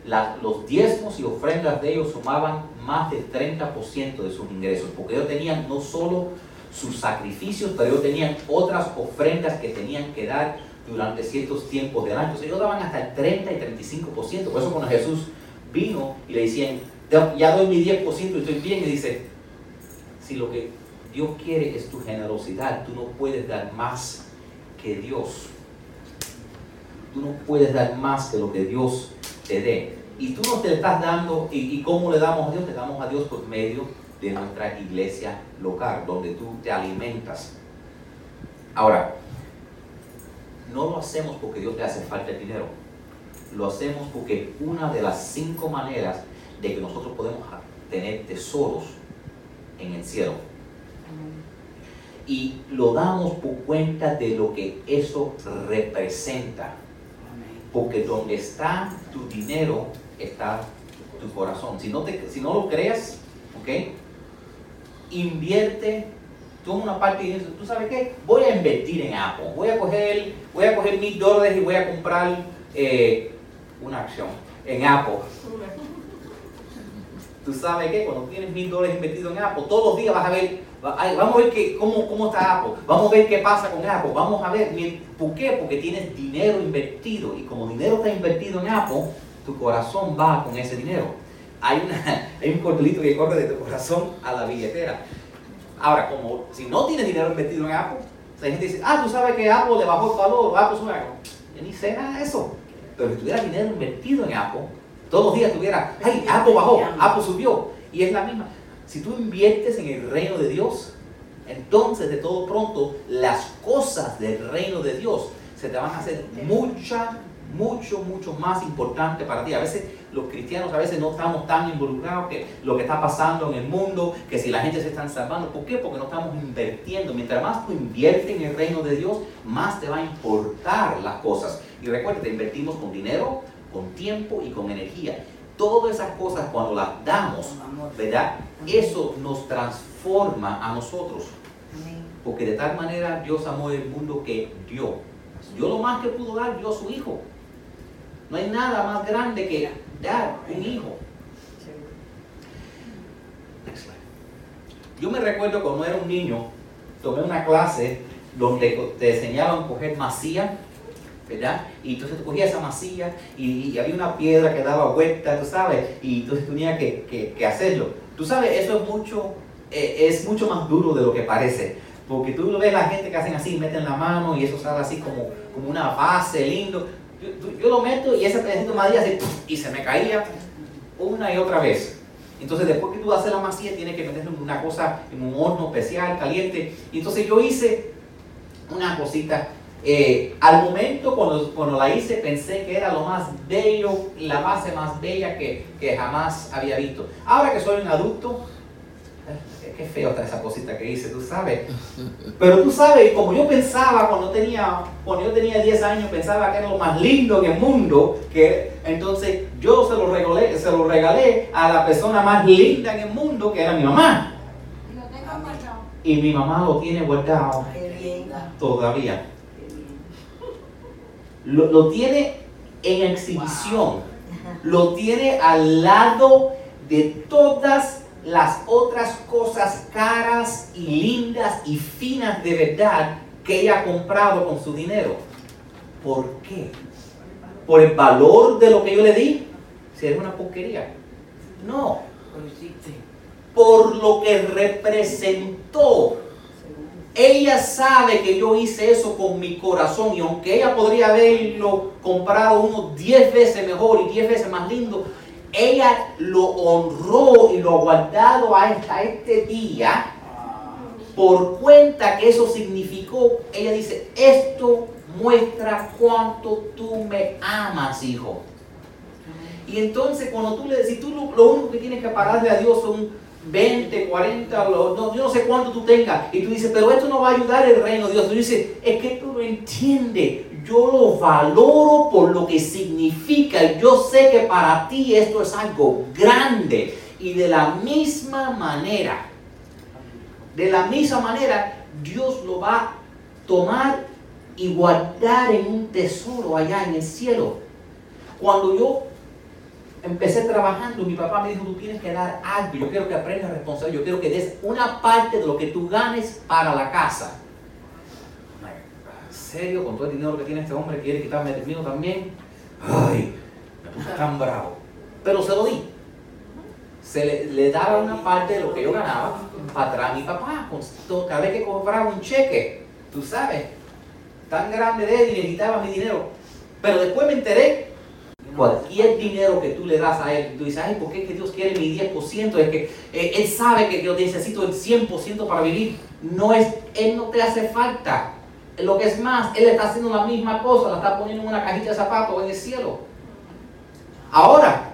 La- 0.07 0.39
los 0.43 0.67
diezmos 0.67 1.21
y 1.21 1.25
ofrendas 1.25 1.83
de 1.83 1.93
ellos 1.93 2.13
sumaban 2.13 2.63
más 2.87 3.11
del 3.11 3.31
30% 3.31 4.17
de 4.23 4.31
sus 4.31 4.51
ingresos, 4.51 4.89
porque 4.97 5.15
ellos 5.17 5.29
tenían 5.29 5.69
no 5.69 5.81
solo 5.81 6.29
sus 6.75 6.97
sacrificios, 6.97 7.73
pero 7.77 7.91
ellos 7.91 8.03
tenían 8.03 8.37
otras 8.49 8.89
ofrendas 8.97 9.61
que 9.61 9.69
tenían 9.71 10.13
que 10.15 10.27
dar 10.27 10.57
durante 10.89 11.23
ciertos 11.23 11.69
tiempos 11.69 12.05
del 12.07 12.15
año. 12.17 12.29
Entonces 12.29 12.47
ellos 12.47 12.61
daban 12.61 12.83
hasta 12.83 13.09
el 13.09 13.15
30 13.15 13.53
y 13.53 13.57
35%. 13.57 14.51
Por 14.51 14.63
eso 14.63 14.71
cuando 14.73 14.89
Jesús 14.89 15.27
vino 15.73 16.17
y 16.27 16.33
le 16.33 16.41
decían, 16.43 16.81
"Ya- 17.11 17.35
ya 17.37 17.57
doy 17.57 17.67
mi 17.67 17.83
10% 17.85 18.39
y 18.39 18.41
estoy 18.41 18.55
bien, 18.61 18.79
y 18.85 18.87
dice, 18.87 19.23
si 20.27 20.37
lo 20.37 20.51
que 20.51 20.71
Dios 21.19 21.31
quiere 21.43 21.77
es 21.77 21.91
tu 21.91 22.01
generosidad, 22.01 22.87
tú 22.87 22.95
no 22.95 23.07
puedes 23.19 23.49
dar 23.49 23.73
más 23.73 24.27
que 24.81 24.95
Dios. 24.95 25.49
Tú 27.13 27.21
no 27.21 27.33
puedes 27.45 27.75
dar 27.75 27.97
más 27.97 28.29
que 28.29 28.39
lo 28.39 28.53
que 28.53 28.65
Dios 28.67 29.11
te 29.49 29.61
dé. 29.61 29.99
Y 30.17 30.35
tú 30.35 30.43
no 30.49 30.61
te 30.61 30.75
estás 30.75 31.03
dando, 31.03 31.49
y, 31.51 31.77
y 31.77 31.83
cómo 31.83 32.13
le 32.13 32.21
damos 32.21 32.47
a 32.47 32.51
Dios? 32.53 32.69
Le 32.69 32.73
damos 32.73 33.03
a 33.03 33.09
Dios 33.09 33.25
por 33.25 33.45
medio 33.49 33.89
de 34.21 34.31
nuestra 34.31 34.79
iglesia 34.79 35.41
local, 35.61 36.05
donde 36.07 36.35
tú 36.35 36.55
te 36.63 36.71
alimentas. 36.71 37.55
Ahora, 38.77 39.17
no 40.73 40.85
lo 40.85 40.99
hacemos 40.99 41.35
porque 41.41 41.59
Dios 41.59 41.77
te 41.77 41.83
hace 41.83 42.03
falta 42.03 42.31
el 42.31 42.39
dinero. 42.39 42.67
Lo 43.57 43.67
hacemos 43.67 44.07
porque 44.15 44.55
una 44.61 44.93
de 44.93 45.03
las 45.03 45.27
cinco 45.33 45.69
maneras 45.69 46.23
de 46.63 46.77
que 46.77 46.81
nosotros 46.81 47.17
podemos 47.17 47.45
tener 47.91 48.25
tesoros 48.25 48.85
en 49.81 49.95
el 49.95 50.05
cielo. 50.05 50.35
Y 52.27 52.57
lo 52.71 52.93
damos 52.93 53.35
por 53.35 53.55
cuenta 53.61 54.15
de 54.15 54.31
lo 54.31 54.55
que 54.55 54.83
eso 54.87 55.35
representa. 55.69 56.75
Porque 57.73 58.03
donde 58.05 58.35
está 58.35 58.95
tu 59.13 59.29
dinero 59.29 59.87
está 60.19 60.63
tu 61.21 61.33
corazón. 61.33 61.81
Si 61.81 61.89
no, 61.89 62.03
te, 62.03 62.29
si 62.29 62.41
no 62.41 62.55
lo 62.55 62.69
crees, 62.69 63.19
¿ok? 63.61 63.93
Invierte, 65.11 66.07
toma 66.65 66.85
una 66.85 67.01
parte 67.01 67.25
y 67.25 67.33
dices, 67.33 67.49
¿tú 67.59 67.65
sabes 67.65 67.89
qué? 67.89 68.15
Voy 68.27 68.45
a 68.45 68.57
invertir 68.57 69.03
en 69.03 69.15
Apple. 69.15 69.53
Voy 69.57 69.69
a 69.69 69.79
coger, 69.79 70.35
voy 70.53 70.65
a 70.67 70.77
coger 70.77 70.99
mil 70.99 71.19
dólares 71.19 71.57
y 71.57 71.61
voy 71.61 71.75
a 71.75 71.91
comprar 71.91 72.45
eh, 72.75 73.33
una 73.83 74.03
acción 74.03 74.29
en 74.67 74.85
Apple. 74.85 75.19
Tú 77.45 77.55
sabes 77.55 77.91
que 77.91 78.05
cuando 78.05 78.25
tienes 78.25 78.51
mil 78.51 78.69
dólares 78.69 78.97
invertidos 78.97 79.33
en 79.33 79.43
Apple, 79.43 79.65
todos 79.69 79.87
los 79.87 79.97
días 79.97 80.15
vas 80.15 80.27
a 80.27 80.31
ver, 80.31 80.61
vamos 80.83 81.35
a 81.35 81.39
ver 81.39 81.51
que, 81.51 81.77
cómo, 81.77 82.09
cómo 82.09 82.27
está 82.27 82.59
Apple, 82.59 82.73
vamos 82.87 83.13
a 83.13 83.17
ver 83.17 83.29
qué 83.29 83.39
pasa 83.39 83.71
con 83.71 83.85
Apple, 83.85 84.13
vamos 84.15 84.43
a 84.43 84.51
ver, 84.51 84.73
¿por 85.19 85.35
qué? 85.35 85.53
Porque 85.61 85.79
tienes 85.79 86.15
dinero 86.17 86.61
invertido 86.61 87.37
y 87.37 87.43
como 87.43 87.67
dinero 87.69 87.97
está 87.97 88.11
invertido 88.11 88.61
en 88.61 88.69
Apple, 88.69 89.05
tu 89.45 89.59
corazón 89.59 90.17
va 90.19 90.45
con 90.45 90.57
ese 90.57 90.77
dinero. 90.77 91.07
Hay, 91.61 91.83
una, 91.85 92.29
hay 92.41 92.51
un 92.51 92.59
cordelito 92.59 93.03
que 93.03 93.17
corre 93.17 93.43
de 93.43 93.55
tu 93.55 93.65
corazón 93.65 94.11
a 94.23 94.33
la 94.33 94.45
billetera. 94.45 95.01
Ahora, 95.81 96.11
como 96.11 96.45
si 96.53 96.67
no 96.67 96.87
tienes 96.87 97.07
dinero 97.07 97.31
invertido 97.31 97.67
en 97.67 97.73
Apple, 97.73 97.99
hay 98.43 98.51
gente 98.53 98.67
dice, 98.67 98.81
ah, 98.85 99.01
tú 99.03 99.11
sabes 99.11 99.35
que 99.35 99.51
Apple 99.51 99.79
le 99.79 99.85
bajó 99.85 100.13
el 100.13 100.19
valor, 100.19 100.57
Apple 100.57 100.79
sube. 100.79 100.93
Yo 101.57 101.63
ni 101.63 101.73
sé 101.73 101.95
nada 101.95 102.19
de 102.19 102.25
eso. 102.25 102.55
Pero 102.97 103.11
si 103.11 103.17
tuviera 103.17 103.43
dinero 103.43 103.69
invertido 103.69 104.25
en 104.25 104.35
Apple, 104.35 104.63
todos 105.11 105.27
los 105.27 105.35
días 105.35 105.53
tuviera, 105.53 105.97
ay, 106.05 106.25
Apple 106.29 106.55
bajó, 106.55 106.81
Apple 107.01 107.23
subió. 107.23 107.69
Y 107.93 108.03
es 108.03 108.13
la 108.13 108.25
misma. 108.25 108.47
Si 108.89 109.03
tú 109.03 109.15
inviertes 109.19 109.79
en 109.79 109.87
el 109.87 110.11
reino 110.11 110.39
de 110.39 110.49
Dios, 110.49 110.95
entonces 111.47 112.09
de 112.09 112.17
todo 112.17 112.47
pronto 112.47 112.97
las 113.07 113.53
cosas 113.63 114.19
del 114.19 114.49
reino 114.51 114.81
de 114.81 114.95
Dios 114.95 115.29
se 115.61 115.69
te 115.69 115.77
van 115.77 115.91
a 115.91 115.99
hacer 115.99 116.25
mucha, 116.47 117.19
mucho, 117.55 117.99
mucho 117.99 118.33
más 118.33 118.63
importante 118.63 119.27
para 119.27 119.45
ti. 119.45 119.53
A 119.53 119.59
veces 119.59 119.85
los 120.11 120.31
cristianos 120.31 120.73
a 120.73 120.79
veces 120.79 120.99
no 120.99 121.11
estamos 121.11 121.47
tan 121.47 121.69
involucrados 121.69 122.29
que 122.31 122.47
lo 122.65 122.79
que 122.79 122.85
está 122.85 122.99
pasando 122.99 123.53
en 123.53 123.59
el 123.59 123.69
mundo, 123.69 124.15
que 124.31 124.39
si 124.39 124.51
la 124.51 124.61
gente 124.61 124.81
se 124.81 124.89
está 124.89 125.07
salvando. 125.07 125.51
¿Por 125.51 125.67
qué? 125.67 125.77
Porque 125.77 125.99
no 125.99 126.05
estamos 126.05 126.35
invirtiendo. 126.43 127.13
Mientras 127.13 127.43
más 127.43 127.67
tú 127.67 127.73
inviertes 127.73 128.37
en 128.37 128.43
el 128.43 128.57
reino 128.57 128.81
de 128.81 128.97
Dios, 128.97 129.19
más 129.45 129.83
te 129.83 129.91
va 129.91 129.99
a 129.99 130.03
importar 130.03 130.99
las 131.01 131.21
cosas. 131.21 131.61
Y 131.83 131.89
recuerda, 131.89 132.27
invertimos 132.27 132.77
con 132.77 132.91
dinero, 132.91 133.43
con 133.71 133.91
tiempo 133.91 134.43
y 134.43 134.49
con 134.49 134.71
energía. 134.71 135.23
Todas 135.59 135.97
esas 135.97 136.13
cosas 136.13 136.49
cuando 136.51 136.75
las 136.75 137.05
damos, 137.05 137.55
¿verdad? 137.97 138.37
Eso 138.67 139.17
nos 139.21 139.47
transforma 139.49 140.67
a 140.67 140.75
nosotros. 140.75 141.25
Porque 142.25 142.47
de 142.47 142.53
tal 142.53 142.77
manera 142.77 143.21
Dios 143.21 143.47
amó 143.47 143.71
el 143.71 143.91
mundo 143.91 144.23
que 144.25 144.55
dio. 144.71 144.97
Dio 145.57 145.69
lo 145.69 145.79
más 145.79 146.01
que 146.01 146.09
pudo 146.09 146.37
dar, 146.37 146.59
dio 146.59 146.71
a 146.71 146.73
su 146.73 146.89
hijo. 146.89 147.21
No 148.31 148.37
hay 148.37 148.49
nada 148.51 148.85
más 148.85 149.07
grande 149.07 149.49
que 149.49 149.71
dar 150.01 150.39
un 150.49 150.63
hijo. 150.63 150.97
Yo 155.01 155.11
me 155.11 155.19
recuerdo 155.21 155.63
cuando 155.63 155.85
era 155.85 155.97
un 155.97 156.09
niño, 156.09 156.47
tomé 157.03 157.23
una 157.23 157.45
clase 157.45 158.03
donde 158.37 158.95
te 158.99 159.17
enseñaban 159.17 159.65
a 159.65 159.69
coger 159.69 159.97
masía 159.97 160.59
¿verdad? 161.29 161.67
Y 161.85 161.95
entonces 161.95 162.19
tú 162.19 162.25
cogías 162.25 162.51
esa 162.51 162.61
masilla 162.61 163.13
y, 163.37 163.77
había 163.79 163.95
una 163.95 164.17
piedra 164.17 164.55
que 164.55 164.63
daba 164.63 164.93
vuelta, 164.93 165.39
tú 165.39 165.47
sabes, 165.47 165.85
y 166.03 166.23
entonces 166.23 166.47
tenía 166.47 166.79
que, 166.79 167.35
que, 167.37 167.47
hacerlo. 167.47 167.91
Tú 168.17 168.25
sabes, 168.25 168.65
eso 168.65 168.79
es 168.79 168.89
mucho, 168.89 169.35
eh, 169.71 170.07
es 170.09 170.27
mucho 170.27 170.49
más 170.49 170.69
duro 170.69 170.95
de 170.95 171.03
lo 171.03 171.13
que 171.13 171.23
parece, 171.23 171.77
porque 172.09 172.33
tú 172.33 172.57
ves 172.59 172.73
la 172.73 172.85
gente 172.85 173.11
que 173.11 173.17
hacen 173.17 173.35
así, 173.35 173.59
meten 173.59 173.85
la 173.85 173.97
mano 173.97 174.37
y 174.37 174.45
eso 174.45 174.59
sale 174.59 174.81
así 174.81 174.97
como, 174.97 175.29
como 175.55 175.69
una 175.69 175.91
base 175.91 176.47
lindo. 176.47 176.89
Yo, 177.61 177.69
lo 177.69 177.83
meto 177.83 178.17
y 178.17 178.25
ese 178.25 178.39
pedacito 178.39 178.71
de 178.71 178.77
madera 178.77 179.03
así, 179.03 179.19
y 179.47 179.57
se 179.57 179.71
me 179.71 179.83
caía 179.83 180.25
una 180.99 181.33
y 181.33 181.37
otra 181.37 181.61
vez. 181.61 181.99
Entonces 182.41 182.69
después 182.69 182.97
que 182.97 183.03
tú 183.03 183.13
haces 183.13 183.33
la 183.33 183.41
masilla 183.41 183.75
tienes 183.75 183.97
que 183.97 184.05
meterlo 184.05 184.31
en 184.31 184.43
una 184.43 184.63
cosa, 184.63 185.01
en 185.13 185.23
un 185.23 185.35
horno 185.37 185.67
especial, 185.67 186.19
caliente. 186.19 186.73
Y 186.93 186.99
entonces 186.99 187.27
yo 187.27 187.41
hice 187.41 187.93
una 188.71 188.97
cosita 188.97 189.49
eh, 189.85 190.37
al 190.41 190.65
momento 190.65 191.15
cuando, 191.15 191.55
cuando, 191.55 191.79
la 191.79 191.95
hice 191.95 192.15
pensé 192.15 192.65
que 192.67 192.77
era 192.77 192.93
lo 192.93 193.05
más 193.05 193.29
bello, 193.49 193.93
la 194.19 194.41
base 194.41 194.73
más 194.73 195.01
bella 195.01 195.39
que, 195.39 195.67
que 195.79 195.97
jamás 195.97 196.51
había 196.53 196.77
visto. 196.79 197.09
Ahora 197.25 197.53
que 197.53 197.61
soy 197.61 197.83
un 197.83 197.89
adulto, 197.89 198.47
eh, 199.63 199.75
qué 199.77 199.85
feo 199.85 200.11
está 200.11 200.25
esa 200.25 200.43
cosita 200.43 200.77
que 200.77 200.91
hice, 200.91 201.11
tú 201.11 201.21
sabes. 201.21 201.61
Pero 202.41 202.63
tú 202.63 202.73
sabes, 202.73 203.13
como 203.13 203.33
yo 203.33 203.47
pensaba 203.47 204.09
cuando 204.09 204.31
tenía, 204.31 204.81
cuando 205.05 205.27
yo 205.27 205.33
tenía 205.33 205.63
10 205.63 205.83
años, 205.85 206.11
pensaba 206.11 206.51
que 206.51 206.59
era 206.59 206.69
lo 206.69 206.79
más 206.79 207.01
lindo 207.01 207.43
en 207.45 207.53
el 207.53 207.61
mundo, 207.61 208.19
que 208.33 208.73
entonces 208.85 209.45
yo 209.61 209.89
se 209.89 209.95
lo 209.95 210.13
regalé, 210.13 210.59
se 210.59 210.71
lo 210.73 210.89
regalé 210.89 211.51
a 211.53 211.73
la 211.73 211.87
persona 211.87 212.23
más 212.23 212.45
linda 212.45 212.95
en 212.95 213.09
el 213.09 213.15
mundo, 213.15 213.53
que 213.53 213.63
era 213.63 213.75
mi 213.75 213.85
mamá. 213.85 214.35
Y 216.03 216.17
mi 216.21 216.33
mamá 216.33 216.65
lo 216.65 216.79
tiene 216.79 217.03
guardado 217.03 217.65
todavía 218.59 219.23
lo, 221.49 221.89
tiene 221.89 222.37
en 222.83 223.11
exhibición, 223.11 224.03
lo 224.63 224.95
tiene 224.95 225.39
al 225.41 225.83
lado 225.83 226.53
de 226.89 227.25
todas 227.29 228.03
las 228.25 228.63
otras 228.67 229.17
cosas 229.31 229.89
caras 229.93 230.71
y 230.75 230.81
lindas 230.81 231.63
y 231.65 231.77
finas 231.77 232.45
de 232.45 232.55
verdad 232.55 233.19
que 233.45 233.63
ella 233.63 233.81
ha 233.81 233.85
comprado 233.85 234.47
con 234.47 234.63
su 234.63 234.75
dinero. 234.75 235.17
¿Por 236.05 236.27
qué? 236.43 236.71
¿Por 237.67 237.81
el 237.81 237.95
valor 237.95 238.59
de 238.59 238.71
lo 238.71 238.85
que 238.85 238.97
yo 238.97 239.03
le 239.03 239.15
di? 239.15 239.47
Si 239.95 240.07
es 240.07 240.19
una 240.19 240.37
porquería. 240.37 240.95
No. 241.67 242.03
Por 243.55 243.97
lo 243.97 244.21
que 244.21 244.43
representó 244.43 246.19
ella 247.19 247.59
sabe 247.61 248.23
que 248.23 248.39
yo 248.39 248.55
hice 248.55 248.93
eso 248.93 249.17
con 249.17 249.41
mi 249.41 249.57
corazón 249.57 250.15
y 250.15 250.21
aunque 250.21 250.55
ella 250.55 250.77
podría 250.77 251.09
haberlo 251.09 251.91
comprado 252.01 252.61
unos 252.61 252.97
10 252.97 253.35
veces 253.35 253.67
mejor 253.67 254.03
y 254.03 254.13
10 254.13 254.29
veces 254.29 254.49
más 254.49 254.71
lindo, 254.71 255.05
ella 255.53 256.15
lo 256.19 256.45
honró 256.45 257.53
y 257.53 257.59
lo 257.59 257.73
ha 257.73 257.83
guardado 257.83 258.55
hasta 258.55 259.03
este 259.03 259.47
día 259.47 260.15
por 261.17 261.59
cuenta 261.59 262.19
que 262.19 262.29
eso 262.29 262.47
significó, 262.47 263.41
ella 263.53 263.73
dice, 263.73 264.09
esto 264.15 264.87
muestra 265.21 265.91
cuánto 265.99 266.67
tú 266.77 267.03
me 267.03 267.35
amas, 267.41 268.01
hijo. 268.05 268.43
Y 269.67 269.79
entonces 269.79 270.31
cuando 270.31 270.55
tú 270.55 270.69
le 270.69 270.77
decís, 270.77 271.01
tú 271.01 271.11
lo, 271.11 271.33
lo 271.35 271.51
único 271.51 271.71
que 271.73 271.79
tienes 271.79 272.01
que 272.01 272.11
pagarle 272.11 272.49
a 272.49 272.59
Dios 272.59 272.81
son 272.81 273.11
20, 273.51 274.09
40, 274.09 274.69
no, 274.69 275.15
yo 275.15 275.23
no 275.25 275.31
sé 275.31 275.43
cuánto 275.43 275.71
tú 275.71 275.85
tengas. 275.85 276.33
Y 276.33 276.43
tú 276.43 276.51
dices, 276.51 276.71
pero 276.73 276.91
esto 276.91 277.09
no 277.09 277.21
va 277.21 277.31
a 277.31 277.35
ayudar 277.35 277.69
el 277.69 277.83
reino 277.83 278.07
de 278.07 278.13
Dios. 278.15 278.29
Tú 278.29 278.35
dices, 278.35 278.69
es 278.83 279.01
que 279.01 279.17
tú 279.17 279.33
no 279.33 279.41
entiendes. 279.41 280.43
Yo 280.65 280.91
lo 280.93 281.19
valoro 281.19 282.11
por 282.11 282.31
lo 282.31 282.47
que 282.47 282.61
significa. 282.61 283.79
Yo 283.79 284.03
sé 284.03 284.31
que 284.31 284.41
para 284.41 284.89
ti 284.89 285.15
esto 285.17 285.43
es 285.43 285.55
algo 285.55 286.05
grande. 286.15 286.97
Y 287.19 287.35
de 287.35 287.49
la 287.49 287.75
misma 287.83 288.51
manera, 288.51 289.27
de 290.55 290.71
la 290.71 290.87
misma 290.87 291.21
manera, 291.21 291.85
Dios 292.03 292.45
lo 292.45 292.61
va 292.61 292.77
a 292.77 292.93
tomar 293.47 294.07
y 294.57 294.75
guardar 294.75 295.55
en 295.55 295.67
un 295.67 295.87
tesoro 295.89 296.57
allá 296.57 296.85
en 296.85 296.97
el 296.97 297.03
cielo. 297.03 297.59
Cuando 298.41 298.77
yo 298.77 299.03
empecé 300.03 300.43
trabajando, 300.43 301.05
mi 301.05 301.15
papá 301.15 301.43
me 301.43 301.51
dijo, 301.51 301.65
tú 301.65 301.75
tienes 301.75 302.01
que 302.01 302.13
dar 302.13 302.41
algo, 302.45 302.75
yo 302.75 302.91
quiero 302.91 303.09
que 303.09 303.15
aprendas 303.15 303.51
responsabilidad, 303.51 303.99
yo 303.99 304.05
quiero 304.05 304.21
que 304.21 304.31
des 304.31 304.55
una 304.63 305.01
parte 305.01 305.39
de 305.39 305.47
lo 305.47 305.57
que 305.57 305.69
tú 305.69 305.89
ganes 305.89 306.43
para 306.47 306.75
la 306.75 306.91
casa. 306.91 307.39
¿En 309.29 309.35
serio? 309.35 309.85
Con 309.85 309.97
todo 309.97 310.09
el 310.09 310.17
dinero 310.17 310.37
que 310.37 310.45
tiene 310.45 310.63
este 310.63 310.75
hombre, 310.75 311.01
quiere 311.01 311.23
quitarme 311.23 311.55
el 311.55 311.67
mío 311.67 311.81
también. 311.81 312.33
Ay, 312.83 313.35
me 313.83 313.91
puse 313.91 314.11
tan 314.11 314.39
bravo. 314.39 314.77
Pero 315.25 315.43
se 315.43 315.49
lo 315.51 315.65
di. 315.65 315.85
Se 317.03 317.47
le, 317.47 317.71
daba 317.71 317.99
una 317.99 318.23
parte 318.23 318.55
de 318.55 318.61
lo 318.61 318.75
que 318.75 318.83
yo 318.83 318.93
ganaba 318.93 319.39
para 319.73 319.91
atrás 319.91 320.11
a 320.11 320.15
mi 320.15 320.23
papá. 320.23 320.69
Cada 321.29 321.41
vez 321.41 321.53
que 321.53 321.65
compraba 321.65 322.11
un 322.11 322.21
cheque, 322.21 322.85
tú 323.11 323.23
sabes, 323.23 323.67
tan 324.51 324.71
grande 324.71 325.07
de 325.07 325.23
él 325.23 325.31
y 325.31 325.43
le 325.43 325.49
quitaba 325.49 325.83
mi 325.83 325.93
dinero. 325.93 326.29
Pero 326.83 327.01
después 327.01 327.27
me 327.27 327.33
enteré 327.33 327.88
cualquier 328.59 329.17
dinero 329.17 329.61
que 329.63 329.71
tú 329.71 329.87
le 329.87 329.99
das 329.99 330.21
a 330.21 330.35
él, 330.35 330.59
tú 330.59 330.65
dices, 330.65 330.83
ay, 330.85 330.97
¿por 330.97 331.11
qué 331.11 331.25
que 331.25 331.33
Dios 331.33 331.53
quiere 331.53 331.79
mi 331.79 331.99
10%? 331.99 332.59
Es 332.59 332.69
que 332.69 332.91
eh, 333.15 333.33
Él 333.37 333.49
sabe 333.49 333.89
que 333.89 334.03
yo 334.03 334.15
necesito 334.15 334.65
el 334.65 334.75
100% 334.75 335.47
para 335.47 335.63
vivir. 335.63 335.97
No 336.21 336.53
es, 336.53 336.75
Él 336.95 337.17
no 337.17 337.25
te 337.25 337.41
hace 337.41 337.69
falta. 337.69 338.35
Lo 338.79 338.99
que 338.99 339.09
es 339.09 339.19
más, 339.21 339.57
Él 339.57 339.69
está 339.69 339.89
haciendo 339.89 340.15
la 340.15 340.27
misma 340.27 340.63
cosa, 340.63 340.91
la 340.91 340.97
está 340.97 341.19
poniendo 341.19 341.45
en 341.45 341.49
una 341.49 341.65
cajita 341.65 341.91
de 341.91 341.97
zapatos 341.97 342.43
en 342.43 342.51
el 342.51 342.57
cielo. 342.57 342.99
Ahora, 344.31 344.93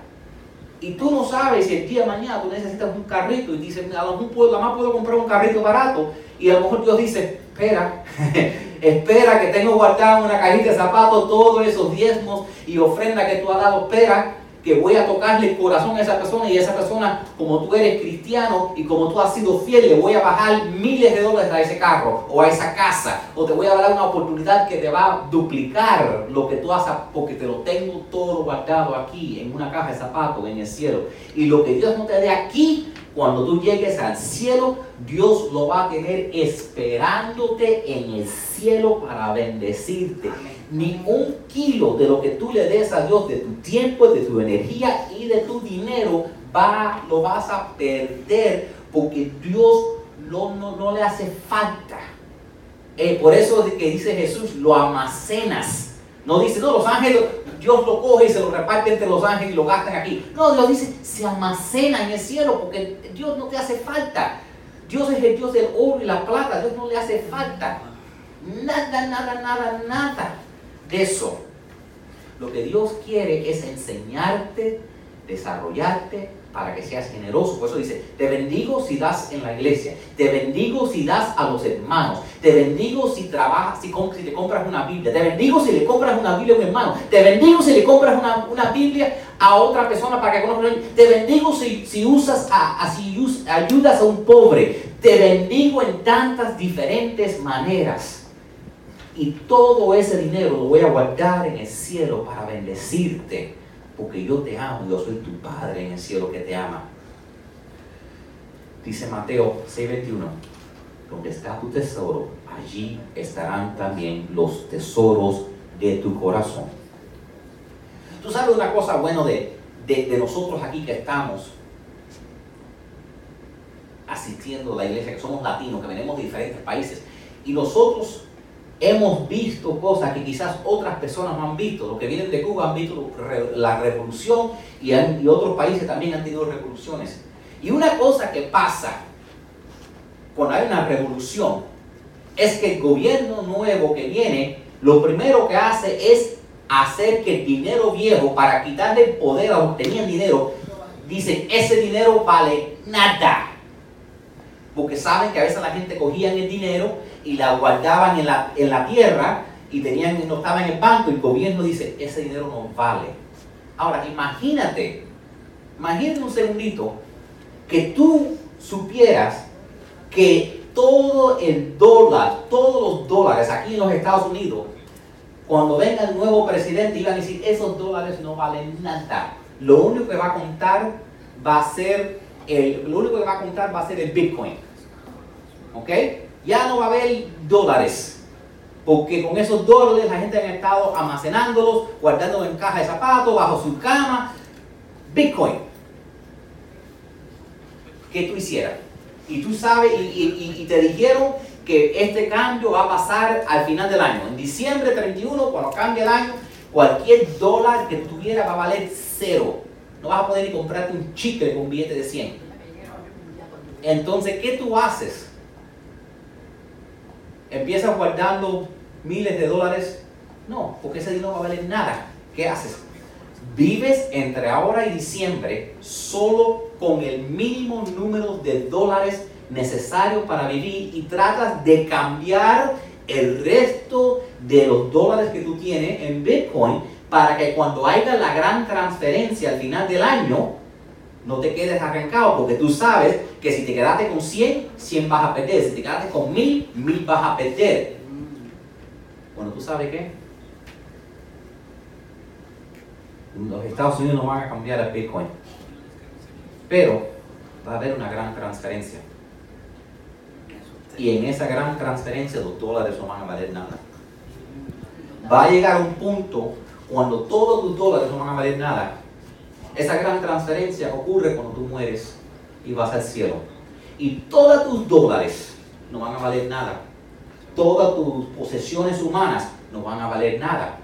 y 0.80 0.92
tú 0.92 1.10
no 1.10 1.24
sabes 1.24 1.66
si 1.66 1.76
el 1.76 1.88
día 1.88 2.02
de 2.02 2.06
mañana 2.06 2.42
tú 2.42 2.48
necesitas 2.50 2.94
un 2.94 3.04
carrito 3.04 3.54
y 3.54 3.58
dices, 3.58 3.92
a 3.94 4.04
lo 4.04 4.12
mejor 4.12 4.30
puedo, 4.30 4.60
más 4.60 4.76
puedo 4.76 4.92
comprar 4.92 5.16
un 5.16 5.26
carrito 5.26 5.62
barato 5.62 6.12
y 6.38 6.50
a 6.50 6.54
lo 6.54 6.60
mejor 6.60 6.84
Dios 6.84 6.98
dice, 6.98 7.40
espera, 7.54 8.02
espera 8.82 9.40
que 9.40 9.46
tengo 9.48 9.74
guardado 9.74 10.18
en 10.18 10.24
una 10.24 10.40
cajita 10.40 10.70
de 10.70 10.76
zapatos 10.76 11.28
todos 11.28 11.66
esos 11.66 11.94
diezmos 11.94 12.46
y 12.66 12.78
ofrenda 12.78 13.26
que 13.26 13.36
tú 13.36 13.50
has 13.50 13.62
dado, 13.62 13.82
espera 13.82 14.34
que 14.64 14.80
voy 14.80 14.96
a 14.96 15.06
tocarle 15.06 15.50
el 15.50 15.58
corazón 15.58 15.94
a 15.94 16.00
esa 16.00 16.16
persona 16.16 16.48
y 16.48 16.56
esa 16.56 16.74
persona, 16.74 17.22
como 17.36 17.64
tú 17.64 17.74
eres 17.74 18.00
cristiano 18.00 18.72
y 18.74 18.84
como 18.84 19.08
tú 19.08 19.20
has 19.20 19.34
sido 19.34 19.58
fiel, 19.58 19.90
le 19.90 20.00
voy 20.00 20.14
a 20.14 20.20
bajar 20.20 20.70
miles 20.70 21.14
de 21.14 21.20
dólares 21.20 21.52
a 21.52 21.60
ese 21.60 21.78
carro 21.78 22.26
o 22.30 22.40
a 22.40 22.48
esa 22.48 22.74
casa 22.74 23.20
o 23.36 23.44
te 23.44 23.52
voy 23.52 23.66
a 23.66 23.74
dar 23.74 23.92
una 23.92 24.04
oportunidad 24.04 24.66
que 24.66 24.78
te 24.78 24.88
va 24.88 25.04
a 25.04 25.30
duplicar 25.30 26.26
lo 26.30 26.48
que 26.48 26.56
tú 26.56 26.72
haces 26.72 26.94
porque 27.12 27.34
te 27.34 27.44
lo 27.44 27.56
tengo 27.56 28.00
todo 28.10 28.44
guardado 28.44 28.96
aquí 28.96 29.40
en 29.40 29.54
una 29.54 29.70
caja 29.70 29.92
de 29.92 29.98
zapatos 29.98 30.48
en 30.48 30.58
el 30.58 30.66
cielo. 30.66 31.02
Y 31.36 31.44
lo 31.44 31.62
que 31.62 31.74
Dios 31.74 31.98
no 31.98 32.06
te 32.06 32.18
dé 32.18 32.30
aquí, 32.30 32.93
cuando 33.14 33.44
tú 33.44 33.60
llegues 33.60 33.98
al 33.98 34.16
cielo, 34.16 34.76
Dios 35.06 35.52
lo 35.52 35.68
va 35.68 35.84
a 35.84 35.90
tener 35.90 36.30
esperándote 36.32 37.84
en 37.86 38.14
el 38.14 38.26
cielo 38.26 39.00
para 39.00 39.32
bendecirte 39.32 40.30
ni 40.70 41.00
un 41.06 41.36
kilo 41.46 41.94
de 41.94 42.08
lo 42.08 42.20
que 42.20 42.30
tú 42.30 42.52
le 42.52 42.68
des 42.68 42.92
a 42.92 43.06
Dios, 43.06 43.28
de 43.28 43.36
tu 43.36 43.52
tiempo, 43.62 44.08
de 44.08 44.22
tu 44.22 44.40
energía 44.40 45.08
y 45.16 45.26
de 45.26 45.38
tu 45.38 45.60
dinero, 45.60 46.26
va, 46.54 47.04
lo 47.08 47.22
vas 47.22 47.48
a 47.50 47.76
perder 47.76 48.70
porque 48.92 49.30
Dios 49.42 49.84
no, 50.28 50.54
no, 50.54 50.92
le 50.92 51.02
hace 51.02 51.30
falta. 51.48 51.98
Eh, 52.96 53.18
por 53.20 53.34
eso 53.34 53.64
que 53.78 53.90
dice 53.90 54.14
Jesús, 54.14 54.54
lo 54.56 54.74
almacenas. 54.74 55.96
No 56.24 56.40
dice, 56.40 56.60
no, 56.60 56.72
los 56.72 56.86
ángeles, 56.86 57.22
Dios 57.60 57.86
lo 57.86 58.00
coge 58.00 58.26
y 58.26 58.28
se 58.28 58.40
lo 58.40 58.50
reparte 58.50 58.92
entre 58.92 59.06
los 59.06 59.24
ángeles 59.24 59.52
y 59.52 59.56
lo 59.56 59.64
gastan 59.64 59.96
aquí. 59.96 60.32
No, 60.34 60.52
Dios 60.54 60.68
dice, 60.68 60.94
se 61.02 61.26
almacena 61.26 62.04
en 62.04 62.12
el 62.12 62.20
cielo 62.20 62.60
porque 62.60 63.10
Dios 63.14 63.36
no 63.38 63.46
te 63.46 63.56
hace 63.56 63.76
falta. 63.78 64.40
Dios 64.88 65.10
es 65.10 65.22
el 65.22 65.36
Dios 65.36 65.52
del 65.52 65.68
oro 65.76 66.00
y 66.00 66.04
la 66.04 66.24
plata, 66.24 66.60
Dios 66.60 66.72
no 66.76 66.88
le 66.88 66.96
hace 66.96 67.20
falta. 67.30 67.80
Nada, 68.62 69.06
nada, 69.06 69.40
nada, 69.40 69.82
nada 69.88 70.34
eso. 70.90 71.40
Lo 72.40 72.52
que 72.52 72.64
Dios 72.64 72.96
quiere 73.04 73.48
es 73.50 73.64
enseñarte, 73.64 74.80
desarrollarte 75.26 76.30
para 76.54 76.72
que 76.74 76.82
seas 76.82 77.10
generoso. 77.10 77.58
Por 77.58 77.68
eso 77.68 77.78
dice, 77.78 78.02
te 78.16 78.28
bendigo 78.28 78.80
si 78.80 78.96
das 78.96 79.32
en 79.32 79.42
la 79.42 79.54
iglesia, 79.54 79.96
te 80.16 80.28
bendigo 80.28 80.86
si 80.86 81.04
das 81.04 81.36
a 81.36 81.50
los 81.50 81.64
hermanos, 81.64 82.20
te 82.40 82.52
bendigo 82.52 83.12
si 83.12 83.24
trabajas, 83.24 83.82
si, 83.82 83.92
si 84.16 84.22
te 84.22 84.32
compras 84.32 84.66
una 84.66 84.86
Biblia, 84.86 85.12
te 85.12 85.20
bendigo 85.20 85.62
si 85.62 85.72
le 85.72 85.84
compras 85.84 86.18
una 86.18 86.38
Biblia 86.38 86.54
a 86.54 86.58
un 86.58 86.64
hermano, 86.64 86.94
te 87.10 87.22
bendigo 87.24 87.60
si 87.60 87.72
le 87.72 87.82
compras 87.82 88.22
una, 88.50 88.70
Biblia 88.70 89.16
a 89.38 89.56
otra 89.56 89.88
persona 89.88 90.20
para 90.20 90.40
que 90.40 90.46
conozca, 90.46 90.76
te 90.94 91.06
bendigo 91.08 91.52
si, 91.52 91.84
si 91.86 92.06
usas 92.06 92.48
a, 92.50 92.88
si 92.96 93.14
ayudas 93.48 94.00
a 94.00 94.04
un 94.04 94.24
pobre, 94.24 94.94
te 95.02 95.18
bendigo 95.18 95.82
en 95.82 96.04
tantas 96.04 96.56
diferentes 96.56 97.40
maneras. 97.42 98.20
Y 99.16 99.30
todo 99.30 99.94
ese 99.94 100.18
dinero 100.18 100.50
lo 100.50 100.64
voy 100.64 100.80
a 100.80 100.88
guardar 100.88 101.46
en 101.46 101.58
el 101.58 101.66
cielo 101.66 102.24
para 102.24 102.46
bendecirte, 102.46 103.54
porque 103.96 104.24
yo 104.24 104.36
te 104.38 104.58
amo, 104.58 104.88
yo 104.88 104.98
soy 104.98 105.16
tu 105.16 105.38
Padre 105.38 105.86
en 105.86 105.92
el 105.92 105.98
cielo 105.98 106.30
que 106.30 106.40
te 106.40 106.54
ama. 106.54 106.84
Dice 108.84 109.06
Mateo 109.08 109.62
6:21, 109.68 110.26
donde 111.10 111.30
está 111.30 111.60
tu 111.60 111.70
tesoro, 111.70 112.28
allí 112.46 113.00
estarán 113.14 113.76
también 113.76 114.28
los 114.34 114.68
tesoros 114.68 115.46
de 115.78 115.96
tu 115.96 116.18
corazón. 116.20 116.64
Tú 118.22 118.30
sabes 118.30 118.54
una 118.54 118.72
cosa 118.72 118.96
buena 118.96 119.24
de, 119.24 119.58
de, 119.86 120.16
nosotros 120.18 120.62
aquí 120.62 120.84
que 120.84 120.92
estamos 120.92 121.52
asistiendo 124.08 124.72
a 124.72 124.76
la 124.76 124.86
iglesia, 124.86 125.14
que 125.14 125.20
somos 125.20 125.42
latinos, 125.42 125.80
que 125.80 125.86
venimos 125.86 126.16
de 126.16 126.22
diferentes 126.24 126.60
países, 126.62 127.02
y 127.44 127.52
nosotros 127.52 128.24
hemos 128.80 129.28
visto 129.28 129.78
cosas 129.80 130.12
que 130.12 130.24
quizás 130.24 130.56
otras 130.64 130.98
personas 130.98 131.38
no 131.38 131.50
han 131.50 131.56
visto. 131.56 131.86
Los 131.86 131.98
que 131.98 132.06
vienen 132.06 132.30
de 132.30 132.42
Cuba 132.42 132.70
han 132.70 132.74
visto 132.74 133.10
la 133.54 133.80
revolución 133.80 134.52
y, 134.82 134.92
otros 135.26 135.56
países 135.56 135.86
también 135.86 136.14
han 136.14 136.24
tenido 136.24 136.44
revoluciones. 136.44 137.20
Y 137.62 137.70
una 137.70 137.96
cosa 137.98 138.30
que 138.30 138.42
pasa 138.42 139.00
cuando 140.36 140.54
hay 140.54 140.66
una 140.66 140.86
revolución 140.86 141.62
es 142.36 142.58
que 142.58 142.74
el 142.74 142.82
gobierno 142.82 143.42
nuevo 143.42 143.94
que 143.94 144.08
viene, 144.08 144.58
lo 144.82 145.02
primero 145.02 145.48
que 145.48 145.56
hace 145.56 146.12
es 146.12 146.36
hacer 146.68 147.22
que 147.22 147.40
el 147.40 147.46
dinero 147.46 147.92
viejo, 147.92 148.34
para 148.34 148.64
quitarle 148.64 149.04
el 149.04 149.10
poder 149.16 149.52
a 149.52 149.58
los 149.58 149.76
que 149.76 149.84
tenían 149.84 150.08
dinero, 150.08 150.52
dicen, 151.08 151.46
ese 151.50 151.76
dinero 151.76 152.24
vale 152.24 152.76
nada. 152.86 153.50
Porque 154.74 154.96
saben 154.96 155.32
que 155.32 155.38
a 155.38 155.44
veces 155.44 155.60
la 155.60 155.70
gente 155.70 155.96
cogía 155.96 156.32
el 156.32 156.48
dinero 156.48 156.96
y 157.24 157.36
la 157.36 157.56
guardaban 157.56 158.18
en 158.18 158.26
la, 158.26 158.52
en 158.56 158.70
la 158.70 158.86
tierra 158.86 159.44
y 159.70 159.80
tenían, 159.80 160.26
no 160.28 160.36
estaba 160.36 160.64
en 160.64 160.74
el 160.74 160.78
banco 160.78 161.10
y 161.10 161.14
el 161.14 161.20
gobierno 161.20 161.62
dice, 161.62 161.96
ese 161.98 162.22
dinero 162.22 162.46
no 162.46 162.68
vale. 162.76 163.08
Ahora, 163.76 164.06
imagínate, 164.06 165.04
imagínate 165.78 166.20
un 166.20 166.30
segundito 166.30 166.94
que 167.66 167.92
tú 167.96 168.36
supieras 168.58 169.46
que 170.10 170.64
todo 170.74 171.38
el 171.40 171.76
dólar, 171.78 172.44
todos 172.50 172.98
los 172.98 173.08
dólares 173.08 173.50
aquí 173.50 173.74
en 173.74 173.80
los 173.80 173.92
Estados 173.92 174.30
Unidos, 174.30 174.66
cuando 175.46 175.76
venga 175.76 176.04
el 176.04 176.16
nuevo 176.16 176.46
presidente, 176.46 176.98
iban 176.98 177.14
a 177.14 177.16
decir, 177.16 177.42
esos 177.44 177.78
dólares 177.78 178.20
no 178.20 178.36
valen 178.36 178.76
nada. 178.82 179.36
Lo 179.60 179.82
único 179.82 180.08
que 180.08 180.16
va 180.16 180.26
a 180.26 180.34
contar 180.34 180.92
va 181.46 181.60
a 181.60 181.74
ser 181.74 182.20
el, 182.46 182.90
lo 182.90 182.98
único 182.98 183.18
que 183.18 183.24
va 183.24 183.32
a 183.34 183.40
contar 183.40 183.74
va 183.74 183.80
a 183.80 183.88
ser 183.88 184.00
el 184.00 184.12
Bitcoin. 184.12 184.54
¿Ok? 185.74 185.90
Ya 186.44 186.68
no 186.68 186.78
va 186.78 186.86
a 186.86 186.88
haber 186.88 187.26
dólares. 187.48 188.22
Porque 188.84 189.26
con 189.26 189.38
esos 189.38 189.66
dólares 189.66 190.10
la 190.10 190.18
gente 190.18 190.36
ha 190.36 190.54
estado 190.54 190.94
almacenándolos, 190.96 191.88
guardándolos 192.00 192.48
en 192.48 192.56
caja 192.56 192.80
de 192.80 192.86
zapatos, 192.86 193.34
bajo 193.34 193.62
su 193.62 193.78
cama. 193.78 194.34
Bitcoin. 195.14 195.54
¿Qué 198.12 198.24
tú 198.24 198.36
hicieras? 198.36 198.74
Y 199.28 199.42
tú 199.42 199.54
sabes, 199.54 199.92
y, 199.98 200.66
te 200.68 200.80
dijeron 200.82 201.32
que 201.64 202.04
este 202.04 202.28
cambio 202.28 202.72
va 202.72 202.84
a 202.84 202.88
pasar 202.88 203.44
al 203.48 203.64
final 203.64 203.90
del 203.90 204.00
año. 204.00 204.28
En 204.28 204.36
diciembre 204.36 204.90
31, 204.90 205.50
cuando 205.50 205.70
cambie 205.70 206.02
el 206.02 206.08
año, 206.08 206.34
cualquier 206.70 207.38
dólar 207.38 207.88
que 207.88 207.96
tuviera 207.96 208.44
va 208.44 208.52
a 208.52 208.56
valer 208.56 208.90
cero. 208.92 209.62
No 210.02 210.10
vas 210.10 210.24
a 210.24 210.26
poder 210.26 210.48
ni 210.48 210.52
comprarte 210.52 210.92
un 210.92 211.14
chicle 211.14 211.54
con 211.54 211.70
billete 211.70 211.94
de 211.94 212.04
100. 212.04 212.36
Entonces, 213.82 214.40
¿qué 214.42 214.58
tú 214.58 214.76
haces? 214.76 215.30
Empiezas 217.50 217.96
guardando 217.96 218.68
miles 219.02 219.38
de 219.38 219.46
dólares. 219.46 220.04
No, 220.48 220.78
porque 220.82 220.98
ese 220.98 221.10
dinero 221.10 221.28
no 221.28 221.34
va 221.34 221.40
a 221.40 221.48
valer 221.48 221.64
nada. 221.64 222.06
¿Qué 222.34 222.48
haces? 222.48 222.78
Vives 223.56 224.08
entre 224.10 224.48
ahora 224.48 224.86
y 224.86 224.94
diciembre 224.94 225.74
solo 225.80 226.64
con 226.80 227.02
el 227.02 227.22
mínimo 227.22 227.84
número 227.96 228.38
de 228.38 228.68
dólares 228.68 229.26
necesario 229.50 230.24
para 230.24 230.48
vivir 230.48 230.90
y 230.94 231.02
tratas 231.02 231.64
de 231.64 231.86
cambiar 231.86 232.74
el 233.06 233.44
resto 233.44 234.24
de 234.40 234.66
los 234.66 234.92
dólares 234.92 235.30
que 235.30 235.40
tú 235.40 235.56
tienes 235.56 236.02
en 236.02 236.24
Bitcoin 236.24 236.82
para 237.10 237.36
que 237.36 237.54
cuando 237.54 237.86
haya 237.86 238.16
la 238.16 238.34
gran 238.34 238.66
transferencia 238.66 239.50
al 239.50 239.60
final 239.60 239.86
del 239.86 240.02
año, 240.02 240.63
no 241.26 241.40
te 241.40 241.54
quedes 241.54 241.80
arrancado 241.80 242.38
porque 242.38 242.54
tú 242.54 242.68
sabes 242.68 243.20
que 243.40 243.50
si 243.50 243.64
te 243.64 243.74
quedaste 243.74 244.08
con 244.08 244.20
100, 244.20 244.68
100 244.76 245.08
vas 245.08 245.24
a 245.24 245.34
perder. 245.34 245.64
Si 245.64 245.70
te 245.76 245.82
quedaste 245.82 246.10
con 246.10 246.32
1000, 246.32 246.70
1000 246.74 247.04
vas 247.06 247.24
a 247.24 247.36
perder. 247.36 247.96
Bueno, 249.34 249.50
tú 249.52 249.60
sabes 249.60 249.90
qué? 249.90 250.12
Los 253.48 253.64
Estados 253.64 253.98
Unidos 254.00 254.16
no 254.16 254.26
van 254.26 254.44
a 254.44 254.48
cambiar 254.48 254.80
el 254.80 254.92
Bitcoin. 254.92 255.26
Pero 256.68 257.08
va 257.66 257.72
a 257.72 257.76
haber 257.76 257.94
una 257.94 258.10
gran 258.10 258.34
transferencia. 258.34 259.00
Y 260.96 261.16
en 261.16 261.24
esa 261.24 261.46
gran 261.46 261.76
transferencia 261.78 262.40
los 262.40 262.60
dólares 262.60 262.96
no 263.00 263.06
van 263.06 263.22
a 263.22 263.24
valer 263.24 263.52
nada. 263.52 263.78
Va 265.30 265.44
a 265.44 265.50
llegar 265.50 265.80
un 265.80 265.94
punto 265.94 266.54
cuando 266.88 267.20
todos 267.20 267.62
tus 267.62 267.78
dólares 267.78 268.10
no 268.10 268.18
van 268.18 268.28
a 268.28 268.34
valer 268.34 268.58
nada 268.58 269.03
esa 269.76 269.96
gran 269.96 270.20
transferencia 270.20 270.94
ocurre 270.94 271.34
cuando 271.34 271.54
tú 271.54 271.62
mueres 271.62 272.16
y 272.64 272.72
vas 272.72 272.92
al 272.92 273.02
cielo. 273.02 273.36
Y 273.98 274.16
todos 274.30 274.64
tus 274.64 274.88
dólares 274.88 275.54
no 275.90 276.00
van 276.00 276.14
a 276.14 276.18
valer 276.18 276.48
nada. 276.48 276.80
Todas 277.54 277.94
tus 277.94 278.26
posesiones 278.36 279.00
humanas 279.02 279.48
no 279.72 279.82
van 279.82 280.00
a 280.00 280.08
valer 280.08 280.40
nada. 280.40 280.78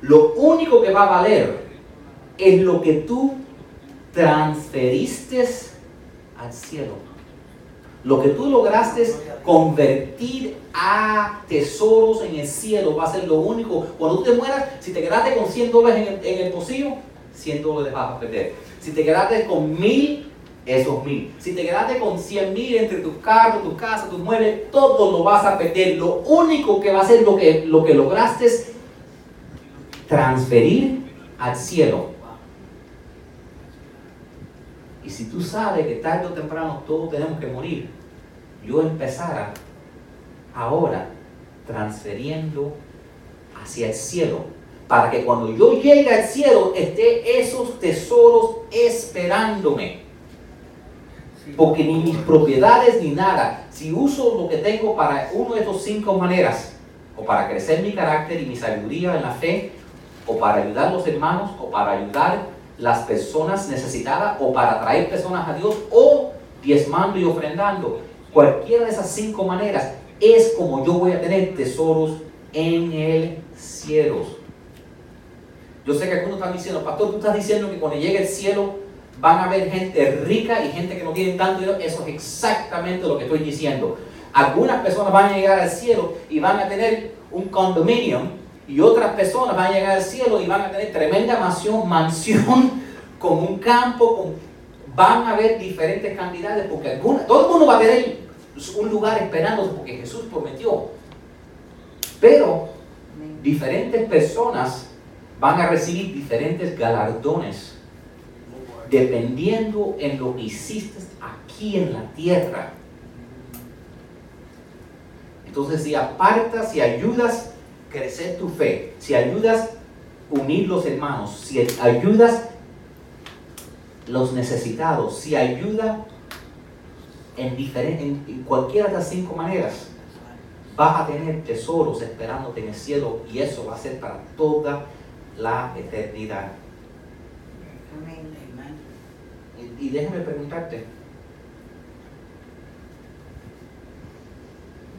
Lo 0.00 0.32
único 0.34 0.82
que 0.82 0.92
va 0.92 1.04
a 1.04 1.20
valer 1.20 1.62
es 2.38 2.60
lo 2.60 2.80
que 2.80 2.94
tú 2.94 3.34
transferiste 4.12 5.48
al 6.38 6.52
cielo. 6.52 6.94
Lo 8.04 8.20
que 8.20 8.30
tú 8.30 8.50
lograste 8.50 9.06
convertir 9.44 10.56
a 10.74 11.42
tesoros 11.48 12.22
en 12.22 12.36
el 12.40 12.46
cielo 12.48 12.96
va 12.96 13.04
a 13.04 13.12
ser 13.12 13.28
lo 13.28 13.36
único. 13.36 13.86
Cuando 13.98 14.18
tú 14.18 14.24
te 14.24 14.32
mueras, 14.32 14.64
si 14.80 14.92
te 14.92 15.02
quedaste 15.02 15.36
con 15.36 15.46
100 15.46 15.70
dólares 15.70 16.08
en 16.08 16.14
el, 16.14 16.26
en 16.26 16.46
el 16.46 16.52
100 17.34 17.62
dólares 17.62 17.92
vas 17.92 18.12
a 18.12 18.20
perder. 18.20 18.54
Si 18.80 18.92
te 18.92 19.04
quedaste 19.04 19.46
con 19.46 19.78
mil 19.80 20.32
esos 20.64 21.04
mil. 21.04 21.34
Si 21.38 21.54
te 21.54 21.62
quedaste 21.62 21.98
con 21.98 22.18
100 22.18 22.52
mil 22.52 22.76
entre 22.76 22.98
tus 22.98 23.16
carros, 23.16 23.62
tu 23.62 23.76
casa, 23.76 24.08
tus 24.08 24.18
muebles, 24.18 24.70
todo 24.70 25.10
lo 25.10 25.24
vas 25.24 25.44
a 25.44 25.58
perder. 25.58 25.96
Lo 25.96 26.16
único 26.20 26.80
que 26.80 26.92
va 26.92 27.00
a 27.00 27.06
ser 27.06 27.22
lo 27.22 27.36
que, 27.36 27.64
lo 27.66 27.84
que 27.84 27.94
lograste 27.94 28.46
es 28.46 28.72
transferir 30.06 31.02
al 31.38 31.56
cielo. 31.56 32.10
Y 35.04 35.10
si 35.10 35.24
tú 35.24 35.40
sabes 35.40 35.86
que 35.86 35.96
tarde 35.96 36.26
o 36.26 36.30
temprano 36.30 36.84
todos 36.86 37.10
tenemos 37.10 37.40
que 37.40 37.48
morir, 37.48 37.88
yo 38.64 38.82
empezara 38.82 39.52
ahora 40.54 41.08
transfiriendo 41.66 42.72
hacia 43.60 43.88
el 43.88 43.94
cielo, 43.94 44.44
para 44.92 45.10
que 45.10 45.24
cuando 45.24 45.50
yo 45.56 45.72
llegue 45.80 46.14
al 46.14 46.24
cielo 46.24 46.74
esté 46.76 47.40
esos 47.40 47.80
tesoros 47.80 48.56
esperándome. 48.70 50.00
Porque 51.56 51.82
ni 51.82 51.94
mis 51.94 52.18
propiedades 52.18 53.02
ni 53.02 53.12
nada, 53.12 53.66
si 53.70 53.90
uso 53.90 54.34
lo 54.38 54.50
que 54.50 54.58
tengo 54.58 54.94
para 54.94 55.30
uno 55.32 55.54
de 55.54 55.60
estos 55.60 55.82
cinco 55.82 56.18
maneras, 56.18 56.74
o 57.16 57.24
para 57.24 57.48
crecer 57.48 57.82
mi 57.82 57.92
carácter 57.92 58.42
y 58.42 58.44
mi 58.44 58.54
sabiduría 58.54 59.16
en 59.16 59.22
la 59.22 59.30
fe, 59.30 59.72
o 60.26 60.36
para 60.36 60.62
ayudar 60.62 60.88
a 60.88 60.92
los 60.92 61.06
hermanos, 61.06 61.52
o 61.58 61.70
para 61.70 61.92
ayudar 61.92 62.48
las 62.76 62.98
personas 63.06 63.70
necesitadas, 63.70 64.36
o 64.40 64.52
para 64.52 64.78
traer 64.82 65.08
personas 65.08 65.48
a 65.48 65.54
Dios, 65.54 65.74
o 65.90 66.32
diezmando 66.62 67.18
y 67.18 67.24
ofrendando. 67.24 68.02
Cualquiera 68.30 68.84
de 68.84 68.90
esas 68.90 69.08
cinco 69.08 69.44
maneras 69.44 69.94
es 70.20 70.52
como 70.52 70.84
yo 70.84 70.92
voy 70.92 71.12
a 71.12 71.20
tener 71.22 71.54
tesoros 71.54 72.18
en 72.52 72.92
el 72.92 73.38
cielo. 73.56 74.41
Yo 75.84 75.94
sé 75.94 76.08
que 76.08 76.14
algunos 76.14 76.38
están 76.38 76.52
diciendo, 76.52 76.84
pastor, 76.84 77.10
tú 77.10 77.16
estás 77.16 77.34
diciendo 77.34 77.70
que 77.70 77.78
cuando 77.78 77.98
llegue 77.98 78.22
el 78.22 78.28
cielo 78.28 78.76
van 79.20 79.38
a 79.38 79.44
haber 79.44 79.70
gente 79.70 80.22
rica 80.24 80.64
y 80.64 80.72
gente 80.72 80.96
que 80.96 81.04
no 81.04 81.12
tiene 81.12 81.32
tanto 81.34 81.60
dinero. 81.60 81.78
Eso 81.80 82.02
es 82.06 82.14
exactamente 82.14 83.06
lo 83.06 83.18
que 83.18 83.24
estoy 83.24 83.40
diciendo. 83.40 83.98
Algunas 84.32 84.82
personas 84.82 85.12
van 85.12 85.32
a 85.32 85.36
llegar 85.36 85.60
al 85.60 85.70
cielo 85.70 86.14
y 86.30 86.40
van 86.40 86.58
a 86.58 86.68
tener 86.68 87.12
un 87.30 87.44
condominio 87.44 88.20
y 88.66 88.80
otras 88.80 89.14
personas 89.14 89.56
van 89.56 89.66
a 89.66 89.72
llegar 89.72 89.96
al 89.96 90.02
cielo 90.02 90.40
y 90.40 90.46
van 90.46 90.62
a 90.62 90.70
tener 90.70 90.92
tremenda 90.92 91.38
mansión, 91.38 91.88
mansión 91.88 92.82
con 93.18 93.38
un 93.38 93.58
campo, 93.58 94.32
van 94.94 95.22
a 95.24 95.34
haber 95.34 95.58
diferentes 95.58 96.16
cantidades 96.16 96.66
porque 96.70 97.00
todo 97.26 97.46
el 97.46 97.50
mundo 97.50 97.66
va 97.66 97.76
a 97.76 97.80
tener 97.80 98.22
un 98.78 98.90
lugar 98.90 99.20
esperando 99.22 99.70
porque 99.72 99.98
Jesús 99.98 100.22
prometió. 100.30 100.86
Pero 102.20 102.68
diferentes 103.42 104.08
personas 104.08 104.91
van 105.42 105.60
a 105.60 105.66
recibir 105.66 106.14
diferentes 106.14 106.78
galardones 106.78 107.72
dependiendo 108.88 109.96
en 109.98 110.20
lo 110.20 110.36
que 110.36 110.42
hiciste 110.42 111.00
aquí 111.20 111.78
en 111.78 111.94
la 111.94 112.04
tierra. 112.12 112.72
Entonces, 115.44 115.82
si 115.82 115.96
apartas, 115.96 116.70
si 116.70 116.80
ayudas 116.80 117.50
crecer 117.90 118.38
tu 118.38 118.50
fe, 118.50 118.94
si 119.00 119.16
ayudas 119.16 119.70
a 120.30 120.40
unir 120.40 120.68
los 120.68 120.86
hermanos, 120.86 121.40
si 121.44 121.66
ayudas 121.80 122.50
los 124.06 124.32
necesitados, 124.34 125.18
si 125.18 125.34
ayuda 125.34 126.06
en, 127.36 127.56
en 127.56 128.44
cualquiera 128.46 128.86
de 128.86 128.94
las 128.94 129.08
cinco 129.08 129.34
maneras, 129.34 129.88
vas 130.76 131.00
a 131.00 131.06
tener 131.08 131.42
tesoros 131.42 132.00
esperándote 132.00 132.60
en 132.60 132.68
el 132.68 132.74
cielo 132.76 133.22
y 133.32 133.40
eso 133.40 133.66
va 133.66 133.74
a 133.74 133.78
ser 133.78 133.98
para 133.98 134.22
toda 134.36 134.70
la 134.72 135.01
eternidad. 135.76 136.52
Y, 139.58 139.86
y 139.86 139.90
déjame 139.90 140.20
preguntarte, 140.20 140.84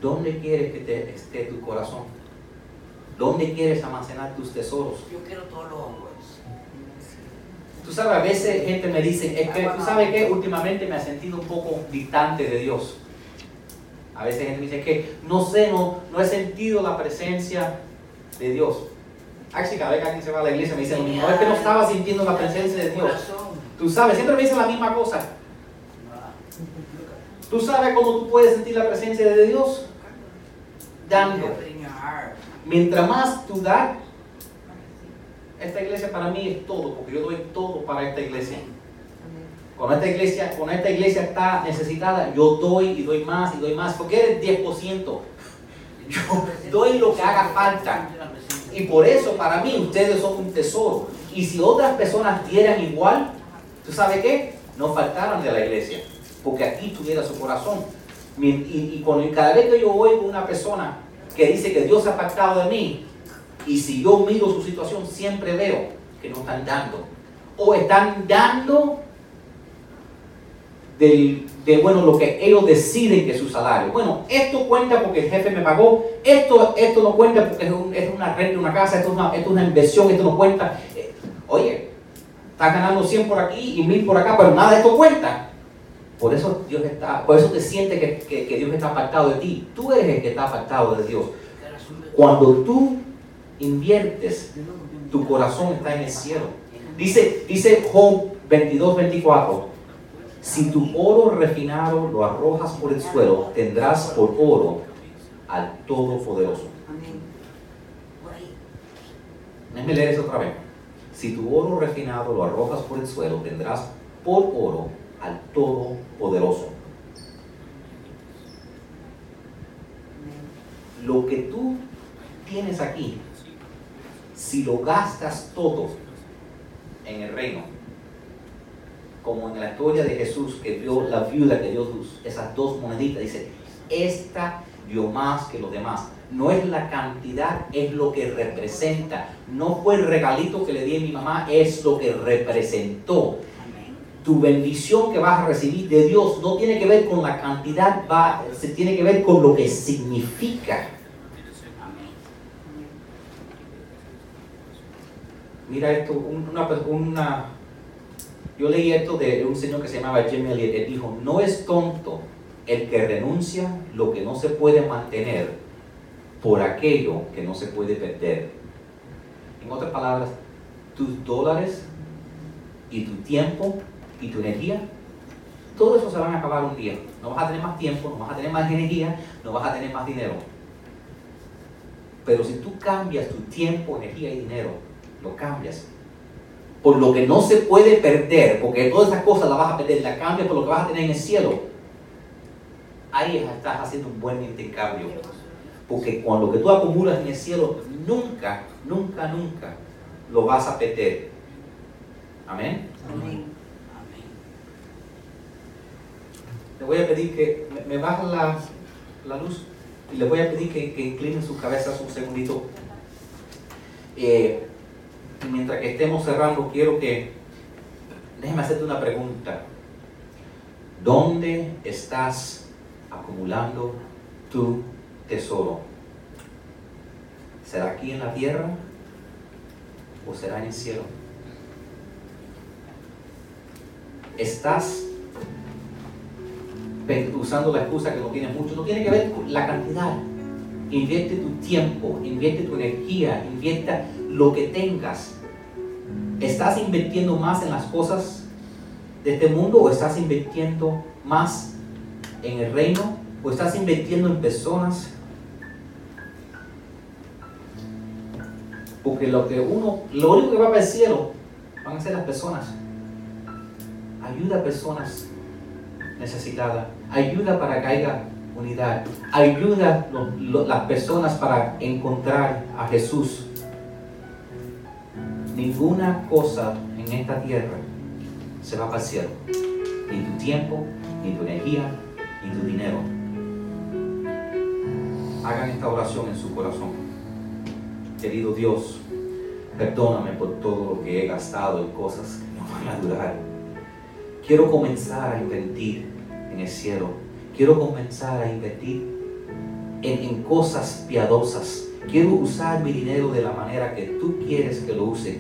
¿dónde 0.02 0.40
quieres 0.40 0.74
que 0.74 0.80
te 0.80 1.16
esté 1.16 1.46
tu 1.46 1.60
corazón? 1.62 2.04
¿Dónde 3.18 3.54
quieres 3.54 3.84
almacenar 3.84 4.36
tus 4.36 4.54
tesoros? 4.54 5.00
Yo 5.12 5.20
quiero 5.26 5.44
todos 5.44 5.70
los 5.70 5.80
hombres. 5.80 6.04
Tú 7.86 7.92
sabes, 7.92 8.14
a 8.14 8.24
veces 8.24 8.66
gente 8.66 8.88
me 8.88 9.02
dice, 9.02 9.42
es 9.42 9.50
que 9.50 9.70
tú 9.76 9.84
sabes 9.84 10.12
que 10.12 10.32
últimamente 10.32 10.88
me 10.88 10.96
ha 10.96 11.00
sentido 11.00 11.40
un 11.40 11.48
poco 11.48 11.82
distante 11.92 12.44
de 12.44 12.60
Dios. 12.60 12.98
A 14.16 14.26
veces 14.26 14.44
gente 14.44 14.60
me 14.60 14.66
dice 14.68 14.82
que 14.82 15.16
no 15.28 15.46
sé, 15.46 15.70
no, 15.72 16.00
no 16.12 16.22
he 16.22 16.26
sentido 16.26 16.82
la 16.82 16.98
presencia 16.98 17.80
de 18.40 18.52
Dios. 18.52 18.88
Actually, 19.54 19.78
cada 19.78 19.92
vez 19.92 20.02
que 20.02 20.08
alguien 20.08 20.26
se 20.26 20.32
va 20.32 20.40
a 20.40 20.44
la 20.44 20.52
iglesia 20.52 20.76
me 20.76 20.82
dice 20.82 20.98
lo 20.98 21.04
mismo, 21.04 21.30
es 21.30 21.38
que 21.38 21.46
no 21.46 21.54
estaba 21.54 21.88
sintiendo 21.88 22.24
la 22.24 22.38
presencia 22.38 22.84
de 22.84 22.90
Dios. 22.90 23.12
Tú 23.78 23.90
sabes, 23.90 24.16
siempre 24.16 24.36
me 24.36 24.42
dicen 24.42 24.58
la 24.58 24.68
misma 24.68 24.96
cosa. 24.96 25.22
¿Tú 27.50 27.60
sabes 27.60 27.94
cómo 27.94 28.20
tú 28.20 28.30
puedes 28.30 28.56
sentir 28.56 28.76
la 28.76 28.88
presencia 28.88 29.28
de 29.28 29.48
Dios? 29.48 29.86
Dando. 31.08 31.56
Mientras 32.66 33.08
más 33.08 33.46
tú 33.46 33.62
das, 33.62 33.98
esta 35.60 35.82
iglesia 35.82 36.12
para 36.12 36.30
mí 36.32 36.48
es 36.48 36.66
todo, 36.66 36.96
porque 36.96 37.14
yo 37.14 37.22
doy 37.22 37.36
todo 37.54 37.86
para 37.86 38.10
esta 38.10 38.22
iglesia. 38.22 38.58
Cuando 39.78 39.96
esta 39.96 40.08
iglesia, 40.08 40.54
cuando 40.58 40.76
esta 40.76 40.90
iglesia 40.90 41.24
está 41.24 41.64
necesitada, 41.64 42.34
yo 42.34 42.56
doy 42.56 42.90
y 42.90 43.04
doy 43.04 43.24
más 43.24 43.54
y 43.56 43.60
doy 43.60 43.76
más, 43.76 43.94
porque 43.94 44.40
eres 44.40 44.64
10%. 44.64 45.20
Yo 46.10 46.48
doy 46.72 46.98
lo 46.98 47.16
que 47.16 47.22
haga 47.22 47.50
falta. 47.54 48.10
Y 48.74 48.84
por 48.84 49.06
eso 49.06 49.34
para 49.34 49.64
mí 49.64 49.76
ustedes 49.80 50.22
son 50.22 50.38
un 50.38 50.52
tesoro. 50.52 51.08
Y 51.34 51.46
si 51.46 51.60
otras 51.60 51.96
personas 51.96 52.48
dieran 52.50 52.82
igual, 52.84 53.32
¿tú 53.86 53.92
sabes 53.92 54.22
qué? 54.22 54.56
No 54.78 54.94
faltaran 54.94 55.44
de 55.44 55.52
la 55.52 55.66
iglesia. 55.66 56.00
Porque 56.44 56.64
aquí 56.64 56.90
tuviera 56.90 57.24
su 57.24 57.40
corazón. 57.40 57.80
Y, 58.40 58.48
y, 58.50 59.04
cada 59.34 59.54
vez 59.54 59.70
que 59.70 59.80
yo 59.80 59.94
oigo 59.94 60.24
una 60.24 60.46
persona 60.46 60.98
que 61.36 61.48
dice 61.48 61.72
que 61.72 61.82
Dios 61.82 62.08
ha 62.08 62.12
apartado 62.12 62.64
de 62.64 62.70
mí, 62.70 63.06
y 63.68 63.80
si 63.80 64.04
yo 64.04 64.18
miro 64.20 64.48
su 64.48 64.64
situación, 64.64 65.06
siempre 65.08 65.56
veo 65.56 65.90
que 66.22 66.30
no 66.30 66.38
están 66.38 66.66
dando. 66.66 67.06
O 67.58 67.74
están 67.76 68.26
dando 68.28 69.03
de 71.66 71.78
bueno, 71.78 72.02
lo 72.06 72.18
que 72.18 72.46
ellos 72.46 72.66
deciden 72.66 73.26
que 73.26 73.38
su 73.38 73.50
salario. 73.50 73.92
Bueno, 73.92 74.22
esto 74.28 74.68
cuenta 74.68 75.02
porque 75.02 75.22
el 75.22 75.30
jefe 75.30 75.50
me 75.50 75.62
pagó, 75.62 76.06
esto, 76.24 76.74
esto 76.78 77.02
no 77.02 77.16
cuenta 77.16 77.50
porque 77.50 77.66
es, 77.66 78.14
una 78.14 78.36
renta 78.36 78.60
una 78.60 78.74
casa, 78.74 78.98
esto 78.98 79.10
es 79.10 79.16
una, 79.16 79.28
esto 79.28 79.42
es 79.42 79.48
una 79.48 79.64
inversión, 79.64 80.10
esto 80.12 80.24
no 80.24 80.38
cuenta. 80.38 80.80
Eh, 80.96 81.14
oye, 81.48 81.90
estás 82.52 82.74
ganando 82.74 83.04
100 83.04 83.30
por 83.30 83.40
aquí 83.40 83.80
y 83.80 83.88
1000 83.88 84.06
por 84.06 84.18
acá, 84.18 84.36
pero 84.38 84.52
nada 84.52 84.72
de 84.72 84.78
esto 84.78 84.98
cuenta. 84.98 85.50
Por 86.20 86.34
eso 86.34 86.64
Dios 86.68 86.84
está, 86.84 87.26
por 87.26 87.38
eso 87.38 87.48
te 87.48 87.60
sientes 87.60 88.00
que, 88.00 88.48
que 88.48 88.58
Dios 88.58 88.74
está 88.74 88.90
apartado 88.90 89.30
de 89.30 89.36
ti. 89.36 89.68
Tú 89.76 89.92
eres 89.92 90.18
el 90.18 90.22
que 90.22 90.30
está 90.30 90.44
apartado 90.44 90.96
de 90.96 91.08
Dios. 91.08 91.26
Cuando 92.16 92.58
tú 92.58 92.98
inviertes, 93.60 94.52
tu 95.12 95.28
corazón 95.28 95.74
está 95.74 95.96
en 95.96 96.04
el 96.04 96.10
cielo. 96.10 96.46
Dice, 96.98 97.46
dice 97.48 97.88
Job 97.92 98.34
22, 98.50 98.96
24. 98.98 99.73
Si 100.44 100.70
tu 100.72 100.92
oro 100.94 101.38
refinado 101.38 102.10
lo 102.10 102.26
arrojas 102.26 102.74
por 102.74 102.92
el 102.92 103.02
suelo, 103.02 103.52
tendrás 103.56 104.08
por 104.10 104.36
oro 104.38 104.82
al 105.48 105.78
Todopoderoso. 105.88 106.68
Déjame 109.74 109.94
leer 109.96 110.10
eso 110.10 110.24
otra 110.24 110.40
vez. 110.40 110.54
Si 111.14 111.34
tu 111.34 111.56
oro 111.56 111.80
refinado 111.80 112.34
lo 112.34 112.44
arrojas 112.44 112.82
por 112.82 113.00
el 113.00 113.08
suelo, 113.08 113.38
tendrás 113.38 113.90
por 114.26 114.52
oro 114.54 114.90
al 115.22 115.40
Todopoderoso. 115.54 116.68
Lo 121.06 121.26
que 121.26 121.38
tú 121.44 121.78
tienes 122.50 122.82
aquí, 122.82 123.18
si 124.36 124.66
lo 124.66 124.80
gastas 124.80 125.52
todo 125.56 125.92
en 127.06 127.22
el 127.22 127.34
reino, 127.34 127.62
como 129.24 129.50
en 129.50 129.60
la 129.60 129.72
historia 129.72 130.04
de 130.04 130.16
Jesús, 130.16 130.56
que 130.62 130.78
vio 130.78 131.08
la 131.10 131.22
viuda 131.22 131.62
que 131.62 131.72
dio 131.72 131.88
esas 132.24 132.54
dos 132.56 132.80
moneditas, 132.80 133.24
dice, 133.24 133.48
esta 133.90 134.64
dio 134.88 135.10
más 135.10 135.46
que 135.46 135.60
los 135.60 135.72
demás. 135.72 136.10
No 136.32 136.52
es 136.52 136.66
la 136.68 136.90
cantidad, 136.90 137.68
es 137.72 137.94
lo 137.94 138.12
que 138.12 138.32
representa. 138.32 139.30
No 139.52 139.82
fue 139.84 139.96
el 139.96 140.08
regalito 140.08 140.66
que 140.66 140.74
le 140.74 140.84
di 140.84 140.98
a 140.98 141.00
mi 141.00 141.12
mamá, 141.12 141.48
es 141.50 141.84
lo 141.84 141.98
que 141.98 142.12
representó. 142.12 143.38
Tu 144.26 144.40
bendición 144.40 145.12
que 145.12 145.20
vas 145.20 145.42
a 145.42 145.48
recibir 145.48 145.90
de 145.90 146.08
Dios 146.08 146.42
no 146.42 146.56
tiene 146.58 146.80
que 146.80 146.86
ver 146.86 147.08
con 147.08 147.22
la 147.22 147.42
cantidad, 147.42 148.04
va, 148.10 148.44
se 148.58 148.70
tiene 148.70 148.96
que 148.96 149.04
ver 149.04 149.24
con 149.24 149.44
lo 149.44 149.56
que 149.56 149.68
significa. 149.68 150.90
Mira 155.70 155.92
esto, 155.92 156.14
una, 156.14 156.68
una 156.88 157.53
yo 158.58 158.70
leí 158.70 158.94
esto 158.94 159.18
de 159.18 159.46
un 159.46 159.56
señor 159.56 159.82
que 159.82 159.88
se 159.88 160.00
llamaba 160.00 160.24
Jimmy 160.24 160.52
Elliot. 160.52 160.76
Él 160.76 160.86
dijo, 160.88 161.18
no 161.22 161.40
es 161.40 161.66
tonto 161.66 162.22
el 162.68 162.90
que 162.90 163.08
renuncia 163.08 163.70
lo 163.94 164.12
que 164.12 164.22
no 164.22 164.36
se 164.36 164.50
puede 164.50 164.82
mantener 164.82 165.52
por 166.42 166.62
aquello 166.62 167.24
que 167.34 167.44
no 167.44 167.54
se 167.54 167.68
puede 167.68 167.96
perder. 167.96 168.52
En 169.64 169.72
otras 169.72 169.92
palabras, 169.92 170.30
tus 170.96 171.24
dólares 171.26 171.84
y 172.92 173.06
tu 173.06 173.14
tiempo 173.24 173.80
y 174.22 174.30
tu 174.30 174.40
energía 174.40 174.82
todo 175.78 175.98
eso 175.98 176.10
se 176.10 176.18
va 176.18 176.28
a 176.28 176.38
acabar 176.38 176.64
un 176.64 176.76
día. 176.76 177.00
No 177.22 177.32
vas 177.32 177.46
a 177.46 177.48
tener 177.48 177.64
más 177.64 177.78
tiempo, 177.78 178.10
no 178.10 178.18
vas 178.18 178.32
a 178.32 178.36
tener 178.36 178.52
más 178.52 178.72
energía, 178.72 179.20
no 179.44 179.52
vas 179.52 179.70
a 179.70 179.74
tener 179.74 179.94
más 179.94 180.06
dinero. 180.06 180.34
Pero 182.26 182.44
si 182.44 182.54
tú 182.56 182.78
cambias 182.80 183.30
tu 183.30 183.38
tiempo, 183.44 183.98
energía 183.98 184.34
y 184.34 184.42
dinero, 184.42 184.72
lo 185.22 185.36
cambias 185.36 185.88
por 186.84 186.98
lo 186.98 187.14
que 187.14 187.26
no 187.26 187.42
se 187.42 187.58
puede 187.58 187.98
perder, 187.98 188.62
porque 188.62 188.90
todas 188.90 189.08
esas 189.08 189.24
cosas 189.24 189.50
las 189.50 189.58
vas 189.58 189.74
a 189.74 189.78
perder, 189.78 190.02
la 190.02 190.20
cambias 190.20 190.50
por 190.50 190.58
lo 190.58 190.64
que 190.64 190.70
vas 190.70 190.84
a 190.84 190.88
tener 190.88 191.06
en 191.06 191.12
el 191.12 191.16
cielo, 191.16 191.62
ahí 193.10 193.38
estás 193.38 193.80
haciendo 193.80 194.10
un 194.10 194.20
buen 194.20 194.44
intercambio. 194.44 195.08
Porque 195.88 196.22
cuando 196.22 196.48
lo 196.48 196.52
que 196.52 196.60
tú 196.60 196.70
acumulas 196.70 197.22
en 197.22 197.28
el 197.28 197.36
cielo, 197.36 197.78
nunca, 198.06 198.64
nunca, 198.86 199.28
nunca 199.30 199.76
lo 200.30 200.46
vas 200.46 200.68
a 200.68 200.78
perder. 200.78 201.30
Amén. 202.48 202.90
Amén. 203.10 203.46
Le 206.80 206.86
voy 206.86 206.98
a 206.98 207.08
pedir 207.08 207.34
que 207.34 207.70
me, 207.88 207.98
bajen 207.98 208.30
la, 208.30 208.60
la, 209.26 209.38
luz 209.38 209.62
y 210.12 210.18
le 210.18 210.26
voy 210.26 210.42
a 210.42 210.52
pedir 210.52 210.74
que, 210.74 210.94
que 210.94 211.02
inclinen 211.02 211.42
sus 211.42 211.62
cabezas 211.62 212.02
un 212.02 212.10
segundito. 212.10 212.64
Eh, 214.18 214.68
mientras 215.52 215.80
que 215.80 215.92
estemos 215.92 216.24
cerrando, 216.24 216.70
quiero 216.72 217.00
que, 217.00 217.32
déjeme 218.42 218.62
hacerte 218.62 218.84
una 218.84 219.00
pregunta. 219.00 219.64
¿Dónde 221.04 221.72
estás 221.84 222.70
acumulando 223.12 223.96
tu 224.52 224.82
tesoro? 225.28 225.82
¿Será 227.66 227.92
aquí 227.92 228.12
en 228.12 228.20
la 228.20 228.34
tierra 228.34 228.70
o 230.28 230.34
será 230.34 230.60
en 230.60 230.66
el 230.66 230.74
cielo? 230.74 231.02
¿Estás 234.38 235.04
usando 237.38 237.74
la 237.74 237.82
excusa 237.82 238.14
que 238.14 238.20
no 238.20 238.28
tienes 238.28 238.56
mucho? 238.56 238.76
No 238.76 238.84
tiene 238.84 239.04
que 239.04 239.12
ver 239.12 239.32
con 239.32 239.52
la 239.52 239.68
cantidad. 239.68 240.18
Invierte 240.90 241.36
tu 241.36 241.50
tiempo, 241.66 242.20
invierte 242.24 242.64
tu 242.64 242.76
energía, 242.76 243.46
invierte 243.52 243.92
lo 244.34 244.52
que 244.52 244.68
tengas. 244.68 245.36
¿Estás 246.40 246.78
invirtiendo 246.80 247.38
más 247.38 247.64
en 247.64 247.70
las 247.70 247.86
cosas 247.86 248.44
de 249.24 249.36
este 249.36 249.48
mundo 249.48 249.82
o 249.82 249.90
estás 249.90 250.18
invirtiendo 250.18 251.04
más 251.24 251.76
en 252.42 252.60
el 252.60 252.74
reino 252.74 253.18
o 253.44 253.52
estás 253.52 253.76
invirtiendo 253.76 254.28
en 254.28 254.42
personas? 254.42 255.12
Porque 259.04 259.28
lo 259.28 259.48
que 259.48 259.60
uno, 259.60 260.02
lo 260.12 260.34
único 260.34 260.52
que 260.52 260.58
va 260.58 260.70
para 260.70 260.82
el 260.82 260.88
cielo 260.88 261.32
van 261.86 261.98
a 261.98 262.02
ser 262.02 262.14
las 262.14 262.24
personas. 262.24 262.66
Ayuda 264.22 264.58
a 264.58 264.64
personas 264.64 265.28
necesitadas. 266.20 266.88
Ayuda 267.12 267.60
para 267.60 267.82
que 267.82 267.88
haya 267.88 268.24
unidad. 268.58 269.06
Ayuda 269.32 270.08
a 270.12 270.64
las 270.68 270.82
personas 270.86 271.34
para 271.34 271.78
encontrar 271.80 272.66
a 272.78 272.88
Jesús 272.88 273.48
ninguna 275.56 276.28
cosa 276.30 276.76
en 276.98 277.12
esta 277.12 277.42
tierra 277.42 277.78
se 278.62 278.78
va 278.78 278.88
para 278.88 279.02
el 279.02 279.08
cielo. 279.08 279.30
Ni 280.12 280.24
tu 280.24 280.44
tiempo, 280.44 280.86
ni 281.24 281.34
tu 281.34 281.44
energía, 281.44 281.92
ni 282.44 282.60
tu 282.60 282.66
dinero. 282.66 283.00
Hagan 285.44 285.70
esta 285.72 285.88
oración 285.88 286.30
en 286.30 286.36
su 286.36 286.54
corazón. 286.56 286.92
Querido 288.22 288.54
Dios, 288.54 289.00
perdóname 289.78 290.32
por 290.32 290.60
todo 290.62 290.96
lo 290.96 291.04
que 291.04 291.24
he 291.24 291.28
gastado 291.28 291.80
en 291.80 291.92
cosas 291.92 292.40
que 292.40 292.60
no 292.60 292.68
van 292.72 292.96
a 292.96 293.00
durar. 293.02 293.36
Quiero 294.46 294.72
comenzar 294.72 295.36
a 295.36 295.42
invertir 295.42 296.08
en 296.52 296.60
el 296.60 296.68
cielo. 296.68 297.10
Quiero 297.56 297.80
comenzar 297.80 298.42
a 298.42 298.52
invertir 298.52 299.08
en, 300.02 300.20
en 300.24 300.44
cosas 300.44 301.06
piadosas 301.08 301.90
Quiero 302.10 302.34
usar 302.36 302.84
mi 302.84 302.92
dinero 302.92 303.32
de 303.32 303.42
la 303.42 303.52
manera 303.52 303.96
que 303.96 304.04
tú 304.20 304.38
quieres 304.46 304.80
que 304.80 304.94
lo 304.94 305.06
use, 305.06 305.40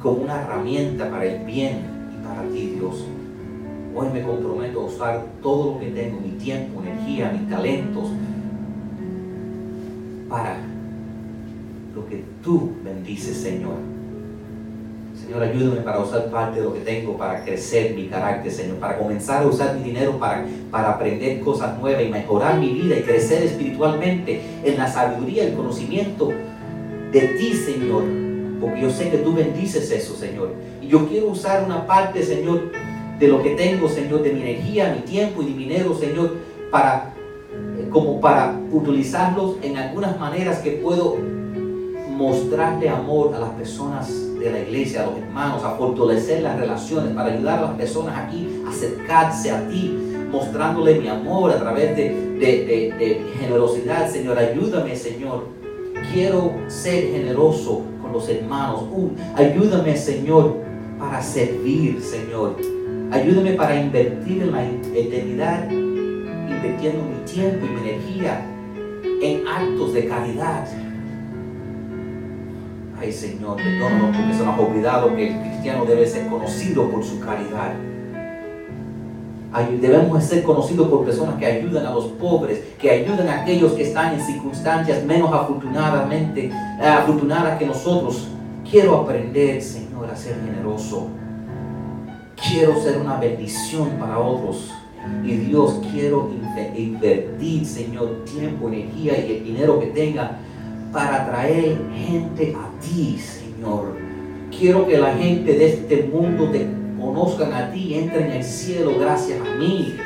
como 0.00 0.22
una 0.22 0.42
herramienta 0.42 1.10
para 1.10 1.24
el 1.24 1.44
bien 1.44 1.80
y 2.12 2.24
para 2.24 2.42
ti, 2.48 2.76
Dios. 2.78 3.04
Hoy 3.96 4.08
me 4.12 4.22
comprometo 4.22 4.80
a 4.80 4.84
usar 4.84 5.24
todo 5.42 5.74
lo 5.74 5.80
que 5.80 5.90
tengo, 5.90 6.20
mi 6.20 6.30
tiempo, 6.30 6.82
energía, 6.82 7.30
mis 7.32 7.48
talentos, 7.48 8.08
para 10.28 10.58
lo 11.94 12.06
que 12.06 12.24
tú 12.42 12.72
bendices, 12.84 13.36
Señor. 13.36 13.93
Señor, 15.24 15.42
ayúdame 15.42 15.80
para 15.80 16.00
usar 16.00 16.26
parte 16.26 16.60
de 16.60 16.66
lo 16.66 16.74
que 16.74 16.80
tengo 16.80 17.16
para 17.16 17.42
crecer 17.42 17.94
mi 17.94 18.08
carácter, 18.08 18.52
Señor, 18.52 18.76
para 18.76 18.98
comenzar 18.98 19.42
a 19.42 19.46
usar 19.46 19.74
mi 19.74 19.82
dinero 19.82 20.18
para, 20.18 20.44
para 20.70 20.90
aprender 20.90 21.40
cosas 21.40 21.78
nuevas 21.78 22.02
y 22.02 22.08
mejorar 22.10 22.58
mi 22.58 22.68
vida 22.68 22.98
y 22.98 23.02
crecer 23.02 23.42
espiritualmente 23.42 24.42
en 24.62 24.76
la 24.76 24.86
sabiduría, 24.86 25.44
el 25.44 25.54
conocimiento 25.54 26.30
de 27.10 27.20
ti, 27.38 27.54
Señor, 27.54 28.02
porque 28.60 28.82
yo 28.82 28.90
sé 28.90 29.08
que 29.08 29.16
tú 29.16 29.32
bendices 29.32 29.90
eso, 29.90 30.14
Señor. 30.14 30.52
Y 30.82 30.88
yo 30.88 31.08
quiero 31.08 31.28
usar 31.28 31.64
una 31.64 31.86
parte, 31.86 32.22
Señor, 32.22 32.70
de 33.18 33.28
lo 33.28 33.42
que 33.42 33.54
tengo, 33.54 33.88
Señor, 33.88 34.22
de 34.22 34.30
mi 34.30 34.42
energía, 34.42 34.94
mi 34.94 35.10
tiempo 35.10 35.40
y 35.40 35.46
mi 35.46 35.54
dinero, 35.54 35.94
Señor, 35.94 36.34
para 36.70 37.14
eh, 37.78 37.88
como 37.88 38.20
para 38.20 38.60
utilizarlos 38.70 39.56
en 39.62 39.78
algunas 39.78 40.20
maneras 40.20 40.58
que 40.58 40.72
puedo 40.72 41.16
mostrarle 42.10 42.90
amor 42.90 43.34
a 43.34 43.40
las 43.40 43.50
personas 43.50 44.23
de 44.44 44.52
la 44.52 44.60
iglesia, 44.60 45.02
a 45.02 45.06
los 45.06 45.18
hermanos, 45.18 45.64
a 45.64 45.70
fortalecer 45.70 46.42
las 46.42 46.58
relaciones, 46.58 47.14
para 47.14 47.32
ayudar 47.32 47.58
a 47.58 47.62
las 47.62 47.70
personas 47.72 48.16
aquí 48.16 48.62
a 48.66 48.70
acercarse 48.70 49.50
a 49.50 49.66
ti, 49.68 49.98
mostrándole 50.30 51.00
mi 51.00 51.08
amor 51.08 51.50
a 51.50 51.58
través 51.58 51.96
de, 51.96 52.10
de, 52.38 53.22
generosidad. 53.38 54.10
Señor, 54.10 54.38
ayúdame, 54.38 54.94
Señor. 54.96 55.48
Quiero 56.12 56.52
ser 56.68 57.10
generoso 57.10 57.82
con 58.02 58.12
los 58.12 58.28
hermanos. 58.28 58.84
Ayúdame, 59.36 59.96
Señor, 59.96 60.56
para 60.98 61.22
servir, 61.22 62.00
Señor. 62.02 62.56
Ayúdame 63.10 63.52
para 63.52 63.80
invertir 63.80 64.42
en 64.42 64.52
la 64.52 64.64
eternidad, 64.64 65.70
invirtiendo 65.70 67.02
mi 67.02 67.24
tiempo 67.24 67.64
y 67.64 67.68
mi 67.68 67.88
energía 67.88 68.44
en 69.22 69.46
actos 69.46 69.94
de 69.94 70.06
caridad 70.06 70.66
Ay 73.04 73.12
Señor, 73.12 73.56
perdónanos 73.56 74.16
porque 74.16 74.32
se 74.32 74.46
nos 74.46 74.58
ha 74.58 74.60
olvidado 74.62 75.14
que 75.14 75.28
el 75.28 75.40
cristiano 75.42 75.84
debe 75.84 76.06
ser 76.06 76.26
conocido 76.26 76.88
por 76.88 77.04
su 77.04 77.20
caridad. 77.20 77.74
Debemos 79.78 80.24
ser 80.24 80.42
conocidos 80.42 80.88
por 80.88 81.04
personas 81.04 81.34
que 81.34 81.44
ayudan 81.44 81.84
a 81.84 81.90
los 81.90 82.06
pobres, 82.06 82.62
que 82.78 82.90
ayudan 82.90 83.28
a 83.28 83.42
aquellos 83.42 83.72
que 83.74 83.82
están 83.82 84.14
en 84.14 84.20
circunstancias 84.22 85.04
menos 85.04 85.30
afortunadamente, 85.34 86.46
eh, 86.46 86.86
afortunadas 86.86 87.58
que 87.58 87.66
nosotros. 87.66 88.26
Quiero 88.68 88.96
aprender, 88.96 89.60
Señor, 89.60 90.10
a 90.10 90.16
ser 90.16 90.36
generoso. 90.42 91.08
Quiero 92.36 92.80
ser 92.80 92.96
una 92.96 93.18
bendición 93.18 93.90
para 94.00 94.18
otros. 94.18 94.70
Y 95.22 95.32
Dios, 95.32 95.78
quiero 95.92 96.30
invertir, 96.74 97.66
Señor, 97.66 98.24
tiempo, 98.24 98.68
energía 98.68 99.18
y 99.18 99.32
el 99.36 99.44
dinero 99.44 99.78
que 99.78 99.88
tenga 99.88 100.38
para 100.94 101.26
traer 101.26 101.76
gente 101.92 102.56
a 102.56 102.80
ti, 102.80 103.18
Señor. 103.18 103.96
Quiero 104.56 104.86
que 104.86 104.96
la 104.96 105.12
gente 105.14 105.52
de 105.52 105.66
este 105.66 106.04
mundo 106.04 106.48
te 106.50 106.68
conozcan 106.98 107.52
a 107.52 107.72
ti 107.72 107.94
entren 107.94 108.26
en 108.26 108.36
el 108.38 108.44
cielo 108.44 108.92
gracias 108.98 109.40
a 109.40 109.56
mí. 109.56 109.96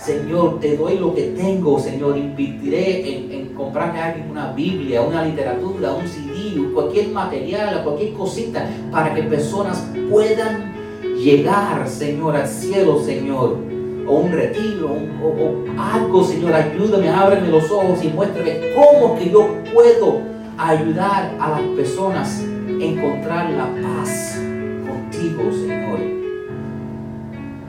Señor, 0.00 0.60
te 0.60 0.76
doy 0.76 1.00
lo 1.00 1.12
que 1.12 1.34
tengo, 1.36 1.80
Señor. 1.80 2.16
Invertiré 2.16 3.16
en, 3.16 3.32
en 3.32 3.54
comprarme 3.54 3.98
a 3.98 4.06
alguien 4.06 4.30
una 4.30 4.52
Biblia, 4.52 5.02
una 5.02 5.24
literatura, 5.24 5.92
un 5.92 6.06
CD, 6.06 6.72
cualquier 6.72 7.08
material, 7.08 7.82
cualquier 7.82 8.12
cosita, 8.12 8.70
para 8.92 9.12
que 9.14 9.24
personas 9.24 9.84
puedan 10.08 10.72
llegar, 11.18 11.88
Señor, 11.88 12.36
al 12.36 12.46
cielo, 12.46 13.02
Señor. 13.02 13.58
O 14.06 14.18
un 14.18 14.30
retiro, 14.30 14.92
o, 15.24 15.64
algo, 15.76 16.22
Señor. 16.22 16.54
Ayúdame, 16.54 17.08
ábreme 17.08 17.48
los 17.48 17.68
ojos 17.72 18.04
y 18.04 18.08
muéstrame 18.08 18.72
cómo 18.76 19.18
que 19.18 19.28
yo 19.28 19.48
puedo 19.74 20.35
ayudar 20.58 21.34
a 21.38 21.50
las 21.50 21.62
personas 21.76 22.42
a 22.42 22.84
encontrar 22.84 23.50
la 23.50 23.66
paz 23.82 24.40
contigo, 24.86 25.52
Señor. 25.52 26.16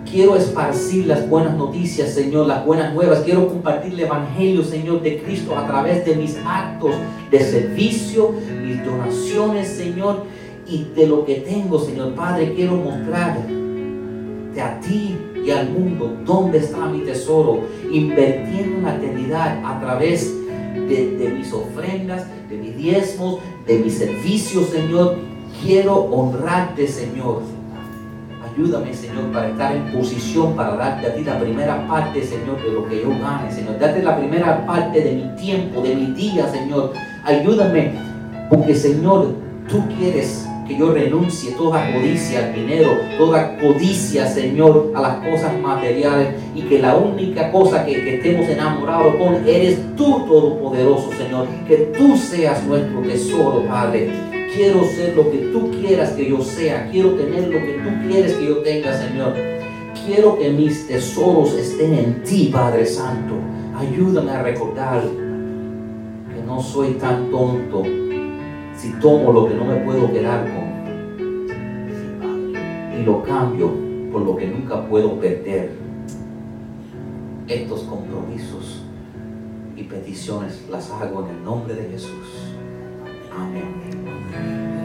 Quiero 0.09 0.38
esparcir 0.38 1.05
las 1.05 1.29
buenas 1.29 1.57
noticias, 1.57 2.13
Señor, 2.13 2.47
las 2.47 2.65
buenas 2.65 2.93
nuevas. 2.93 3.19
Quiero 3.19 3.47
compartir 3.47 3.93
el 3.93 3.99
Evangelio, 3.99 4.63
Señor, 4.63 5.01
de 5.01 5.21
Cristo 5.21 5.57
a 5.57 5.67
través 5.67 6.05
de 6.05 6.15
mis 6.15 6.38
actos 6.45 6.95
de 7.29 7.39
servicio, 7.41 8.33
mis 8.65 8.83
donaciones, 8.85 9.67
Señor, 9.67 10.23
y 10.65 10.85
de 10.95 11.07
lo 11.07 11.25
que 11.25 11.35
tengo, 11.35 11.77
Señor 11.79 12.13
Padre. 12.13 12.53
Quiero 12.55 12.77
mostrarte 12.77 13.51
a 14.61 14.79
ti 14.79 15.17
y 15.45 15.51
al 15.51 15.69
mundo 15.69 16.17
dónde 16.25 16.59
está 16.59 16.88
mi 16.88 17.01
tesoro, 17.01 17.59
invirtiendo 17.91 18.77
en 18.77 18.83
la 18.83 18.95
eternidad 18.95 19.61
a 19.63 19.79
través 19.79 20.33
de 20.47 20.47
de, 20.88 21.29
mis 21.38 21.51
ofrendas, 21.51 22.25
de 22.49 22.57
mis 22.57 22.77
diezmos, 22.77 23.39
de 23.65 23.79
mis 23.79 23.97
servicios, 23.97 24.69
Señor. 24.69 25.15
Quiero 25.61 25.95
honrarte, 25.95 26.88
Señor. 26.88 27.41
Ayúdame, 28.43 28.93
Señor, 28.93 29.31
para 29.31 29.49
estar 29.49 29.75
en 29.75 29.91
posición 29.91 30.55
para 30.55 30.75
darte 30.75 31.07
a 31.07 31.15
ti 31.15 31.23
la 31.23 31.39
primera 31.39 31.88
parte, 31.88 32.23
Señor, 32.23 32.63
de 32.63 32.71
lo 32.71 32.88
que 32.88 33.01
yo 33.01 33.09
gane, 33.09 33.51
Señor. 33.51 33.77
Darte 33.79 34.01
la 34.01 34.17
primera 34.17 34.65
parte 34.65 35.01
de 35.01 35.11
mi 35.13 35.35
tiempo, 35.35 35.81
de 35.81 35.95
mi 35.95 36.07
día, 36.13 36.49
Señor. 36.49 36.93
Ayúdame, 37.23 37.93
porque, 38.49 38.73
Señor, 38.73 39.35
tú 39.69 39.83
quieres 39.97 40.47
que 40.68 40.78
yo 40.78 40.91
renuncie 40.91 41.51
toda 41.53 41.91
codicia 41.93 42.45
al 42.45 42.53
dinero, 42.53 42.97
toda 43.18 43.57
codicia, 43.57 44.28
Señor, 44.28 44.91
a 44.93 45.01
las 45.01 45.15
cosas 45.26 45.57
materiales 45.59 46.36
y 46.53 46.61
que 46.63 46.80
la 46.80 46.95
única 46.95 47.51
cosa 47.51 47.86
que, 47.86 47.93
que 47.93 48.15
estemos 48.15 48.47
enamorados 48.49 49.15
con 49.15 49.36
eres 49.47 49.80
tú, 49.95 50.26
Todopoderoso, 50.28 51.09
Señor. 51.18 51.47
Que 51.68 51.78
tú 51.97 52.18
seas 52.18 52.63
nuestro 52.65 52.99
tesoro, 53.01 53.65
Padre. 53.68 54.11
Quiero 54.53 54.84
ser 54.84 55.15
lo 55.15 55.32
que 55.32 55.38
tú 55.38 55.72
quieras 55.80 56.11
que 56.11 56.30
yo 56.30 56.41
sea. 56.41 56.89
Quiero 56.91 57.11
tener 57.11 57.47
lo 57.47 57.59
que 57.59 57.74
tú 57.74 58.07
quieres 58.07 58.34
que 58.34 58.45
yo 58.45 58.57
tenga, 58.57 58.93
Señor. 58.93 59.34
Quiero 60.05 60.38
que 60.38 60.49
mis 60.49 60.88
tesoros 60.88 61.53
estén 61.53 61.93
en 61.93 62.24
ti, 62.24 62.49
Padre 62.51 62.86
Santo. 62.86 63.36
Ayúdame 63.78 64.32
a 64.32 64.41
recordar 64.41 65.01
que 65.03 66.41
no 66.45 66.61
soy 66.61 66.93
tan 66.93 67.30
tonto 67.30 67.84
si 68.78 68.91
tomo 69.01 69.34
lo 69.34 69.47
que 69.47 69.55
no 69.55 69.65
me 69.65 69.78
puedo 69.78 70.11
quedar 70.11 70.45
con 70.45 70.67
y 72.97 73.03
lo 73.03 73.23
cambio 73.23 73.71
por 74.11 74.21
lo 74.21 74.36
que 74.36 74.47
nunca 74.47 74.88
puedo 74.88 75.19
perder. 75.19 75.71
Estos 77.47 77.84
compromisos 77.84 78.84
y 79.75 79.84
peticiones 79.84 80.67
las 80.69 80.91
hago 80.91 81.25
en 81.25 81.38
el 81.38 81.43
nombre 81.43 81.75
de 81.75 81.89
Jesús. 81.89 82.53
Amén. 83.36 84.76